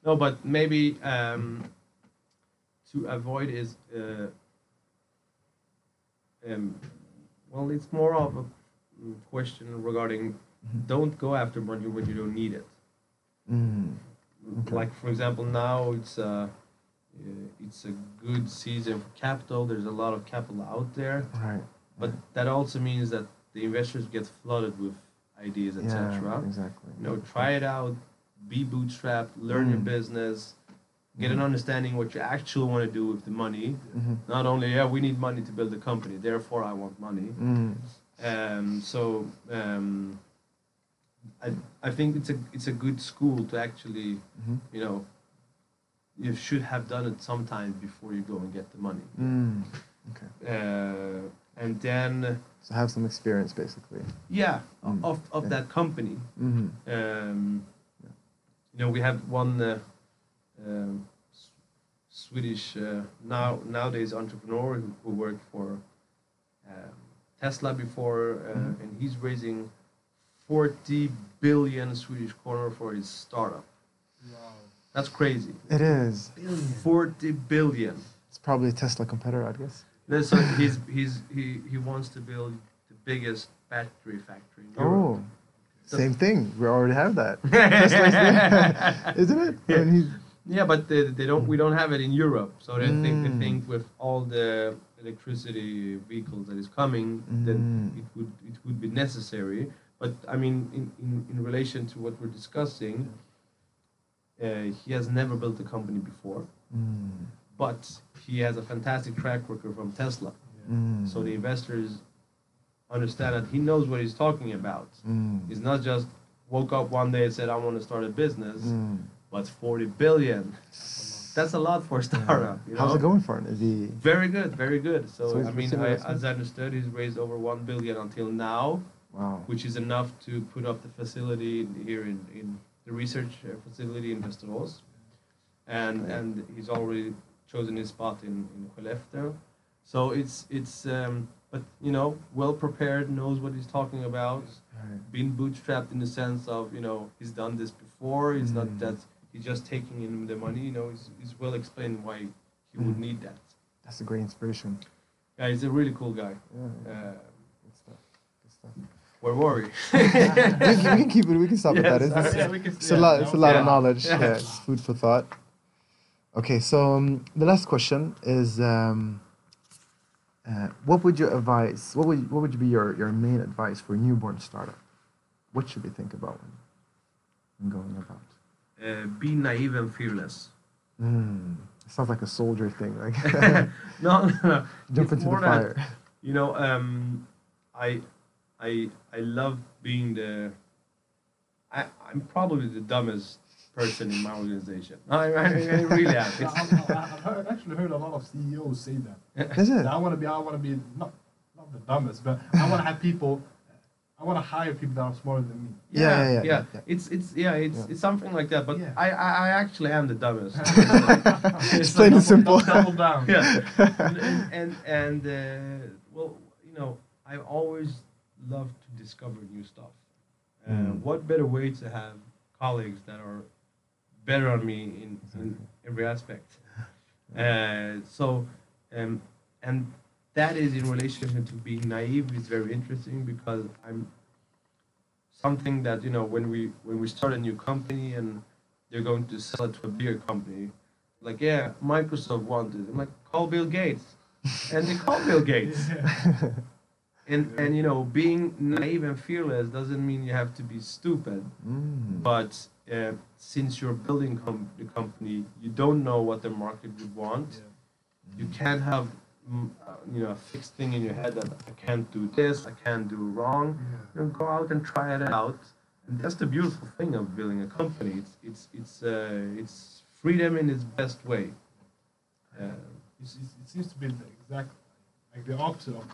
no, 0.05 0.15
but 0.15 0.45
maybe 0.45 0.95
um, 1.01 1.63
to 2.91 3.05
avoid 3.07 3.49
is 3.49 3.75
uh, 3.95 4.27
um, 6.47 6.75
well, 7.51 7.71
it's 7.71 7.91
more 7.91 8.13
of 8.15 8.37
a 8.37 8.43
question 9.31 9.81
regarding. 9.81 10.35
Don't 10.87 11.17
go 11.17 11.35
after 11.35 11.61
money 11.61 11.87
when 11.87 12.05
you 12.05 12.13
don't 12.13 12.33
need 12.35 12.53
it. 12.53 12.65
Mm. 13.51 13.95
Okay. 14.59 14.75
Like 14.75 14.93
for 14.95 15.09
example, 15.09 15.43
now 15.45 15.91
it's 15.91 16.17
a 16.17 16.27
uh, 16.27 16.47
it's 17.59 17.85
a 17.85 17.91
good 18.23 18.49
season 18.49 18.99
for 19.01 19.09
capital. 19.19 19.65
There's 19.65 19.85
a 19.85 19.91
lot 19.91 20.13
of 20.13 20.25
capital 20.25 20.61
out 20.63 20.93
there, 20.93 21.25
Right. 21.43 21.63
but 21.99 22.11
that 22.33 22.47
also 22.47 22.79
means 22.79 23.09
that 23.09 23.25
the 23.53 23.65
investors 23.65 24.05
get 24.07 24.27
flooded 24.43 24.79
with 24.79 24.95
ideas, 25.41 25.77
etc. 25.77 26.21
Yeah, 26.41 26.47
exactly. 26.47 26.91
You 26.99 27.03
know, 27.03 27.15
try 27.33 27.51
it 27.51 27.63
out, 27.63 27.95
be 28.47 28.63
bootstrapped, 28.63 29.29
learn 29.37 29.69
your 29.69 29.79
Mm. 29.79 29.83
business, 29.95 30.53
get 31.19 31.31
an 31.31 31.39
Mhm. 31.39 31.43
understanding 31.49 31.97
what 31.97 32.13
you 32.13 32.21
actually 32.21 32.67
want 32.71 32.85
to 32.85 32.91
do 32.91 33.07
with 33.07 33.25
the 33.25 33.31
money. 33.31 33.75
Mhm. 33.97 34.17
Not 34.27 34.45
only, 34.45 34.67
yeah, 34.75 34.85
we 34.85 34.99
need 35.01 35.17
money 35.19 35.41
to 35.41 35.51
build 35.51 35.73
a 35.73 35.77
company, 35.77 36.17
therefore 36.17 36.63
I 36.63 36.73
want 36.73 36.99
money. 36.99 37.29
Mm. 37.39 37.75
Um, 38.23 38.81
so 38.81 39.25
um, 39.51 40.19
I, 41.41 41.51
I 41.87 41.91
think 41.91 42.15
it's 42.15 42.29
a 42.29 42.37
it's 42.53 42.67
a 42.67 42.71
good 42.71 42.99
school 43.01 43.43
to 43.45 43.57
actually, 43.59 44.19
Mhm. 44.41 44.59
you 44.73 44.81
know, 44.85 45.05
you 46.19 46.33
should 46.35 46.61
have 46.63 46.87
done 46.87 47.05
it 47.11 47.21
sometime 47.21 47.71
before 47.81 48.13
you 48.13 48.21
go 48.21 48.37
and 48.37 48.53
get 48.53 48.71
the 48.71 48.77
money. 48.77 49.03
Mm. 49.19 49.63
Okay. 50.11 50.29
Uh, 50.47 51.29
and 51.63 51.79
then, 51.81 52.39
So 52.61 52.73
have 52.73 52.89
some 52.89 53.05
experience, 53.05 53.53
basically. 53.53 54.01
yeah, 54.29 54.59
Mm. 54.83 55.03
of, 55.03 55.19
of 55.31 55.43
Yeah. 55.43 55.49
that 55.49 55.69
company. 55.69 56.17
Mm-hmm. 56.39 56.67
Um, 56.95 57.63
Yeah. 58.03 58.09
you 58.73 58.79
know, 58.79 58.89
we 58.91 59.01
have 59.01 59.17
one 59.29 59.61
uh, 59.61 59.79
um, 60.65 61.07
S- 61.31 61.49
Swedish 62.09 62.77
uh, 62.77 63.01
now 63.23 63.59
nowadays 63.65 64.13
entrepreneur 64.13 64.75
who, 64.81 64.93
who 65.03 65.11
worked 65.11 65.43
for 65.51 65.77
um, 66.67 66.93
Tesla 67.41 67.73
before, 67.73 68.39
uh, 68.39 68.57
Mhm. 68.57 68.81
and 68.81 68.97
he's 68.99 69.15
raising 69.17 69.69
40 70.47 71.11
billion 71.41 71.95
Swedish 71.95 72.33
kronor 72.45 72.75
for 72.75 72.93
his 72.93 73.07
startup. 73.09 73.65
Wow. 74.31 74.37
That's 74.93 75.09
crazy. 75.09 75.53
It 75.69 75.81
is. 75.81 76.31
40 76.83 77.31
billion. 77.31 77.95
It's 78.29 78.37
probably 78.37 78.69
a 78.69 78.71
Tesla 78.71 79.05
competitor, 79.05 79.47
I 79.47 79.51
guess. 79.53 79.83
No, 80.07 80.21
So 80.21 80.37
he's, 80.57 80.79
he's, 80.91 81.21
he, 81.33 81.59
he 81.69 81.77
wants 81.77 82.09
to 82.09 82.19
build 82.19 82.53
the 82.89 82.95
biggest 83.05 83.49
battery 83.69 84.19
factory 84.19 84.63
in 84.63 84.73
Europe. 84.79 85.19
Oh, 85.19 85.23
same 85.85 86.13
thing. 86.13 86.51
We 86.59 86.67
already 86.67 86.93
have 86.93 87.15
that. 87.15 87.39
Tesla's 87.51 88.11
there, 88.11 89.13
isn't 89.17 89.39
it? 89.39 89.55
I 89.69 89.83
mean, 89.83 89.93
he's, 89.93 90.05
Yeah, 90.57 90.65
but 90.65 90.87
they, 90.87 91.03
they 91.07 91.25
don't. 91.25 91.45
We 91.47 91.57
don't 91.57 91.73
have 91.77 91.91
it 91.91 91.99
in 92.01 92.11
Europe, 92.13 92.53
so 92.59 92.77
they 92.79 92.87
think 92.87 93.23
they 93.23 93.29
Mm. 93.29 93.39
think 93.39 93.67
with 93.67 93.85
all 93.99 94.21
the 94.23 94.75
electricity 95.01 95.95
vehicles 96.09 96.47
that 96.47 96.57
is 96.57 96.67
coming, 96.69 97.21
then 97.47 97.59
Mm. 97.59 97.99
it 97.99 98.05
would 98.15 98.31
it 98.51 98.55
would 98.65 98.79
be 98.79 98.87
necessary. 98.87 99.67
But 99.99 100.13
I 100.27 100.35
mean, 100.37 100.69
in, 100.73 100.91
in, 101.01 101.25
in 101.31 101.43
relation 101.43 101.87
to 101.87 101.99
what 101.99 102.19
we're 102.21 102.27
discussing, 102.27 103.11
uh, 104.41 104.63
he 104.85 104.93
has 104.93 105.09
never 105.09 105.35
built 105.35 105.59
a 105.59 105.63
company 105.63 105.99
before, 105.99 106.45
mm, 106.75 107.09
but 107.57 107.91
he 108.25 108.39
has 108.41 108.57
a 108.57 108.61
fantastic 108.61 109.15
track 109.15 109.41
record 109.47 109.75
from 109.75 109.91
Tesla. 109.91 110.31
mm, 110.71 111.07
So 111.07 111.23
the 111.23 111.33
investors 111.33 111.99
understand 112.91 113.35
that 113.35 113.47
he 113.51 113.57
knows 113.57 113.87
what 113.87 113.99
he's 114.01 114.13
talking 114.13 114.53
about. 114.53 114.89
mm, 115.07 115.47
He's 115.49 115.59
not 115.61 115.81
just 115.81 116.07
woke 116.49 116.71
up 116.71 116.91
one 116.91 117.11
day 117.11 117.25
and 117.25 117.33
said, 117.33 117.49
"I 117.49 117.55
want 117.55 117.77
to 117.79 117.83
start 117.83 118.03
a 118.03 118.09
business," 118.09 118.61
mm. 118.61 118.99
but 119.31 119.47
40 119.47 119.85
billion. 119.85 120.53
That's 121.35 121.53
a 121.53 121.59
lot 121.59 121.83
for 121.85 121.99
a 121.99 122.03
startup. 122.03 122.59
You 122.67 122.73
know? 122.73 122.79
How's 122.79 122.95
it 122.95 123.01
going 123.01 123.21
for 123.21 123.37
him? 123.39 123.45
Is 123.47 123.59
he? 123.59 123.87
Very 124.11 124.27
good, 124.27 124.55
very 124.55 124.79
good. 124.79 125.09
So, 125.09 125.31
So 125.31 125.47
I 125.47 125.51
mean, 125.51 125.73
I, 125.79 125.89
as 126.13 126.23
I 126.23 126.29
understood, 126.31 126.73
he's 126.73 126.87
raised 126.87 127.17
over 127.19 127.37
one 127.37 127.59
billion 127.63 127.97
until 127.97 128.27
now, 128.31 128.81
Wow. 129.17 129.41
which 129.47 129.65
is 129.65 129.75
enough 129.77 130.09
to 130.25 130.41
put 130.53 130.65
up 130.65 130.81
the 130.81 130.89
facility 130.89 131.61
in- 131.61 131.75
here 131.85 132.03
in, 132.03 132.19
in 132.39 132.59
the 132.85 132.91
research 132.91 133.33
uh, 133.45 133.55
facility 133.67 134.11
in 134.11 134.21
Västerås, 134.21 134.81
and 135.67 136.01
Right. 136.03 136.11
and 136.17 136.45
he's 136.55 136.69
already 136.69 137.13
chosen 137.51 137.75
his 137.77 137.89
spot 137.89 138.23
in 138.23 138.35
in 138.55 138.61
Skellefteå. 138.69 139.33
So 139.83 139.99
it's 140.11 140.45
it's 140.49 140.85
um, 140.85 141.27
but 141.51 141.63
you 141.81 141.91
know 141.91 142.17
well 142.35 142.53
prepared, 142.53 143.09
knows 143.09 143.39
what 143.39 143.53
he's 143.57 143.67
talking 143.77 144.03
about, 144.11 144.43
Right. 144.75 145.11
been 145.11 145.29
bootstrapped 145.39 145.91
in 145.91 145.99
the 145.99 146.11
sense 146.21 146.47
of 146.47 146.63
you 146.75 146.81
know 146.87 147.09
he's 147.19 147.31
done 147.31 147.57
this 147.57 147.71
before. 147.71 148.35
It's 148.41 148.51
not 148.59 148.67
Mm. 148.67 148.79
that 148.83 148.97
he's 149.33 149.45
just 149.51 149.65
taking 149.65 149.97
in 150.07 150.27
the 150.27 150.35
money. 150.35 150.61
You 150.67 150.71
know, 150.77 150.89
he's, 150.93 151.09
he's 151.19 151.33
well 151.39 151.53
explained 151.61 151.97
why 152.07 152.17
he 152.71 152.77
would 152.77 152.95
Mm. 152.97 153.05
need 153.07 153.17
that. 153.21 153.37
That's 153.83 154.01
a 154.01 154.03
great 154.03 154.21
inspiration. 154.21 154.77
Yeah, 155.39 155.47
he's 155.51 155.63
a 155.63 155.71
really 155.77 155.93
cool 155.99 156.13
guy. 156.23 156.33
Yeah. 156.55 156.69
yeah. 156.85 156.91
Uh, 156.91 157.13
Good 157.63 157.75
stuff. 157.83 157.99
Good 158.43 158.51
stuff. 158.59 158.71
Where 159.21 159.33
were 159.33 159.55
we? 159.93 159.99
we, 159.99 160.09
can, 160.09 161.09
keep 161.09 161.25
it. 161.25 161.37
We 161.37 161.47
can 161.47 161.57
stop 161.57 161.75
Yes, 161.75 161.85
at 161.85 161.99
that. 161.99 162.01
It's, 162.01 162.15
okay. 162.27 162.37
Yeah, 162.37 162.47
can- 162.59 162.65
it's 162.73 162.91
a 162.91 162.97
lot. 162.97 163.17
that 163.17 163.23
It's 163.23 163.33
a 163.33 163.37
lot 163.37 163.53
yeah. 163.55 163.59
of 163.59 163.65
knowledge. 163.65 164.05
Yeah. 164.05 164.19
Yeah. 164.19 164.35
it's 164.35 164.59
food 164.59 164.79
for 164.79 164.93
thought. 164.93 165.25
Okay, 166.35 166.59
so 166.59 166.93
um, 166.95 167.25
the 167.35 167.45
last 167.45 167.65
question 167.67 168.15
is, 168.23 168.59
um, 168.59 169.19
uh, 170.47 170.67
what 170.85 171.03
would 171.03 171.17
you 171.19 171.29
advise? 171.35 171.95
What 171.95 172.07
would 172.07 172.29
what 172.31 172.41
would 172.41 172.59
be 172.59 172.67
your, 172.67 172.95
your 172.97 173.11
main 173.11 173.41
advice 173.41 173.81
for 173.81 173.95
a 173.95 173.97
newborn 173.97 174.39
startup? 174.39 174.77
What 175.53 175.67
should 175.67 175.83
we 175.83 175.89
think 175.89 176.13
about 176.13 176.39
when, 176.41 176.51
when 177.59 177.69
going 177.71 178.03
about? 178.05 178.21
Uh, 178.79 179.07
be 179.07 179.31
naive 179.31 179.73
and 179.75 179.93
fearless. 179.93 180.49
Mm, 181.01 181.55
it 181.85 181.91
sounds 181.91 182.09
like 182.09 182.21
a 182.21 182.27
soldier 182.27 182.69
thing. 182.69 182.97
Like 182.99 183.15
no, 184.01 184.27
no, 184.27 184.31
no. 184.43 184.65
jump 184.93 185.11
It's 185.11 185.11
into 185.13 185.15
the 185.15 185.25
more 185.25 185.41
that- 185.41 185.75
fire. 185.75 185.87
You 186.21 186.33
know, 186.33 186.55
um, 186.55 187.27
I, 187.75 188.01
I, 188.59 188.89
I 189.13 189.19
love 189.19 189.59
being 189.81 190.13
the. 190.13 190.51
I, 191.71 191.85
I'm 192.09 192.21
probably 192.21 192.67
the 192.67 192.79
dumbest 192.81 193.39
person 193.75 194.11
in 194.11 194.23
my 194.23 194.35
organization. 194.35 194.97
I, 195.09 195.15
I, 195.33 195.43
I 195.43 195.81
really 195.81 196.07
am. 196.07 196.15
I, 196.15 196.23
have 196.23 196.89
I've 196.89 197.19
heard, 197.19 197.47
actually 197.47 197.75
heard 197.75 197.91
a 197.91 197.97
lot 197.97 198.13
of 198.13 198.25
CEOs 198.25 198.79
say 198.79 198.97
that. 199.35 199.51
Is 199.57 199.69
it? 199.69 199.75
That 199.75 199.87
I 199.87 199.97
want 199.97 200.13
to 200.13 200.17
be, 200.17 200.25
I 200.25 200.37
want 200.37 200.53
to 200.53 200.57
be 200.57 200.79
not 200.97 201.13
not 201.55 201.71
the 201.71 201.79
dumbest, 201.79 202.23
but 202.23 202.39
I 202.53 202.69
want 202.69 202.81
to 202.81 202.87
have 202.87 202.99
people. 203.01 203.41
I 204.19 204.23
want 204.23 204.37
to 204.37 204.41
hire 204.41 204.73
people 204.73 204.95
that 204.95 205.01
are 205.01 205.13
smarter 205.13 205.43
than 205.43 205.63
me. 205.63 205.69
Yeah, 205.91 206.01
yeah, 206.01 206.31
yeah, 206.33 206.41
yeah, 206.43 206.63
yeah. 206.73 206.79
It's 206.87 207.07
it's 207.09 207.35
yeah, 207.35 207.53
it's 207.53 207.77
Yeah. 207.77 207.85
it's 207.89 207.99
something 207.99 208.33
like 208.33 208.49
that. 208.49 208.65
But 208.65 208.79
Yeah. 208.79 208.93
I, 208.97 209.11
I 209.11 209.31
I 209.45 209.49
actually 209.49 209.91
am 209.91 210.07
the 210.07 210.15
dumbest. 210.15 210.57
It's 211.79 211.93
plain 211.93 212.13
and 212.13 212.23
simple. 212.23 212.57
Double 212.59 212.93
down. 212.93 213.27
yeah. 213.29 213.61
and 213.77 214.17
and 214.17 214.51
and, 214.51 214.75
and 214.87 215.27
uh, 215.27 215.87
well, 216.11 216.35
you 216.65 216.73
know, 216.73 216.97
I 217.27 217.37
always 217.37 217.89
love 218.49 218.69
to 218.83 219.03
discover 219.03 219.39
new 219.53 219.63
stuff. 219.63 219.93
Uh, 220.67 220.71
Mm. 220.71 221.01
What 221.01 221.27
better 221.27 221.45
way 221.45 221.71
to 221.71 221.89
have 221.89 222.13
colleagues 222.59 222.99
that 223.05 223.19
are 223.19 223.43
better 224.25 224.49
on 224.49 224.65
me 224.65 224.83
in, 225.03 225.19
in 225.35 225.57
every 225.87 226.05
aspect? 226.05 226.57
Uh, 227.37 227.95
so, 228.09 228.47
um, 228.95 229.21
and 229.61 229.91
that 230.33 230.55
is 230.55 230.73
in 230.73 230.89
relation 230.89 231.43
to 231.45 231.53
being 231.55 231.85
naive 231.89 232.33
is 232.33 232.47
very 232.47 232.71
interesting 232.71 233.25
because 233.25 233.65
I'm 233.85 234.07
something 235.29 235.83
that 235.83 236.03
you 236.03 236.09
know 236.09 236.23
when 236.23 236.49
we 236.49 236.71
when 236.83 236.99
we 236.99 237.07
start 237.07 237.33
a 237.33 237.37
new 237.37 237.55
company 237.55 238.13
and 238.13 238.41
they're 238.89 239.01
going 239.01 239.25
to 239.25 239.39
sell 239.39 239.65
it 239.65 239.73
to 239.75 239.87
a 239.87 239.89
bigger 239.89 240.15
company, 240.19 240.71
like 241.21 241.41
yeah, 241.41 241.71
Microsoft 241.83 242.43
wanted. 242.43 242.87
I'm 242.89 242.97
like 242.97 243.09
call 243.29 243.45
Bill 243.47 243.65
Gates, 243.65 244.15
and 244.71 244.87
they 244.87 244.95
call 244.95 245.23
Bill 245.25 245.41
Gates. 245.53 245.89
And 247.29 247.59
and 247.59 247.75
you 247.75 247.83
know 247.83 248.03
being 248.03 248.55
naive 248.59 249.03
and 249.03 249.19
fearless 249.19 249.67
doesn't 249.67 250.05
mean 250.05 250.23
you 250.23 250.33
have 250.33 250.53
to 250.55 250.63
be 250.63 250.79
stupid. 250.79 251.43
Mm. 251.67 252.23
But 252.23 252.67
uh, 252.91 253.11
since 253.37 253.81
you're 253.81 253.93
building 254.07 254.37
com- 254.37 254.69
the 254.77 254.85
company, 254.85 255.43
you 255.61 255.69
don't 255.69 256.03
know 256.03 256.21
what 256.21 256.41
the 256.41 256.49
market 256.49 256.91
would 256.99 257.15
want. 257.15 257.61
You 258.37 258.47
can't 258.59 258.81
have 258.81 259.07
mm, 259.51 259.69
uh, 259.85 259.95
you 260.13 260.21
know 260.23 260.31
a 260.31 260.35
fixed 260.35 260.73
thing 260.75 260.93
in 260.93 261.01
your 261.03 261.13
head 261.13 261.33
that 261.35 261.49
I 261.67 261.71
can't 261.85 262.09
do 262.11 262.29
this, 262.35 262.65
I 262.65 262.71
can't 262.85 263.07
do 263.07 263.17
wrong. 263.17 263.77
You 264.15 264.21
know, 264.21 264.27
go 264.27 264.47
out 264.47 264.71
and 264.71 264.85
try 264.85 265.15
it 265.15 265.21
out, 265.23 265.59
And 266.07 266.19
that's 266.21 266.35
the 266.35 266.45
beautiful 266.45 266.87
thing 266.97 267.13
of 267.15 267.35
building 267.35 267.61
a 267.61 267.67
company. 267.67 268.13
It's 268.21 268.33
it's 268.49 268.67
it's 268.79 269.03
uh, 269.03 269.61
it's 269.61 270.03
freedom 270.21 270.57
in 270.57 270.69
its 270.69 270.83
best 270.83 271.19
way. 271.25 271.45
Uh, 272.59 272.71
It's, 273.21 273.35
it's, 273.41 273.53
it 273.61 273.67
seems 273.73 273.87
to 273.93 273.97
be 274.03 274.07
the 274.07 274.27
exact 274.37 274.71
like 275.33 275.45
the 275.51 275.57
opposite 275.57 275.95
of 276.01 276.05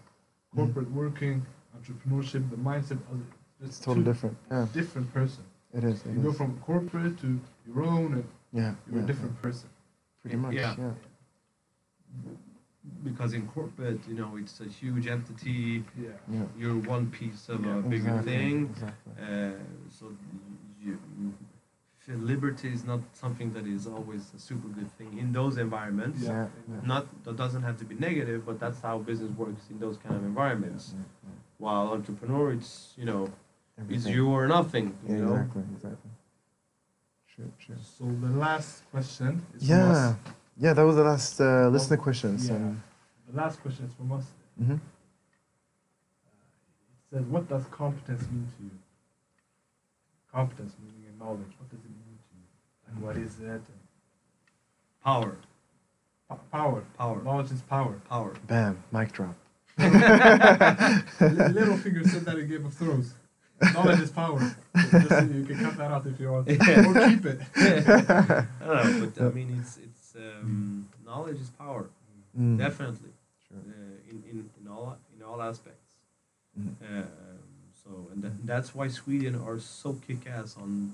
corporate 0.56 0.92
working, 0.92 1.46
entrepreneurship, 1.78 2.50
the 2.50 2.58
mindset. 2.58 3.00
Of 3.12 3.20
it. 3.22 3.28
It's 3.66 3.80
totally 3.80 4.06
different. 4.06 4.38
Yeah, 4.52 4.68
different 4.74 5.14
person. 5.14 5.44
it 5.74 5.84
is. 5.84 6.06
It 6.06 6.14
You 6.14 6.22
go 6.22 6.34
from 6.34 6.60
corporate 6.60 7.18
to 7.22 7.40
your 7.68 7.84
own, 7.86 8.14
and 8.14 8.26
Yeah, 8.52 8.76
you're 8.88 8.98
yeah, 9.00 9.04
a 9.04 9.08
different 9.08 9.42
person. 9.42 9.70
Pretty 10.22 10.38
much. 10.38 10.54
Yeah. 10.54 10.76
Yeah. 10.78 10.92
because 13.04 13.34
in 13.34 13.48
corporate, 13.48 14.00
you 14.08 14.14
know, 14.16 14.38
it's 14.38 14.60
a 14.62 14.66
huge 14.66 15.08
entity. 15.08 15.84
Yeah. 15.98 16.10
Yeah. 16.32 16.44
You're 16.58 16.78
one 16.96 17.10
piece 17.12 17.50
of 17.50 17.66
Yeah, 17.66 17.80
a 17.80 17.82
bigger 17.82 18.10
exactly, 18.10 18.32
thing. 18.32 18.70
Exactly. 18.72 19.14
Uh, 19.22 19.52
so 19.90 20.06
you, 20.84 21.00
you, 21.20 21.34
liberty 22.08 22.70
is 22.74 22.84
not 22.84 23.00
something 23.14 23.54
that 23.54 23.66
is 23.66 23.88
always 23.88 24.32
a 24.36 24.40
super 24.40 24.68
good 24.68 24.92
thing 24.98 25.18
in 25.18 25.32
those 25.32 25.58
environments. 25.58 26.22
Yeah. 26.22 26.30
Yeah, 26.32 26.48
yeah. 26.76 26.88
Not 26.88 27.24
that 27.24 27.36
doesn't 27.38 27.64
have 27.64 27.78
to 27.80 27.86
be 27.86 27.96
negative, 27.96 28.46
but 28.46 28.60
that's 28.60 28.82
how 28.82 28.98
business 29.00 29.32
works 29.38 29.64
in 29.70 29.80
those 29.80 29.98
kind 29.98 30.16
of 30.16 30.24
environments. 30.24 30.94
Yeah, 30.94 31.04
yeah. 31.24 31.30
While 31.60 31.88
entrepreneur, 31.94 32.52
it's 32.52 32.94
you 32.98 33.06
know, 33.06 33.32
it's 33.90 34.06
you 34.06 34.28
or 34.30 34.48
nothing. 34.48 34.98
You 35.08 35.16
Yeah, 35.16 35.22
know. 35.26 35.36
exactly, 35.36 35.64
exactly. 35.76 36.12
Sure, 37.36 37.46
sure. 37.58 37.76
So 37.98 38.04
the 38.26 38.34
last 38.38 38.84
question 38.92 39.42
is 39.56 39.62
from 39.68 39.70
Yeah, 39.70 39.90
us. 39.92 40.16
yeah. 40.58 40.74
That 40.74 40.86
was 40.86 40.96
the 40.98 41.04
last 41.04 41.40
uh, 41.42 41.70
listener 41.70 41.98
questions. 41.98 42.48
yeah. 42.50 42.56
And, 42.56 42.82
The 43.32 43.38
last 43.42 43.62
question 43.62 43.86
is 43.86 43.94
from 43.94 44.12
us. 44.12 44.26
Mhm. 44.62 44.76
It 44.76 44.80
says, 47.10 47.26
"What 47.34 47.48
does 47.50 47.66
competence 47.72 48.24
mean 48.32 48.48
to 48.58 48.64
you?" 48.64 48.72
Competence 50.34 50.74
meaning 50.84 51.04
and 51.10 51.20
knowledge. 51.20 51.54
What 51.60 51.70
does 51.70 51.80
it 51.80 51.92
mean 51.92 52.18
to 52.18 52.34
you? 52.36 52.46
Like, 52.88 53.04
what 53.06 53.18
is 53.18 53.40
it? 53.40 53.46
And 53.46 53.62
Power, 55.04 55.38
po- 56.30 56.40
power. 56.52 56.84
power, 56.98 57.22
Knowledge 57.24 57.52
is 57.52 57.62
power. 57.62 58.00
power. 58.10 58.34
Bam, 58.48 58.82
mic 58.92 59.12
drop. 59.12 59.36
Li- 59.78 59.86
Littlefinger 61.58 62.08
said 62.10 62.26
that 62.26 62.38
in 62.40 62.48
Game 62.50 62.66
of 62.66 62.74
Thrones. 62.74 63.14
Knowledge 63.74 64.00
is 64.00 64.12
power. 64.12 64.40
Just 64.76 65.10
so 65.10 65.20
you 65.22 65.46
can 65.46 65.58
cut 65.64 65.78
that 65.78 65.92
out 65.92 66.06
if 66.08 66.20
you 66.20 66.32
want, 66.32 66.48
Yeah. 66.48 66.88
or 66.88 67.10
keep 67.10 67.26
it. 67.26 67.40
I 67.56 68.46
don't 68.66 69.00
know, 69.00 69.12
but 69.16 69.24
I 69.26 69.30
mean, 69.30 69.58
it's 69.60 69.78
it's 69.78 70.16
um, 70.16 70.88
knowledge 71.06 71.40
is 71.40 71.50
power, 71.52 71.90
Mm, 72.40 72.58
definitely, 72.58 73.12
Sure. 73.48 73.58
uh, 73.58 74.10
in, 74.10 74.24
in 74.30 74.50
in 74.62 74.68
all 74.68 74.98
in 75.16 75.22
all 75.24 75.40
aspects. 75.42 75.92
Mm. 76.60 76.68
Um, 76.82 77.33
so, 77.84 78.08
and 78.14 78.24
that, 78.24 78.46
that's 78.46 78.74
why 78.76 78.88
Sweden 78.88 79.36
are 79.36 79.60
so 79.60 79.94
kick-ass 80.08 80.56
on 80.58 80.94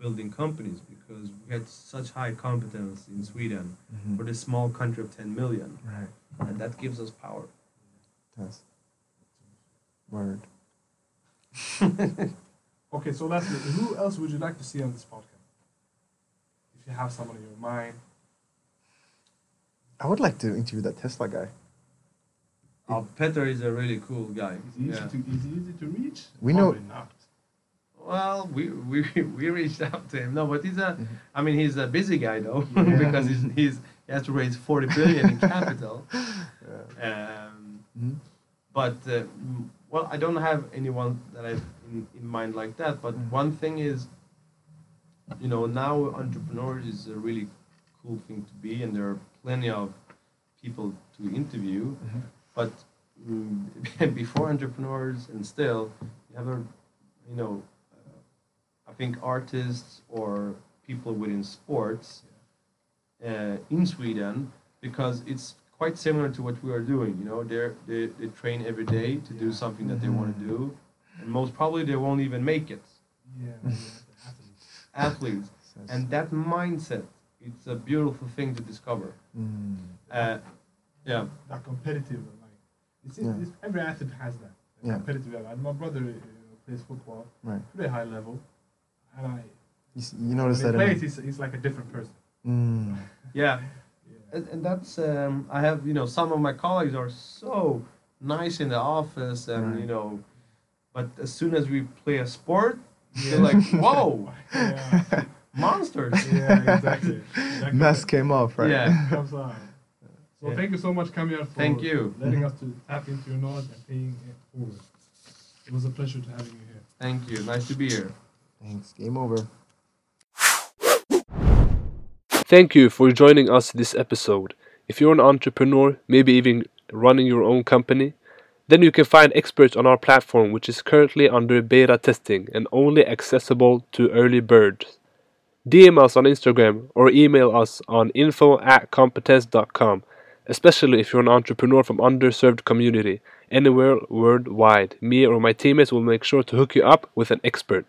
building 0.00 0.30
companies 0.30 0.78
because 0.80 1.28
we 1.46 1.52
had 1.52 1.68
such 1.68 2.10
high 2.12 2.32
competence 2.32 3.06
in 3.08 3.24
Sweden 3.24 3.76
Mhm. 3.92 4.16
for 4.16 4.22
this 4.24 4.40
small 4.40 4.68
country 4.70 5.02
of 5.02 5.14
10 5.16 5.34
million, 5.34 5.78
Right. 5.84 6.48
and 6.48 6.58
that 6.60 6.78
gives 6.78 7.00
us 7.00 7.10
power. 7.10 7.44
That's 8.36 8.60
word. 10.10 10.40
Okay, 12.90 13.12
so 13.12 13.26
lastly, 13.26 13.58
who 13.72 13.96
else 13.96 14.16
would 14.18 14.30
you 14.30 14.38
like 14.38 14.56
to 14.56 14.64
see 14.64 14.82
on 14.82 14.92
this 14.94 15.04
podcast? 15.04 15.44
If 16.80 16.86
you 16.86 16.92
have 16.94 17.12
someone 17.12 17.36
in 17.36 17.42
your 17.42 17.56
mind. 17.58 17.94
I 20.00 20.06
would 20.06 20.20
like 20.20 20.38
to 20.38 20.56
interview 20.56 20.80
that 20.82 20.96
Tesla 20.96 21.28
guy. 21.28 21.48
Uh, 22.88 23.02
Peter 23.18 23.44
is 23.46 23.62
a 23.62 23.70
really 23.70 24.00
cool 24.08 24.24
guy. 24.28 24.54
Is 24.68 24.74
he 24.76 24.84
easy, 24.84 24.92
Yeah. 24.92 25.06
to, 25.08 25.16
is 25.34 25.42
he 25.44 25.50
easy 25.50 25.72
to 25.80 25.86
reach? 25.86 26.22
We 26.40 26.52
know- 26.52 26.72
Probably 26.72 26.88
not. 26.88 27.10
Well, 28.06 28.48
we, 28.54 28.70
we 28.70 29.02
we 29.38 29.50
reached 29.50 29.82
out 29.82 30.08
to 30.10 30.16
him. 30.22 30.32
No, 30.34 30.46
but 30.46 30.64
he's 30.64 30.78
a. 30.78 30.96
Mhm. 30.96 31.06
I 31.34 31.42
mean, 31.42 31.58
he's 31.58 31.76
a 31.76 31.86
busy 31.86 32.16
guy 32.16 32.40
though, 32.40 32.66
Yeah. 32.76 32.82
because 32.96 33.26
he's, 33.26 33.42
he's 33.54 33.80
he 34.06 34.12
has 34.14 34.22
to 34.22 34.32
raise 34.32 34.56
40 34.56 34.86
billion 34.94 35.30
in 35.30 35.38
capital. 35.38 36.06
Yeah. 36.98 37.46
Um, 37.48 37.84
Mhm. 38.00 38.16
but 38.72 38.96
uh, 39.08 39.24
well, 39.90 40.06
I 40.10 40.16
don't 40.18 40.36
have 40.36 40.64
anyone 40.74 41.20
that 41.34 41.44
I 41.46 41.52
in, 41.92 42.06
in 42.20 42.26
mind 42.26 42.54
like 42.54 42.76
that. 42.78 43.00
But 43.02 43.14
Mhm. 43.14 43.30
one 43.30 43.52
thing 43.52 43.78
is, 43.78 44.06
you 45.40 45.48
know, 45.48 45.66
now 45.66 45.94
entrepreneurs 46.22 46.86
is 46.86 47.08
a 47.08 47.14
really 47.16 47.46
cool 48.02 48.18
thing 48.26 48.44
to 48.44 48.54
be, 48.62 48.82
and 48.82 48.94
there 48.96 49.06
are 49.10 49.18
plenty 49.42 49.68
of 49.70 49.92
people 50.62 50.94
to 51.16 51.22
interview. 51.34 51.94
But 52.54 52.72
mm, 53.28 53.66
before 54.14 54.48
entrepreneurs, 54.48 55.28
and 55.32 55.44
still, 55.46 55.90
you 56.30 56.36
have 56.36 56.48
a, 56.48 56.62
you 57.28 57.36
know, 57.36 57.62
uh, 57.92 58.90
I 58.90 58.92
think 58.94 59.16
artists 59.22 60.02
or 60.08 60.54
people 60.86 61.12
within 61.12 61.44
sports 61.44 62.22
uh, 63.24 63.56
in 63.70 63.86
Sweden 63.86 64.52
because 64.80 65.22
it's 65.26 65.56
quite 65.76 65.96
similar 65.98 66.28
to 66.30 66.42
what 66.42 66.62
we 66.62 66.72
are 66.72 66.80
doing. 66.80 67.16
You 67.20 67.24
know, 67.24 67.44
they're, 67.44 67.74
they 67.86 68.06
they 68.06 68.26
train 68.28 68.64
every 68.66 68.84
day 68.84 69.16
to 69.16 69.32
do 69.34 69.52
something 69.52 69.86
that 69.88 70.00
they 70.00 70.08
want 70.08 70.38
to 70.38 70.44
do, 70.44 70.76
and 71.20 71.28
most 71.30 71.54
probably 71.54 71.84
they 71.84 71.96
won't 71.96 72.20
even 72.20 72.44
make 72.44 72.70
it. 72.70 72.82
Yeah, 73.40 73.52
athletes. 74.26 74.88
Athletes, 74.94 75.50
Says- 75.74 75.90
and 75.90 76.10
that 76.10 76.30
mindset, 76.32 77.04
it's 77.40 77.66
a 77.66 77.74
beautiful 77.74 78.26
thing 78.36 78.54
to 78.54 78.62
discover. 78.62 79.12
Mm. 79.38 79.76
Uh, 80.10 80.38
yeah, 81.06 81.26
That 81.48 81.62
competitive, 81.64 82.20
like, 82.26 82.37
it's, 83.06 83.18
Yeah. 83.18 83.34
it's, 83.40 83.50
every 83.62 83.80
athlete 83.80 84.10
has 84.20 84.34
that. 84.38 84.52
that 84.82 84.86
Yeah. 84.88 84.94
Competitive 84.94 85.32
level. 85.32 85.50
And 85.50 85.62
my 85.62 85.72
brother 85.72 86.00
uh, 86.00 86.12
plays 86.66 86.82
football, 86.82 87.26
Right. 87.42 87.60
pretty 87.74 87.90
high 87.90 88.04
level. 88.04 88.38
And 89.16 89.26
I, 89.26 89.36
You, 89.94 90.02
s- 90.02 90.14
you 90.18 90.28
when 90.28 90.36
notice 90.36 90.58
he 90.58 90.64
that. 90.64 90.74
plays, 90.74 91.00
he's, 91.00 91.16
he's 91.16 91.38
like 91.38 91.54
a 91.54 91.58
different 91.58 91.92
person. 91.92 92.12
mm. 92.46 92.96
yeah. 93.34 93.60
Yeah. 94.10 94.16
And, 94.32 94.48
and 94.48 94.64
that's 94.64 94.98
um, 94.98 95.46
I 95.50 95.60
have 95.60 95.86
you 95.86 95.94
know 95.94 96.06
some 96.06 96.32
of 96.32 96.40
my 96.40 96.52
colleagues 96.52 96.94
are 96.94 97.08
so 97.10 97.82
nice 98.20 98.60
in 98.60 98.68
the 98.68 98.76
office 98.98 99.48
and 99.48 99.72
Right. 99.72 99.80
you 99.80 99.86
know, 99.86 100.20
but 100.94 101.08
as 101.20 101.32
soon 101.32 101.54
as 101.54 101.68
we 101.68 101.82
play 102.04 102.18
a 102.18 102.26
sport, 102.26 102.78
Yeah. 103.14 103.30
you're 103.30 103.40
like 103.40 103.62
whoa 103.84 104.32
yeah, 104.54 105.24
monsters. 105.54 106.14
yeah, 106.32 106.74
exactly. 106.76 107.20
That 107.60 107.74
Mask 107.74 108.06
came 108.08 108.30
off, 108.30 108.58
right? 108.58 108.70
Yeah. 108.70 109.08
comes 109.08 109.32
out. 109.34 109.54
So 110.40 110.50
Yeah. 110.50 110.56
thank 110.56 110.70
you 110.70 110.78
so 110.78 110.94
much, 110.94 111.08
Kamjar, 111.08 111.46
for 111.46 111.54
Thank 111.54 111.82
you. 111.82 112.14
letting 112.20 112.44
us 112.44 112.52
to 112.60 112.72
tap 112.88 113.08
into 113.08 113.30
your 113.30 113.40
knowledge 113.40 113.66
and 113.74 113.86
paying 113.88 114.16
it 114.28 114.36
forward. 114.56 114.78
It 115.66 115.72
was 115.72 115.84
a 115.84 115.90
pleasure 115.90 116.20
to 116.20 116.30
having 116.30 116.46
you 116.52 116.66
here. 116.72 116.82
Thank 117.00 117.30
you. 117.30 117.42
Nice 117.44 117.66
to 117.68 117.74
be 117.74 117.88
here. 117.90 118.12
Thanks. 118.62 118.92
Game 118.92 119.16
over. 119.18 119.48
Thank 122.30 122.74
you 122.74 122.88
for 122.88 123.10
joining 123.10 123.50
us 123.50 123.72
this 123.72 123.94
episode. 123.94 124.54
If 124.86 125.00
you're 125.00 125.12
an 125.12 125.20
entrepreneur, 125.20 125.98
maybe 126.08 126.32
even 126.34 126.64
running 126.92 127.26
your 127.26 127.42
own 127.42 127.62
company, 127.64 128.14
then 128.68 128.80
you 128.82 128.90
can 128.92 129.04
find 129.04 129.32
experts 129.34 129.76
on 129.76 129.86
our 129.86 129.98
platform, 129.98 130.52
which 130.52 130.68
is 130.68 130.82
currently 130.82 131.28
under 131.28 131.60
beta 131.60 131.98
testing 131.98 132.48
and 132.54 132.66
only 132.72 133.04
accessible 133.06 133.84
to 133.92 134.08
early 134.10 134.40
birds. 134.40 134.98
DM 135.68 135.98
us 136.02 136.16
on 136.16 136.24
Instagram 136.24 136.88
or 136.94 137.10
email 137.10 137.54
us 137.54 137.82
on 137.88 138.10
info 138.10 138.58
at 138.60 138.90
competence.com, 138.90 140.02
especially 140.48 141.00
if 141.00 141.12
you're 141.12 141.22
an 141.22 141.28
entrepreneur 141.28 141.84
from 141.84 141.98
underserved 141.98 142.64
community 142.64 143.20
anywhere 143.50 143.98
worldwide. 144.08 144.96
Me 145.00 145.26
or 145.26 145.38
my 145.40 145.52
teammates 145.52 145.92
will 145.92 146.02
make 146.02 146.24
sure 146.24 146.42
to 146.42 146.56
hook 146.56 146.74
you 146.74 146.82
up 146.82 147.10
with 147.14 147.30
an 147.30 147.40
expert. 147.44 147.86